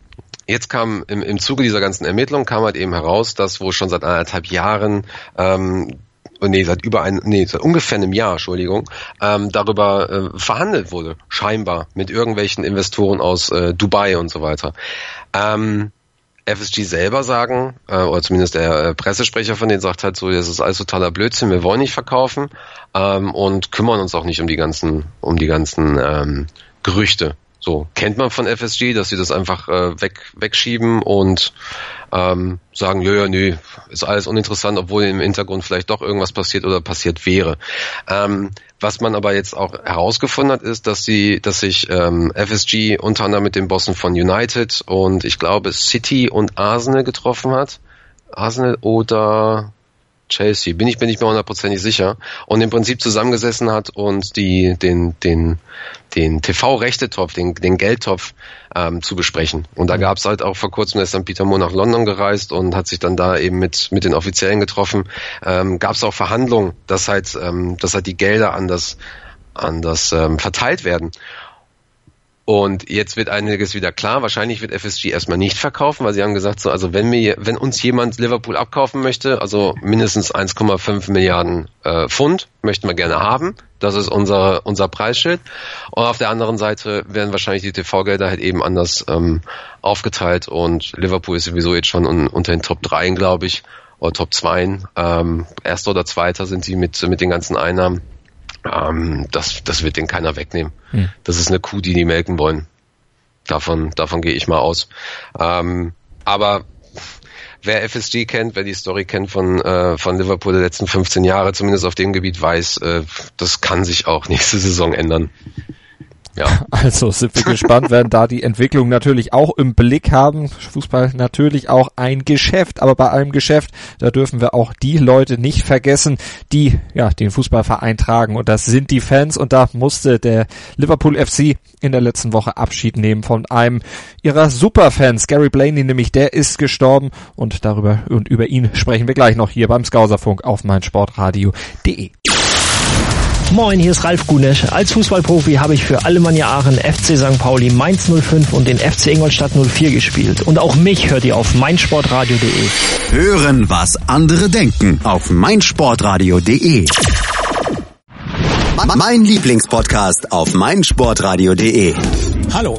jetzt 0.46 0.68
kam 0.68 1.04
im, 1.08 1.22
im 1.22 1.38
Zuge 1.38 1.62
dieser 1.62 1.80
ganzen 1.80 2.04
Ermittlung 2.04 2.44
kam 2.44 2.64
halt 2.64 2.76
eben 2.76 2.92
heraus, 2.92 3.34
dass 3.34 3.60
wo 3.60 3.72
schon 3.72 3.88
seit 3.88 4.04
anderthalb 4.04 4.46
Jahren 4.46 5.04
ähm, 5.36 5.98
nee, 6.40 6.64
seit 6.64 6.84
über 6.84 7.02
ein, 7.02 7.20
nee, 7.24 7.44
seit 7.44 7.60
ungefähr 7.60 7.96
einem 7.96 8.12
Jahr, 8.12 8.32
Entschuldigung, 8.32 8.88
ähm, 9.20 9.50
darüber 9.50 10.32
äh, 10.34 10.38
verhandelt 10.38 10.92
wurde, 10.92 11.16
scheinbar, 11.28 11.88
mit 11.94 12.10
irgendwelchen 12.10 12.64
Investoren 12.64 13.20
aus 13.20 13.50
äh, 13.50 13.74
Dubai 13.74 14.18
und 14.18 14.30
so 14.30 14.40
weiter. 14.40 14.72
Ähm, 15.32 15.92
FSG 16.48 16.84
selber 16.84 17.24
sagen, 17.24 17.74
äh, 17.88 17.96
oder 17.96 18.22
zumindest 18.22 18.54
der 18.54 18.84
äh, 18.84 18.94
Pressesprecher 18.94 19.54
von 19.54 19.68
denen 19.68 19.82
sagt 19.82 20.02
halt 20.02 20.16
so, 20.16 20.30
das 20.30 20.48
ist 20.48 20.60
alles 20.60 20.78
totaler 20.78 21.10
Blödsinn, 21.10 21.50
wir 21.50 21.62
wollen 21.62 21.80
nicht 21.80 21.92
verkaufen 21.92 22.48
ähm, 22.94 23.34
und 23.34 23.70
kümmern 23.70 24.00
uns 24.00 24.14
auch 24.14 24.24
nicht 24.24 24.40
um 24.40 24.46
die 24.46 24.56
ganzen, 24.56 25.04
um 25.20 25.36
die 25.36 25.46
ganzen 25.46 25.98
ähm, 25.98 26.46
Gerüchte. 26.82 27.36
So 27.60 27.88
kennt 27.94 28.16
man 28.18 28.30
von 28.30 28.46
FSG, 28.46 28.92
dass 28.92 29.08
sie 29.08 29.16
das 29.16 29.32
einfach 29.32 29.68
äh, 29.68 30.00
weg, 30.00 30.20
wegschieben 30.36 31.02
und 31.02 31.52
ähm, 32.12 32.60
sagen, 32.72 33.02
ja, 33.02 33.12
ja, 33.12 33.28
nee, 33.28 33.56
ist 33.90 34.04
alles 34.04 34.26
uninteressant, 34.26 34.78
obwohl 34.78 35.04
im 35.04 35.20
Hintergrund 35.20 35.64
vielleicht 35.64 35.90
doch 35.90 36.00
irgendwas 36.00 36.32
passiert 36.32 36.64
oder 36.64 36.80
passiert 36.80 37.26
wäre. 37.26 37.58
Ähm, 38.08 38.50
was 38.80 39.00
man 39.00 39.16
aber 39.16 39.34
jetzt 39.34 39.56
auch 39.56 39.72
herausgefunden 39.72 40.52
hat, 40.52 40.62
ist, 40.62 40.86
dass 40.86 41.04
sie, 41.04 41.40
dass 41.40 41.60
sich 41.60 41.90
ähm, 41.90 42.32
FSG 42.32 42.98
unter 42.98 43.24
anderem 43.24 43.42
mit 43.42 43.56
den 43.56 43.66
Bossen 43.66 43.94
von 43.94 44.12
United 44.12 44.82
und 44.86 45.24
ich 45.24 45.38
glaube 45.38 45.72
City 45.72 46.30
und 46.30 46.56
Arsenal 46.56 47.02
getroffen 47.02 47.50
hat. 47.50 47.80
Arsenal 48.30 48.78
oder 48.82 49.72
Chelsea, 50.28 50.74
bin 50.74 50.88
ich 50.88 50.98
bin 50.98 51.08
ich 51.08 51.20
mir 51.20 51.26
hundertprozentig 51.26 51.80
sicher 51.80 52.16
und 52.46 52.60
im 52.60 52.70
Prinzip 52.70 53.00
zusammengesessen 53.00 53.70
hat 53.70 53.90
und 53.90 54.36
die 54.36 54.76
den 54.76 55.14
den 55.20 55.58
den 56.14 56.42
TV-Rechtetopf, 56.42 57.32
den 57.32 57.54
den 57.54 57.78
Geldtopf 57.78 58.34
ähm, 58.74 59.02
zu 59.02 59.16
besprechen. 59.16 59.66
Und 59.74 59.88
da 59.88 59.96
gab 59.96 60.18
es 60.18 60.24
halt 60.24 60.42
auch 60.42 60.56
vor 60.56 60.70
kurzem 60.70 61.00
ist 61.00 61.14
dann 61.14 61.24
Peter 61.24 61.44
Moore 61.44 61.60
nach 61.60 61.72
London 61.72 62.04
gereist 62.04 62.52
und 62.52 62.74
hat 62.74 62.86
sich 62.86 62.98
dann 62.98 63.16
da 63.16 63.36
eben 63.38 63.58
mit 63.58 63.88
mit 63.90 64.04
den 64.04 64.14
Offiziellen 64.14 64.60
getroffen. 64.60 65.04
Ähm, 65.44 65.78
gab 65.78 65.96
es 65.96 66.04
auch 66.04 66.14
Verhandlungen, 66.14 66.72
dass 66.86 67.08
halt 67.08 67.36
ähm, 67.40 67.76
dass 67.78 67.94
halt 67.94 68.06
die 68.06 68.16
Gelder 68.16 68.54
anders 68.54 68.96
anders 69.54 70.12
ähm, 70.12 70.38
verteilt 70.38 70.84
werden. 70.84 71.10
Und 72.48 72.88
jetzt 72.88 73.18
wird 73.18 73.28
einiges 73.28 73.74
wieder 73.74 73.92
klar. 73.92 74.22
Wahrscheinlich 74.22 74.62
wird 74.62 74.72
FSG 74.72 75.10
erstmal 75.10 75.36
nicht 75.36 75.58
verkaufen, 75.58 76.06
weil 76.06 76.14
sie 76.14 76.22
haben 76.22 76.32
gesagt, 76.32 76.60
so, 76.60 76.70
also 76.70 76.94
wenn 76.94 77.10
mir, 77.10 77.34
wenn 77.36 77.58
uns 77.58 77.82
jemand 77.82 78.18
Liverpool 78.18 78.56
abkaufen 78.56 79.02
möchte, 79.02 79.42
also 79.42 79.74
mindestens 79.82 80.34
1,5 80.34 81.12
Milliarden 81.12 81.68
äh, 81.84 82.08
Pfund 82.08 82.48
möchten 82.62 82.88
wir 82.88 82.94
gerne 82.94 83.20
haben. 83.20 83.54
Das 83.80 83.96
ist 83.96 84.08
unser, 84.08 84.64
unser 84.64 84.88
Preisschild. 84.88 85.42
Und 85.90 86.04
auf 86.04 86.16
der 86.16 86.30
anderen 86.30 86.56
Seite 86.56 87.04
werden 87.06 87.32
wahrscheinlich 87.32 87.64
die 87.64 87.72
TV-Gelder 87.72 88.30
halt 88.30 88.40
eben 88.40 88.62
anders 88.62 89.04
ähm, 89.10 89.42
aufgeteilt 89.82 90.48
und 90.48 90.92
Liverpool 90.96 91.36
ist 91.36 91.44
sowieso 91.44 91.74
jetzt 91.74 91.88
schon 91.88 92.06
un, 92.06 92.28
unter 92.28 92.52
den 92.52 92.62
Top 92.62 92.80
3, 92.80 93.10
glaube 93.10 93.44
ich, 93.44 93.62
oder 93.98 94.14
Top 94.14 94.32
2. 94.32 94.78
Ähm, 94.96 95.44
Erster 95.64 95.90
oder 95.90 96.06
Zweiter 96.06 96.46
sind 96.46 96.64
sie 96.64 96.76
mit, 96.76 97.06
mit 97.10 97.20
den 97.20 97.28
ganzen 97.28 97.58
Einnahmen. 97.58 98.00
Ähm, 98.72 99.26
das, 99.30 99.62
das 99.64 99.82
wird 99.82 99.96
den 99.96 100.06
keiner 100.06 100.36
wegnehmen. 100.36 100.72
Hm. 100.90 101.10
Das 101.24 101.38
ist 101.38 101.48
eine 101.48 101.60
Kuh, 101.60 101.80
die 101.80 101.94
die 101.94 102.04
melken 102.04 102.38
wollen. 102.38 102.66
Davon, 103.46 103.90
davon 103.90 104.20
gehe 104.20 104.32
ich 104.32 104.48
mal 104.48 104.58
aus. 104.58 104.88
Ähm, 105.38 105.92
aber 106.24 106.64
wer 107.62 107.82
FSG 107.88 108.26
kennt, 108.26 108.56
wer 108.56 108.64
die 108.64 108.74
Story 108.74 109.04
kennt 109.04 109.30
von, 109.30 109.60
äh, 109.60 109.96
von 109.98 110.18
Liverpool 110.18 110.52
der 110.52 110.62
letzten 110.62 110.86
15 110.86 111.24
Jahre, 111.24 111.52
zumindest 111.52 111.84
auf 111.84 111.94
dem 111.94 112.12
Gebiet 112.12 112.40
weiß, 112.40 112.78
äh, 112.78 113.02
das 113.36 113.60
kann 113.60 113.84
sich 113.84 114.06
auch 114.06 114.28
nächste 114.28 114.58
Saison 114.58 114.92
ändern. 114.92 115.30
Ja. 116.38 116.46
Also 116.70 117.10
sind 117.10 117.34
wir 117.34 117.42
gespannt, 117.42 117.90
werden 117.90 118.08
da 118.08 118.28
die 118.28 118.42
Entwicklung 118.42 118.88
natürlich 118.88 119.32
auch 119.32 119.56
im 119.58 119.74
Blick 119.74 120.12
haben. 120.12 120.48
Fußball 120.48 121.12
natürlich 121.16 121.68
auch 121.68 121.88
ein 121.96 122.24
Geschäft, 122.24 122.80
aber 122.80 122.94
bei 122.94 123.08
allem 123.08 123.32
Geschäft, 123.32 123.70
da 123.98 124.10
dürfen 124.10 124.40
wir 124.40 124.54
auch 124.54 124.72
die 124.72 124.96
Leute 124.96 125.38
nicht 125.38 125.66
vergessen, 125.66 126.18
die 126.52 126.78
ja 126.94 127.10
den 127.10 127.32
Fußballverein 127.32 127.96
tragen 127.96 128.36
und 128.36 128.48
das 128.48 128.64
sind 128.64 128.90
die 128.90 129.00
Fans 129.00 129.36
und 129.36 129.52
da 129.52 129.68
musste 129.72 130.20
der 130.20 130.46
Liverpool 130.76 131.16
FC 131.16 131.56
in 131.80 131.92
der 131.92 132.00
letzten 132.00 132.32
Woche 132.32 132.56
Abschied 132.56 132.96
nehmen 132.96 133.24
von 133.24 133.44
einem 133.46 133.80
ihrer 134.22 134.48
Superfans, 134.50 135.26
Gary 135.26 135.50
Blaney 135.50 135.82
nämlich, 135.82 136.12
der 136.12 136.32
ist 136.32 136.58
gestorben 136.58 137.10
und 137.34 137.64
darüber 137.64 138.04
und 138.08 138.28
über 138.28 138.46
ihn 138.46 138.70
sprechen 138.74 139.08
wir 139.08 139.14
gleich 139.14 139.36
noch 139.36 139.50
hier 139.50 139.66
beim 139.66 139.84
Skauserfunk 139.84 140.44
auf 140.44 140.62
meinsportradio.de. 140.62 142.12
Moin, 143.52 143.80
hier 143.80 143.92
ist 143.92 144.04
Ralf 144.04 144.26
Gunesch. 144.26 144.64
Als 144.70 144.92
Fußballprofi 144.92 145.54
habe 145.54 145.74
ich 145.74 145.84
für 145.84 146.04
Alemannia 146.04 146.48
Aachen, 146.48 146.74
FC 146.74 147.16
St. 147.16 147.38
Pauli, 147.38 147.70
Mainz 147.70 148.10
05 148.10 148.52
und 148.52 148.68
den 148.68 148.78
FC 148.78 149.08
Ingolstadt 149.08 149.52
04 149.54 149.90
gespielt. 149.90 150.42
Und 150.42 150.58
auch 150.58 150.76
mich 150.76 151.10
hört 151.10 151.24
ihr 151.24 151.36
auf 151.36 151.54
meinsportradio.de. 151.54 152.68
Hören, 153.10 153.70
was 153.70 153.96
andere 154.06 154.48
denken 154.48 155.00
auf 155.02 155.30
meinsportradio.de. 155.30 156.86
Mein 158.96 159.24
Lieblingspodcast 159.24 160.30
auf 160.30 160.54
meinsportradio.de. 160.54 161.94
Hallo. 162.52 162.78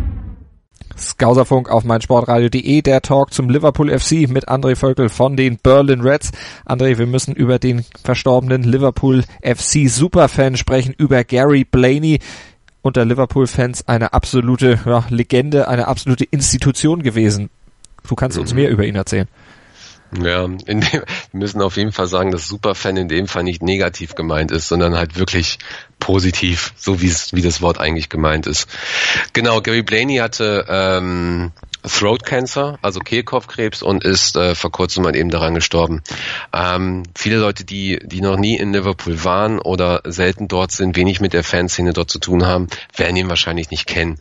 Skauserfunk 1.01 1.69
auf 1.69 1.83
meinsportradio.de, 1.83 2.81
der 2.81 3.01
Talk 3.01 3.33
zum 3.33 3.49
Liverpool 3.49 3.89
FC 3.89 4.29
mit 4.29 4.47
André 4.47 4.75
Völkel 4.75 5.09
von 5.09 5.35
den 5.35 5.57
Berlin 5.57 6.01
Reds. 6.01 6.31
André, 6.65 6.97
wir 6.97 7.07
müssen 7.07 7.35
über 7.35 7.59
den 7.59 7.83
verstorbenen 8.03 8.63
Liverpool 8.63 9.23
FC 9.41 9.89
Superfan 9.89 10.55
sprechen, 10.55 10.93
über 10.97 11.23
Gary 11.23 11.65
Blaney 11.65 12.19
unter 12.81 13.05
Liverpool-Fans 13.05 13.87
eine 13.87 14.13
absolute 14.13 14.79
ja, 14.85 15.05
Legende, 15.09 15.67
eine 15.67 15.87
absolute 15.87 16.25
Institution 16.25 17.03
gewesen. 17.03 17.49
Du 18.07 18.15
kannst 18.15 18.37
uns 18.37 18.53
mehr 18.53 18.69
über 18.69 18.85
ihn 18.85 18.95
erzählen. 18.95 19.27
Ja, 20.19 20.43
in 20.43 20.81
dem, 20.81 20.81
wir 20.81 21.03
müssen 21.31 21.61
auf 21.61 21.77
jeden 21.77 21.91
Fall 21.91 22.07
sagen, 22.07 22.31
dass 22.31 22.47
Superfan 22.47 22.97
in 22.97 23.07
dem 23.07 23.27
Fall 23.27 23.43
nicht 23.43 23.63
negativ 23.63 24.15
gemeint 24.15 24.51
ist, 24.51 24.67
sondern 24.67 24.97
halt 24.97 25.17
wirklich 25.17 25.59
positiv, 25.99 26.73
so 26.75 27.01
wie 27.01 27.07
es, 27.07 27.33
wie 27.33 27.41
das 27.41 27.61
Wort 27.61 27.79
eigentlich 27.79 28.09
gemeint 28.09 28.47
ist. 28.47 28.67
Genau, 29.33 29.61
Gary 29.61 29.83
Blaney 29.83 30.17
hatte 30.17 30.65
ähm, 30.67 31.51
Throat 31.83 32.25
Cancer, 32.25 32.77
also 32.81 32.99
Kehlkopfkrebs 32.99 33.81
und 33.81 34.03
ist 34.03 34.35
äh, 34.35 34.53
vor 34.53 34.71
kurzem 34.71 35.03
mal 35.03 35.15
eben 35.15 35.29
daran 35.29 35.55
gestorben. 35.55 36.01
Ähm, 36.53 37.03
viele 37.15 37.37
Leute, 37.37 37.63
die, 37.63 37.99
die 38.03 38.21
noch 38.21 38.37
nie 38.37 38.57
in 38.57 38.73
Liverpool 38.73 39.23
waren 39.23 39.59
oder 39.59 40.01
selten 40.05 40.47
dort 40.47 40.71
sind, 40.71 40.95
wenig 40.95 41.21
mit 41.21 41.33
der 41.33 41.43
Fanszene 41.43 41.93
dort 41.93 42.11
zu 42.11 42.19
tun 42.19 42.45
haben, 42.45 42.67
werden 42.95 43.15
ihn 43.15 43.29
wahrscheinlich 43.29 43.71
nicht 43.71 43.87
kennen. 43.87 44.17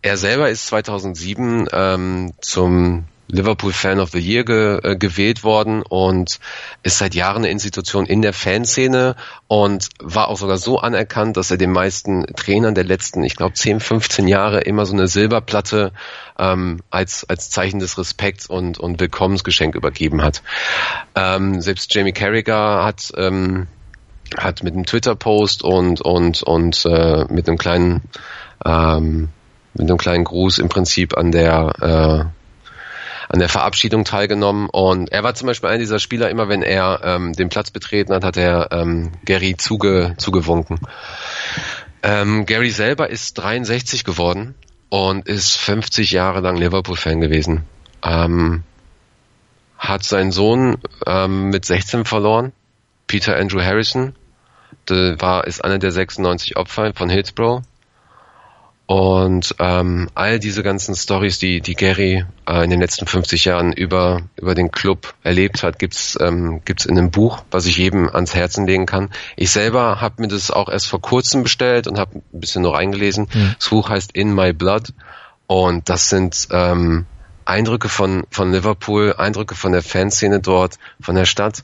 Er 0.00 0.16
selber 0.16 0.48
ist 0.48 0.66
2007 0.68 1.68
ähm, 1.72 2.32
zum 2.40 3.04
Liverpool 3.28 3.72
Fan 3.72 4.00
of 4.00 4.10
the 4.10 4.18
Year 4.18 4.44
ge, 4.44 4.80
äh, 4.82 4.96
gewählt 4.96 5.44
worden 5.44 5.82
und 5.82 6.40
ist 6.82 6.98
seit 6.98 7.14
Jahren 7.14 7.38
eine 7.38 7.50
Institution 7.50 8.06
in 8.06 8.22
der 8.22 8.32
Fanszene 8.32 9.16
und 9.46 9.88
war 10.00 10.28
auch 10.28 10.38
sogar 10.38 10.56
so 10.56 10.78
anerkannt, 10.78 11.36
dass 11.36 11.50
er 11.50 11.58
den 11.58 11.72
meisten 11.72 12.26
Trainern 12.34 12.74
der 12.74 12.84
letzten, 12.84 13.22
ich 13.22 13.36
glaube, 13.36 13.54
10, 13.54 13.80
15 13.80 14.26
Jahre 14.28 14.60
immer 14.62 14.86
so 14.86 14.94
eine 14.94 15.08
Silberplatte 15.08 15.92
ähm, 16.38 16.80
als, 16.90 17.28
als 17.28 17.50
Zeichen 17.50 17.80
des 17.80 17.98
Respekts 17.98 18.46
und, 18.46 18.78
und 18.78 18.98
Willkommensgeschenk 18.98 19.74
übergeben 19.74 20.22
hat. 20.22 20.42
Ähm, 21.14 21.60
selbst 21.60 21.94
Jamie 21.94 22.12
Carragher 22.12 22.84
hat 22.84 23.12
ähm, 23.16 23.66
hat 24.36 24.62
mit 24.62 24.74
einem 24.74 24.84
Twitter-Post 24.84 25.62
und 25.62 26.00
und 26.00 26.42
und 26.42 26.84
äh, 26.84 27.24
mit 27.30 27.48
einem 27.48 27.56
kleinen 27.56 28.02
ähm, 28.64 29.28
mit 29.74 29.88
einem 29.88 29.98
kleinen 29.98 30.24
Gruß 30.24 30.58
im 30.58 30.68
Prinzip 30.68 31.16
an 31.16 31.32
der 31.32 32.30
äh, 32.30 32.37
an 33.28 33.38
der 33.38 33.48
Verabschiedung 33.48 34.04
teilgenommen 34.04 34.68
und 34.70 35.12
er 35.12 35.22
war 35.22 35.34
zum 35.34 35.46
Beispiel 35.46 35.68
einer 35.68 35.78
dieser 35.78 35.98
Spieler, 35.98 36.30
immer 36.30 36.48
wenn 36.48 36.62
er 36.62 37.00
ähm, 37.04 37.34
den 37.34 37.50
Platz 37.50 37.70
betreten 37.70 38.12
hat, 38.14 38.24
hat 38.24 38.36
er 38.36 38.68
ähm, 38.72 39.12
Gary 39.24 39.56
zuge, 39.56 40.14
zugewunken. 40.16 40.80
Ähm, 42.02 42.46
Gary 42.46 42.70
selber 42.70 43.10
ist 43.10 43.34
63 43.34 44.04
geworden 44.04 44.54
und 44.88 45.28
ist 45.28 45.56
50 45.56 46.10
Jahre 46.10 46.40
lang 46.40 46.56
Liverpool-Fan 46.56 47.20
gewesen. 47.20 47.64
Ähm, 48.02 48.62
hat 49.76 50.04
seinen 50.04 50.32
Sohn 50.32 50.78
ähm, 51.06 51.50
mit 51.50 51.64
16 51.64 52.04
verloren, 52.04 52.52
Peter 53.06 53.36
Andrew 53.36 53.60
Harrison, 53.60 54.14
der 54.88 55.20
war, 55.20 55.46
ist 55.46 55.62
einer 55.62 55.78
der 55.78 55.92
96 55.92 56.56
Opfer 56.56 56.92
von 56.94 57.10
Hillsborough 57.10 57.62
und 58.88 59.54
ähm, 59.58 60.08
all 60.14 60.38
diese 60.38 60.62
ganzen 60.62 60.94
Stories, 60.94 61.38
die, 61.38 61.60
die 61.60 61.74
Gary 61.74 62.24
äh, 62.48 62.64
in 62.64 62.70
den 62.70 62.80
letzten 62.80 63.06
50 63.06 63.44
Jahren 63.44 63.74
über, 63.74 64.22
über 64.36 64.54
den 64.54 64.70
Club 64.70 65.12
erlebt 65.22 65.62
hat, 65.62 65.78
gibt's 65.78 66.16
ähm, 66.22 66.62
gibt's 66.64 66.86
in 66.86 66.96
einem 66.96 67.10
Buch, 67.10 67.44
was 67.50 67.66
ich 67.66 67.76
jedem 67.76 68.08
ans 68.08 68.34
Herzen 68.34 68.66
legen 68.66 68.86
kann. 68.86 69.10
Ich 69.36 69.50
selber 69.50 70.00
habe 70.00 70.22
mir 70.22 70.28
das 70.28 70.50
auch 70.50 70.70
erst 70.70 70.86
vor 70.86 71.02
kurzem 71.02 71.42
bestellt 71.42 71.86
und 71.86 71.98
habe 71.98 72.16
ein 72.16 72.40
bisschen 72.40 72.62
noch 72.62 72.72
eingelesen. 72.72 73.28
Mhm. 73.30 73.56
Das 73.58 73.68
Buch 73.68 73.90
heißt 73.90 74.12
In 74.12 74.34
My 74.34 74.54
Blood 74.54 74.94
und 75.46 75.90
das 75.90 76.08
sind 76.08 76.48
ähm, 76.50 77.04
Eindrücke 77.44 77.90
von, 77.90 78.24
von 78.30 78.52
Liverpool, 78.52 79.14
Eindrücke 79.18 79.54
von 79.54 79.72
der 79.72 79.82
Fanszene 79.82 80.40
dort, 80.40 80.78
von 80.98 81.14
der 81.14 81.26
Stadt. 81.26 81.62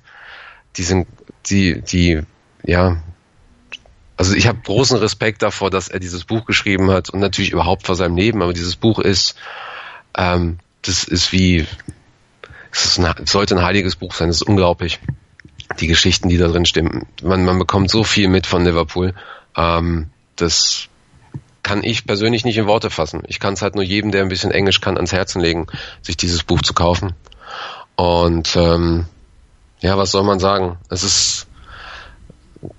Die 0.76 0.82
sind, 0.82 1.06
die, 1.46 1.80
die, 1.80 2.20
ja, 2.64 2.98
also 4.16 4.34
ich 4.34 4.46
habe 4.46 4.60
großen 4.62 4.98
Respekt 4.98 5.42
davor, 5.42 5.70
dass 5.70 5.88
er 5.88 5.98
dieses 5.98 6.24
Buch 6.24 6.44
geschrieben 6.44 6.90
hat 6.90 7.10
und 7.10 7.20
natürlich 7.20 7.50
überhaupt 7.50 7.86
vor 7.86 7.96
seinem 7.96 8.16
Leben, 8.16 8.42
aber 8.42 8.52
dieses 8.52 8.76
Buch 8.76 8.98
ist, 8.98 9.34
ähm, 10.16 10.58
das 10.82 11.04
ist 11.04 11.32
wie, 11.32 11.66
es, 12.70 12.84
ist 12.84 13.00
ein, 13.00 13.26
sollte 13.26 13.56
ein 13.56 13.64
heiliges 13.64 13.96
Buch 13.96 14.14
sein, 14.14 14.28
das 14.28 14.36
ist 14.36 14.48
unglaublich. 14.48 15.00
Die 15.80 15.86
Geschichten, 15.86 16.28
die 16.28 16.36
da 16.36 16.46
drin 16.46 16.66
stimmen. 16.66 17.06
Man, 17.22 17.44
man 17.44 17.58
bekommt 17.58 17.90
so 17.90 18.04
viel 18.04 18.28
mit 18.28 18.46
von 18.46 18.64
Liverpool. 18.64 19.14
Ähm, 19.56 20.10
das 20.36 20.88
kann 21.62 21.82
ich 21.82 22.06
persönlich 22.06 22.44
nicht 22.44 22.58
in 22.58 22.66
Worte 22.66 22.90
fassen. 22.90 23.22
Ich 23.26 23.40
kann 23.40 23.54
es 23.54 23.62
halt 23.62 23.74
nur 23.74 23.82
jedem, 23.82 24.12
der 24.12 24.22
ein 24.22 24.28
bisschen 24.28 24.50
Englisch 24.50 24.80
kann, 24.80 24.96
ans 24.96 25.12
Herzen 25.12 25.40
legen, 25.40 25.66
sich 26.02 26.16
dieses 26.16 26.42
Buch 26.44 26.60
zu 26.60 26.74
kaufen. 26.74 27.14
Und 27.96 28.54
ähm, 28.56 29.06
ja, 29.80 29.96
was 29.96 30.10
soll 30.10 30.22
man 30.22 30.38
sagen? 30.38 30.78
Es 30.90 31.02
ist 31.02 31.43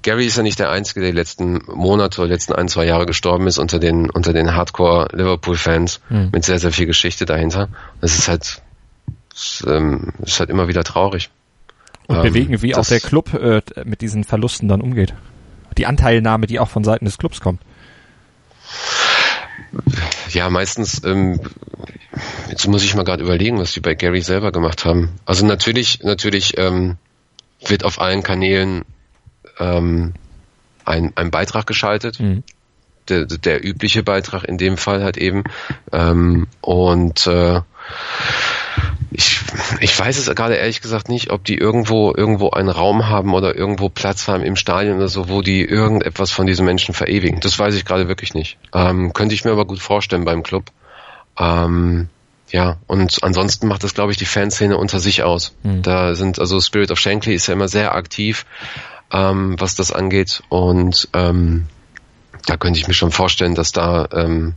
Gary 0.01 0.25
ist 0.25 0.37
ja 0.37 0.43
nicht 0.43 0.59
der 0.59 0.69
Einzige, 0.69 1.01
der 1.01 1.11
die 1.11 1.17
letzten 1.17 1.61
Monate 1.67 2.21
oder 2.21 2.29
letzten 2.29 2.53
ein, 2.53 2.67
zwei 2.67 2.85
Jahre 2.85 3.05
gestorben 3.05 3.47
ist 3.47 3.57
unter 3.57 3.79
den, 3.79 4.09
unter 4.09 4.33
den 4.33 4.55
Hardcore-Liverpool-Fans 4.55 6.01
mhm. 6.09 6.29
mit 6.31 6.45
sehr, 6.45 6.59
sehr 6.59 6.71
viel 6.71 6.85
Geschichte 6.85 7.25
dahinter. 7.25 7.69
Es 8.01 8.17
ist 8.17 8.27
halt, 8.27 8.61
es, 9.33 9.63
ähm, 9.67 10.13
ist 10.23 10.39
halt 10.39 10.49
immer 10.49 10.67
wieder 10.67 10.83
traurig. 10.83 11.29
Und 12.07 12.17
ähm, 12.17 12.23
bewegen, 12.23 12.61
wie 12.61 12.75
auch 12.75 12.85
der 12.85 12.99
Club 12.99 13.33
äh, 13.33 13.61
mit 13.83 14.01
diesen 14.01 14.23
Verlusten 14.23 14.67
dann 14.67 14.81
umgeht. 14.81 15.13
Die 15.77 15.85
Anteilnahme, 15.85 16.47
die 16.47 16.59
auch 16.59 16.69
von 16.69 16.83
Seiten 16.83 17.05
des 17.05 17.17
Clubs 17.17 17.41
kommt. 17.41 17.61
Ja, 20.29 20.49
meistens, 20.49 21.03
ähm, 21.03 21.39
jetzt 22.49 22.67
muss 22.67 22.83
ich 22.83 22.95
mal 22.95 23.03
gerade 23.03 23.23
überlegen, 23.23 23.59
was 23.59 23.73
die 23.73 23.81
bei 23.81 23.93
Gary 23.93 24.21
selber 24.21 24.51
gemacht 24.51 24.85
haben. 24.85 25.15
Also 25.25 25.45
natürlich, 25.45 25.99
natürlich 26.03 26.57
ähm, 26.57 26.97
wird 27.65 27.83
auf 27.83 27.99
allen 27.99 28.23
Kanälen 28.23 28.85
ähm, 29.59 30.13
ein, 30.85 31.13
ein 31.15 31.31
Beitrag 31.31 31.67
geschaltet. 31.67 32.19
Mhm. 32.19 32.43
Der, 33.07 33.25
der 33.25 33.63
übliche 33.63 34.01
Beitrag 34.01 34.45
in 34.45 34.57
dem 34.57 34.77
Fall 34.77 35.03
halt 35.03 35.17
eben. 35.17 35.43
Ähm, 35.91 36.47
und 36.61 37.27
äh, 37.27 37.61
ich, 39.11 39.41
ich 39.79 39.97
weiß 39.97 40.17
es 40.17 40.33
gerade 40.35 40.55
ehrlich 40.55 40.81
gesagt 40.81 41.07
nicht, 41.07 41.29
ob 41.29 41.43
die 41.43 41.55
irgendwo 41.55 42.13
irgendwo 42.15 42.49
einen 42.49 42.69
Raum 42.69 43.07
haben 43.07 43.33
oder 43.33 43.55
irgendwo 43.55 43.89
Platz 43.89 44.27
haben 44.27 44.43
im 44.43 44.55
Stadion 44.55 44.97
oder 44.97 45.07
so, 45.07 45.29
wo 45.29 45.41
die 45.41 45.63
irgendetwas 45.63 46.31
von 46.31 46.47
diesen 46.47 46.65
Menschen 46.65 46.95
verewigen. 46.95 47.39
Das 47.39 47.57
weiß 47.57 47.75
ich 47.75 47.85
gerade 47.85 48.07
wirklich 48.07 48.33
nicht. 48.33 48.57
Ähm, 48.73 49.13
könnte 49.13 49.35
ich 49.35 49.45
mir 49.45 49.51
aber 49.51 49.65
gut 49.65 49.79
vorstellen 49.79 50.25
beim 50.25 50.43
Club. 50.43 50.65
Ähm, 51.39 52.09
ja, 52.49 52.77
und 52.87 53.17
ansonsten 53.21 53.67
macht 53.67 53.83
das, 53.83 53.93
glaube 53.93 54.11
ich, 54.11 54.17
die 54.17 54.25
Fanszene 54.25 54.77
unter 54.77 54.99
sich 54.99 55.23
aus. 55.23 55.55
Mhm. 55.63 55.81
Da 55.81 56.15
sind, 56.15 56.39
also 56.39 56.59
Spirit 56.59 56.91
of 56.91 56.99
Shankly 56.99 57.33
ist 57.33 57.47
ja 57.47 57.53
immer 57.53 57.67
sehr 57.67 57.95
aktiv, 57.95 58.45
ähm, 59.15 59.55
was 59.59 59.75
das 59.75 59.91
angeht. 59.91 60.43
Und 60.49 61.07
ähm, 61.13 61.67
da 62.45 62.57
könnte 62.57 62.79
ich 62.79 62.87
mir 62.87 62.93
schon 62.93 63.11
vorstellen, 63.11 63.55
dass 63.55 63.71
da 63.71 64.07
ähm, 64.11 64.53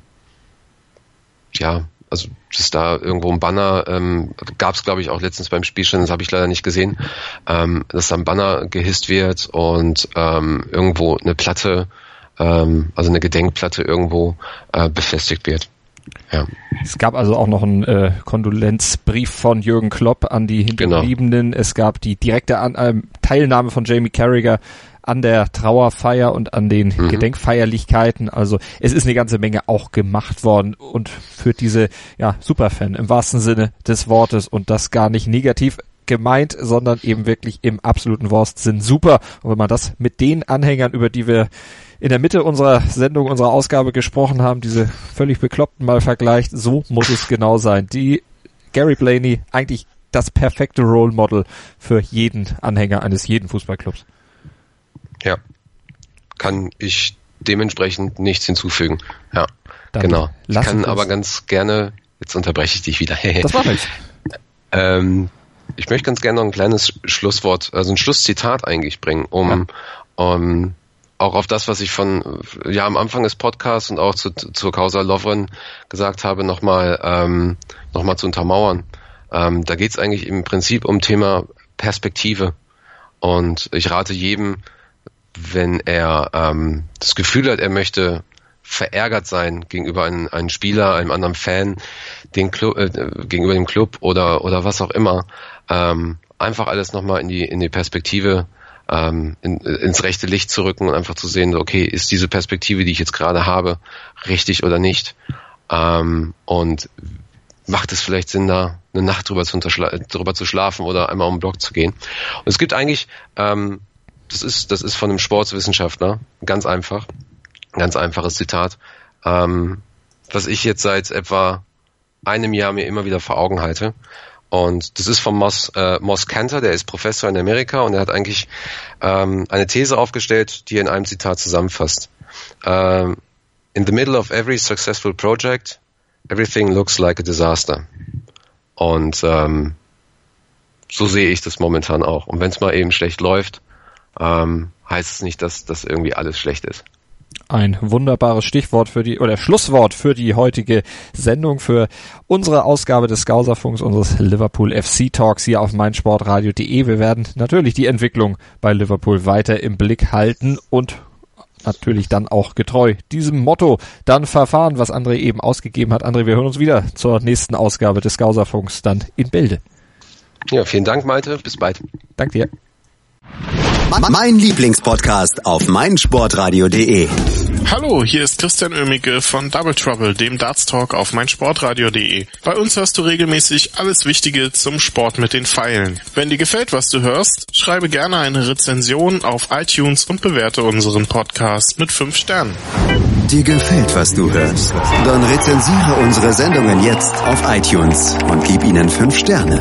ja, 1.55 1.85
also 2.11 2.29
dass 2.55 2.71
da 2.71 2.97
irgendwo 2.97 3.31
ein 3.31 3.41
Banner, 3.41 3.85
ähm, 3.87 4.35
gab 4.59 4.75
es 4.75 4.83
glaube 4.83 5.01
ich 5.01 5.11
auch 5.11 5.21
letztens 5.21 5.49
beim 5.49 5.63
Spiel 5.63 5.85
schon, 5.85 6.01
das 6.01 6.11
habe 6.11 6.23
ich 6.23 6.31
leider 6.31 6.49
nicht 6.49 6.63
gesehen, 6.63 6.99
ähm, 7.47 7.85
dass 7.89 8.09
da 8.09 8.17
ein 8.17 8.25
Banner 8.25 8.67
gehisst 8.67 9.09
wird 9.09 9.47
und 9.47 10.09
ähm, 10.17 10.65
irgendwo 10.73 11.17
eine 11.17 11.35
Platte, 11.35 11.87
ähm, 12.39 12.91
also 12.97 13.11
eine 13.11 13.21
Gedenkplatte 13.21 13.83
irgendwo 13.83 14.37
äh, 14.73 14.89
befestigt 14.89 15.47
wird. 15.47 15.69
Ja. 16.33 16.47
Es 16.83 16.99
gab 16.99 17.15
also 17.15 17.37
auch 17.37 17.47
noch 17.47 17.63
einen 17.63 17.85
äh, 17.85 18.13
Kondolenzbrief 18.25 19.31
von 19.31 19.63
Jürgen 19.63 19.91
Klopp 19.91 20.31
an 20.31 20.47
die 20.47 20.63
Hinterbliebenen. 20.63 21.53
Genau. 21.53 21.61
Es 21.61 21.75
gab 21.75 22.01
die 22.01 22.17
direkte 22.17 22.59
an 22.59 22.75
äh, 22.75 22.95
Teilnahme 23.23 23.71
von 23.71 23.85
Jamie 23.85 24.11
Carragher 24.11 24.61
an 25.09 25.23
der 25.23 25.51
Trauerfeier 25.51 26.33
und 26.35 26.53
an 26.53 26.69
den 26.69 26.89
mhm. 26.97 27.09
Gedenkfeierlichkeiten. 27.09 28.29
Also 28.29 28.59
es 28.79 28.93
ist 28.93 29.05
eine 29.05 29.15
ganze 29.15 29.39
Menge 29.39 29.61
auch 29.67 29.91
gemacht 29.91 30.45
worden 30.45 30.75
und 30.75 31.09
für 31.09 31.55
diese 31.55 31.89
ja, 32.19 32.37
Superfan 32.41 32.95
im 32.95 33.09
wahrsten 33.09 33.41
Sinne 33.41 33.73
des 33.87 34.09
Wortes 34.09 34.49
und 34.49 34.69
das 34.69 34.91
gar 34.91 35.09
nicht 35.09 35.27
negativ 35.27 35.79
gemeint, 36.09 36.57
sondern 36.59 37.01
eben 37.03 37.27
wirklich 37.27 37.61
im 37.63 37.81
absoluten 37.81 38.31
Wortsinn 38.31 38.81
super. 38.81 39.21
Und 39.43 39.53
wenn 39.53 39.59
man 39.59 39.69
das 39.69 39.93
mit 39.99 40.21
den 40.21 40.43
Anhängern, 40.43 40.93
über 40.93 41.09
die 41.11 41.27
wir 41.27 41.49
in 42.01 42.11
der 42.11 42.19
Mitte 42.19 42.45
unserer 42.45 42.81
Sendung, 42.83 43.27
unserer 43.27 43.49
Ausgabe 43.49 43.93
gesprochen 43.93 44.43
haben, 44.43 44.61
diese 44.61 44.87
völlig 44.87 45.41
bekloppten 45.41 45.85
mal 45.85 46.01
vergleicht, 46.01 46.51
so 46.53 46.85
muss 46.89 47.09
es 47.09 47.29
genau 47.29 47.59
sein. 47.59 47.89
Die 47.89 48.23
Gary 48.73 48.95
Blaney 48.95 49.41
eigentlich 49.51 49.87
das 50.13 50.31
perfekte 50.31 50.83
Role 50.83 51.13
Model 51.13 51.45
für 51.79 52.01
jeden 52.01 52.49
Anhänger 52.61 53.03
eines 53.03 53.27
jeden 53.27 53.49
Fußballclubs. 53.49 54.05
Ja. 55.23 55.37
Kann 56.39 56.71
ich 56.79 57.17
dementsprechend 57.41 58.19
nichts 58.19 58.47
hinzufügen. 58.47 58.99
Ja. 59.33 59.47
Dann 59.93 60.03
genau. 60.03 60.31
Ich 60.47 60.61
kann 60.61 60.85
aber 60.85 61.07
ganz 61.07 61.47
gerne, 61.47 61.93
jetzt 62.21 62.37
unterbreche 62.37 62.77
ich 62.77 62.83
dich 62.83 63.01
wieder. 63.01 63.19
das 63.43 63.55
war 63.55 63.65
nichts. 63.65 63.87
Ähm, 64.71 65.31
ich 65.77 65.89
möchte 65.89 66.05
ganz 66.05 66.21
gerne 66.21 66.37
noch 66.37 66.45
ein 66.45 66.53
kleines 66.53 66.93
Schlusswort, 67.05 67.71
also 67.73 67.93
ein 67.93 67.97
Schlusszitat 67.97 68.67
eigentlich 68.67 69.01
bringen, 69.01 69.25
um, 69.25 69.49
ja. 69.49 69.67
um 70.25 70.75
auch 71.19 71.35
auf 71.35 71.47
das, 71.47 71.69
was 71.69 71.81
ich 71.81 71.91
von 71.91 72.41
ja 72.65 72.87
am 72.87 72.97
Anfang 72.97 73.25
des 73.25 73.35
Podcasts 73.35 73.91
und 73.91 73.99
auch 73.99 74.15
zu, 74.15 74.31
zur 74.31 74.73
Causa 74.73 75.01
Lovren 75.03 75.51
gesagt 75.89 76.25
habe, 76.25 76.45
nochmal 76.45 76.99
ähm, 77.03 77.57
noch 77.93 78.17
zu 78.17 78.27
untermauern. 78.27 78.85
Ähm, 79.33 79.65
da 79.65 79.75
geht 79.75 79.91
es 79.91 79.99
eigentlich 79.99 80.27
im 80.27 80.45
Prinzip 80.45 80.85
um 80.85 81.01
Thema 81.01 81.45
Perspektive. 81.77 82.55
Und 83.21 83.69
ich 83.73 83.91
rate 83.91 84.13
jedem, 84.15 84.59
wenn 85.37 85.81
er 85.81 86.31
ähm, 86.33 86.85
das 87.01 87.15
Gefühl 87.15 87.51
hat, 87.51 87.59
er 87.59 87.69
möchte 87.69 88.23
verärgert 88.63 89.27
sein 89.27 89.65
gegenüber 89.69 90.05
einem, 90.05 90.29
einem 90.31 90.51
Spieler, 90.51 90.95
einem 90.95 91.11
anderen 91.11 91.35
Fan, 91.35 91.77
den 92.37 92.51
Club, 92.51 92.77
äh, 92.77 92.91
gegenüber 93.27 93.55
dem 93.55 93.67
Club 93.67 93.97
oder 94.01 94.45
oder 94.45 94.63
was 94.63 94.81
auch 94.81 94.91
immer, 94.91 95.27
ähm, 95.69 96.19
einfach 96.39 96.67
alles 96.67 96.93
nochmal 96.93 97.21
in 97.21 97.29
die 97.29 97.45
in 97.45 97.61
die 97.61 97.71
Perspektive 97.71 98.47
ähm, 98.89 99.37
in, 99.43 99.59
ins 99.59 100.03
rechte 100.03 100.27
Licht 100.27 100.51
zu 100.51 100.63
rücken 100.63 100.89
und 100.89 100.95
einfach 100.95 101.15
zu 101.15 101.29
sehen, 101.29 101.55
okay, 101.55 101.85
ist 101.85 102.11
diese 102.11 102.29
Perspektive, 102.29 102.85
die 102.85 102.93
ich 102.93 102.99
jetzt 102.99 103.13
gerade 103.13 103.47
habe, 103.47 103.79
richtig 104.27 104.65
oder 104.65 104.79
nicht? 104.79 105.15
Ähm, 105.71 106.35
und 106.45 106.89
macht 107.67 107.93
es 107.93 108.01
vielleicht 108.01 108.31
Sinn, 108.31 108.47
da 108.47 108.79
eine 108.95 109.03
Nacht 109.03 109.29
drüber 109.29 109.45
zu, 109.45 109.59
drüber 109.59 110.35
zu 110.35 110.47
schlafen 110.47 110.87
oder 110.87 111.11
einmal 111.11 111.29
um 111.29 111.35
den 111.35 111.41
Block 111.41 111.61
zu 111.61 111.73
gehen? 111.73 111.93
Und 111.93 112.47
es 112.47 112.59
gibt 112.59 112.73
eigentlich 112.73 113.09
ähm, 113.37 113.81
das 114.29 114.43
ist, 114.43 114.71
das 114.71 114.83
ist 114.83 114.95
von 114.95 115.11
einem 115.11 115.19
Sportswissenschaftler, 115.19 116.21
ganz 116.45 116.67
einfach, 116.67 117.07
ganz 117.73 117.97
einfaches 117.97 118.35
Zitat, 118.35 118.79
ähm, 119.25 119.83
was 120.31 120.47
ich 120.47 120.65
jetzt 120.65 120.83
seit 120.83 121.11
etwa 121.11 121.65
einem 122.25 122.53
Jahr 122.53 122.73
mir 122.73 122.87
immer 122.87 123.05
wieder 123.05 123.21
vor 123.21 123.39
Augen 123.39 123.61
halte. 123.61 123.95
Und 124.51 124.99
das 124.99 125.07
ist 125.07 125.19
von 125.19 125.35
Moss, 125.35 125.71
äh, 125.75 125.99
Moss 126.01 126.27
Cantor, 126.27 126.61
der 126.61 126.73
ist 126.73 126.85
Professor 126.85 127.29
in 127.29 127.37
Amerika 127.37 127.83
und 127.83 127.95
er 127.95 128.01
hat 128.01 128.11
eigentlich 128.11 128.49
ähm, 129.01 129.47
eine 129.51 129.67
These 129.67 129.99
aufgestellt, 129.99 130.71
die 130.71 130.77
er 130.77 130.83
in 130.83 130.89
einem 130.89 131.05
Zitat 131.05 131.39
zusammenfasst. 131.39 132.09
Ähm, 132.65 133.19
in 133.75 133.87
the 133.87 133.93
middle 133.93 134.19
of 134.19 134.31
every 134.31 134.59
successful 134.59 135.13
project, 135.13 135.81
everything 136.31 136.73
looks 136.73 136.99
like 136.99 137.21
a 137.21 137.23
disaster. 137.23 137.87
Und 138.75 139.23
ähm, 139.23 139.75
so 140.91 141.07
sehe 141.07 141.31
ich 141.31 141.43
das 141.43 141.59
momentan 141.59 142.03
auch. 142.03 142.27
Und 142.27 142.41
wenn 142.41 142.51
es 142.51 142.61
mal 142.61 142.75
eben 142.75 142.93
schlecht 142.93 143.21
läuft, 143.21 143.61
ähm, 144.19 144.71
heißt 144.89 145.11
es 145.11 145.23
nicht, 145.23 145.43
dass 145.43 145.65
das 145.65 145.85
irgendwie 145.85 146.15
alles 146.15 146.39
schlecht 146.39 146.65
ist. 146.65 146.85
Ein 147.49 147.79
wunderbares 147.81 148.45
Stichwort 148.45 148.91
für 148.91 149.03
die 149.03 149.21
oder 149.21 149.37
Schlusswort 149.39 149.95
für 149.95 150.15
die 150.15 150.35
heutige 150.35 150.83
Sendung 151.15 151.61
für 151.61 151.89
unsere 152.27 152.65
Ausgabe 152.65 153.07
des 153.07 153.23
Skauserfunks 153.23 153.81
unseres 153.81 154.19
Liverpool 154.19 154.71
FC 154.71 155.11
Talks 155.11 155.45
hier 155.45 155.63
auf 155.63 155.73
meinsportradio.de. 155.73 156.87
Wir 156.87 156.99
werden 156.99 157.27
natürlich 157.37 157.73
die 157.73 157.87
Entwicklung 157.87 158.37
bei 158.61 158.75
Liverpool 158.75 159.25
weiter 159.25 159.63
im 159.63 159.79
Blick 159.79 160.13
halten 160.13 160.59
und 160.69 161.01
natürlich 161.65 162.09
dann 162.09 162.29
auch 162.29 162.55
getreu 162.55 162.95
diesem 163.13 163.39
Motto 163.39 163.79
dann 164.05 164.27
verfahren, 164.27 164.79
was 164.79 164.93
André 164.93 165.15
eben 165.15 165.41
ausgegeben 165.41 165.93
hat. 165.93 166.05
André, 166.05 166.27
wir 166.27 166.37
hören 166.37 166.47
uns 166.47 166.59
wieder 166.59 166.85
zur 166.95 167.21
nächsten 167.21 167.55
Ausgabe 167.55 168.01
des 168.01 168.15
Skauserfunks 168.15 168.83
dann 168.83 169.05
in 169.17 169.31
Bilde. 169.31 169.61
Ja, 170.51 170.65
vielen 170.65 170.85
Dank, 170.85 171.05
Malte. 171.05 171.39
Bis 171.39 171.57
bald. 171.57 171.81
Dank 172.17 172.33
dir. 172.33 172.49
Mein 174.11 174.39
Lieblingspodcast 174.39 175.47
auf 175.47 175.67
meinsportradio.de. 175.67 177.09
Hallo, 177.71 178.05
hier 178.05 178.23
ist 178.23 178.39
Christian 178.39 178.73
Oemicke 178.73 179.23
von 179.23 179.51
Double 179.51 179.75
Trouble, 179.75 180.15
dem 180.15 180.37
Darts 180.39 180.67
Talk 180.67 180.95
auf 180.95 181.13
meinsportradio.de. 181.13 182.27
Bei 182.45 182.57
uns 182.57 182.77
hörst 182.77 182.99
du 182.99 183.03
regelmäßig 183.03 183.73
alles 183.77 184.05
Wichtige 184.05 184.53
zum 184.53 184.79
Sport 184.79 185.19
mit 185.19 185.33
den 185.33 185.47
Pfeilen. 185.47 185.99
Wenn 186.15 186.29
dir 186.29 186.37
gefällt, 186.37 186.73
was 186.73 186.89
du 186.89 187.01
hörst, 187.01 187.47
schreibe 187.53 187.89
gerne 187.89 188.19
eine 188.19 188.47
Rezension 188.47 189.25
auf 189.25 189.49
iTunes 189.51 190.05
und 190.05 190.21
bewerte 190.21 190.63
unseren 190.63 191.07
Podcast 191.07 191.79
mit 191.79 191.91
5 191.91 192.15
Sternen. 192.15 192.55
Dir 193.31 193.43
gefällt, 193.43 193.95
was 193.97 194.15
du 194.15 194.31
hörst? 194.31 194.73
Dann 195.05 195.25
rezensiere 195.25 195.95
unsere 196.03 196.33
Sendungen 196.33 196.85
jetzt 196.85 197.15
auf 197.25 197.43
iTunes 197.49 198.17
und 198.31 198.45
gib 198.45 198.63
ihnen 198.65 198.89
5 198.89 199.19
Sterne. 199.19 199.59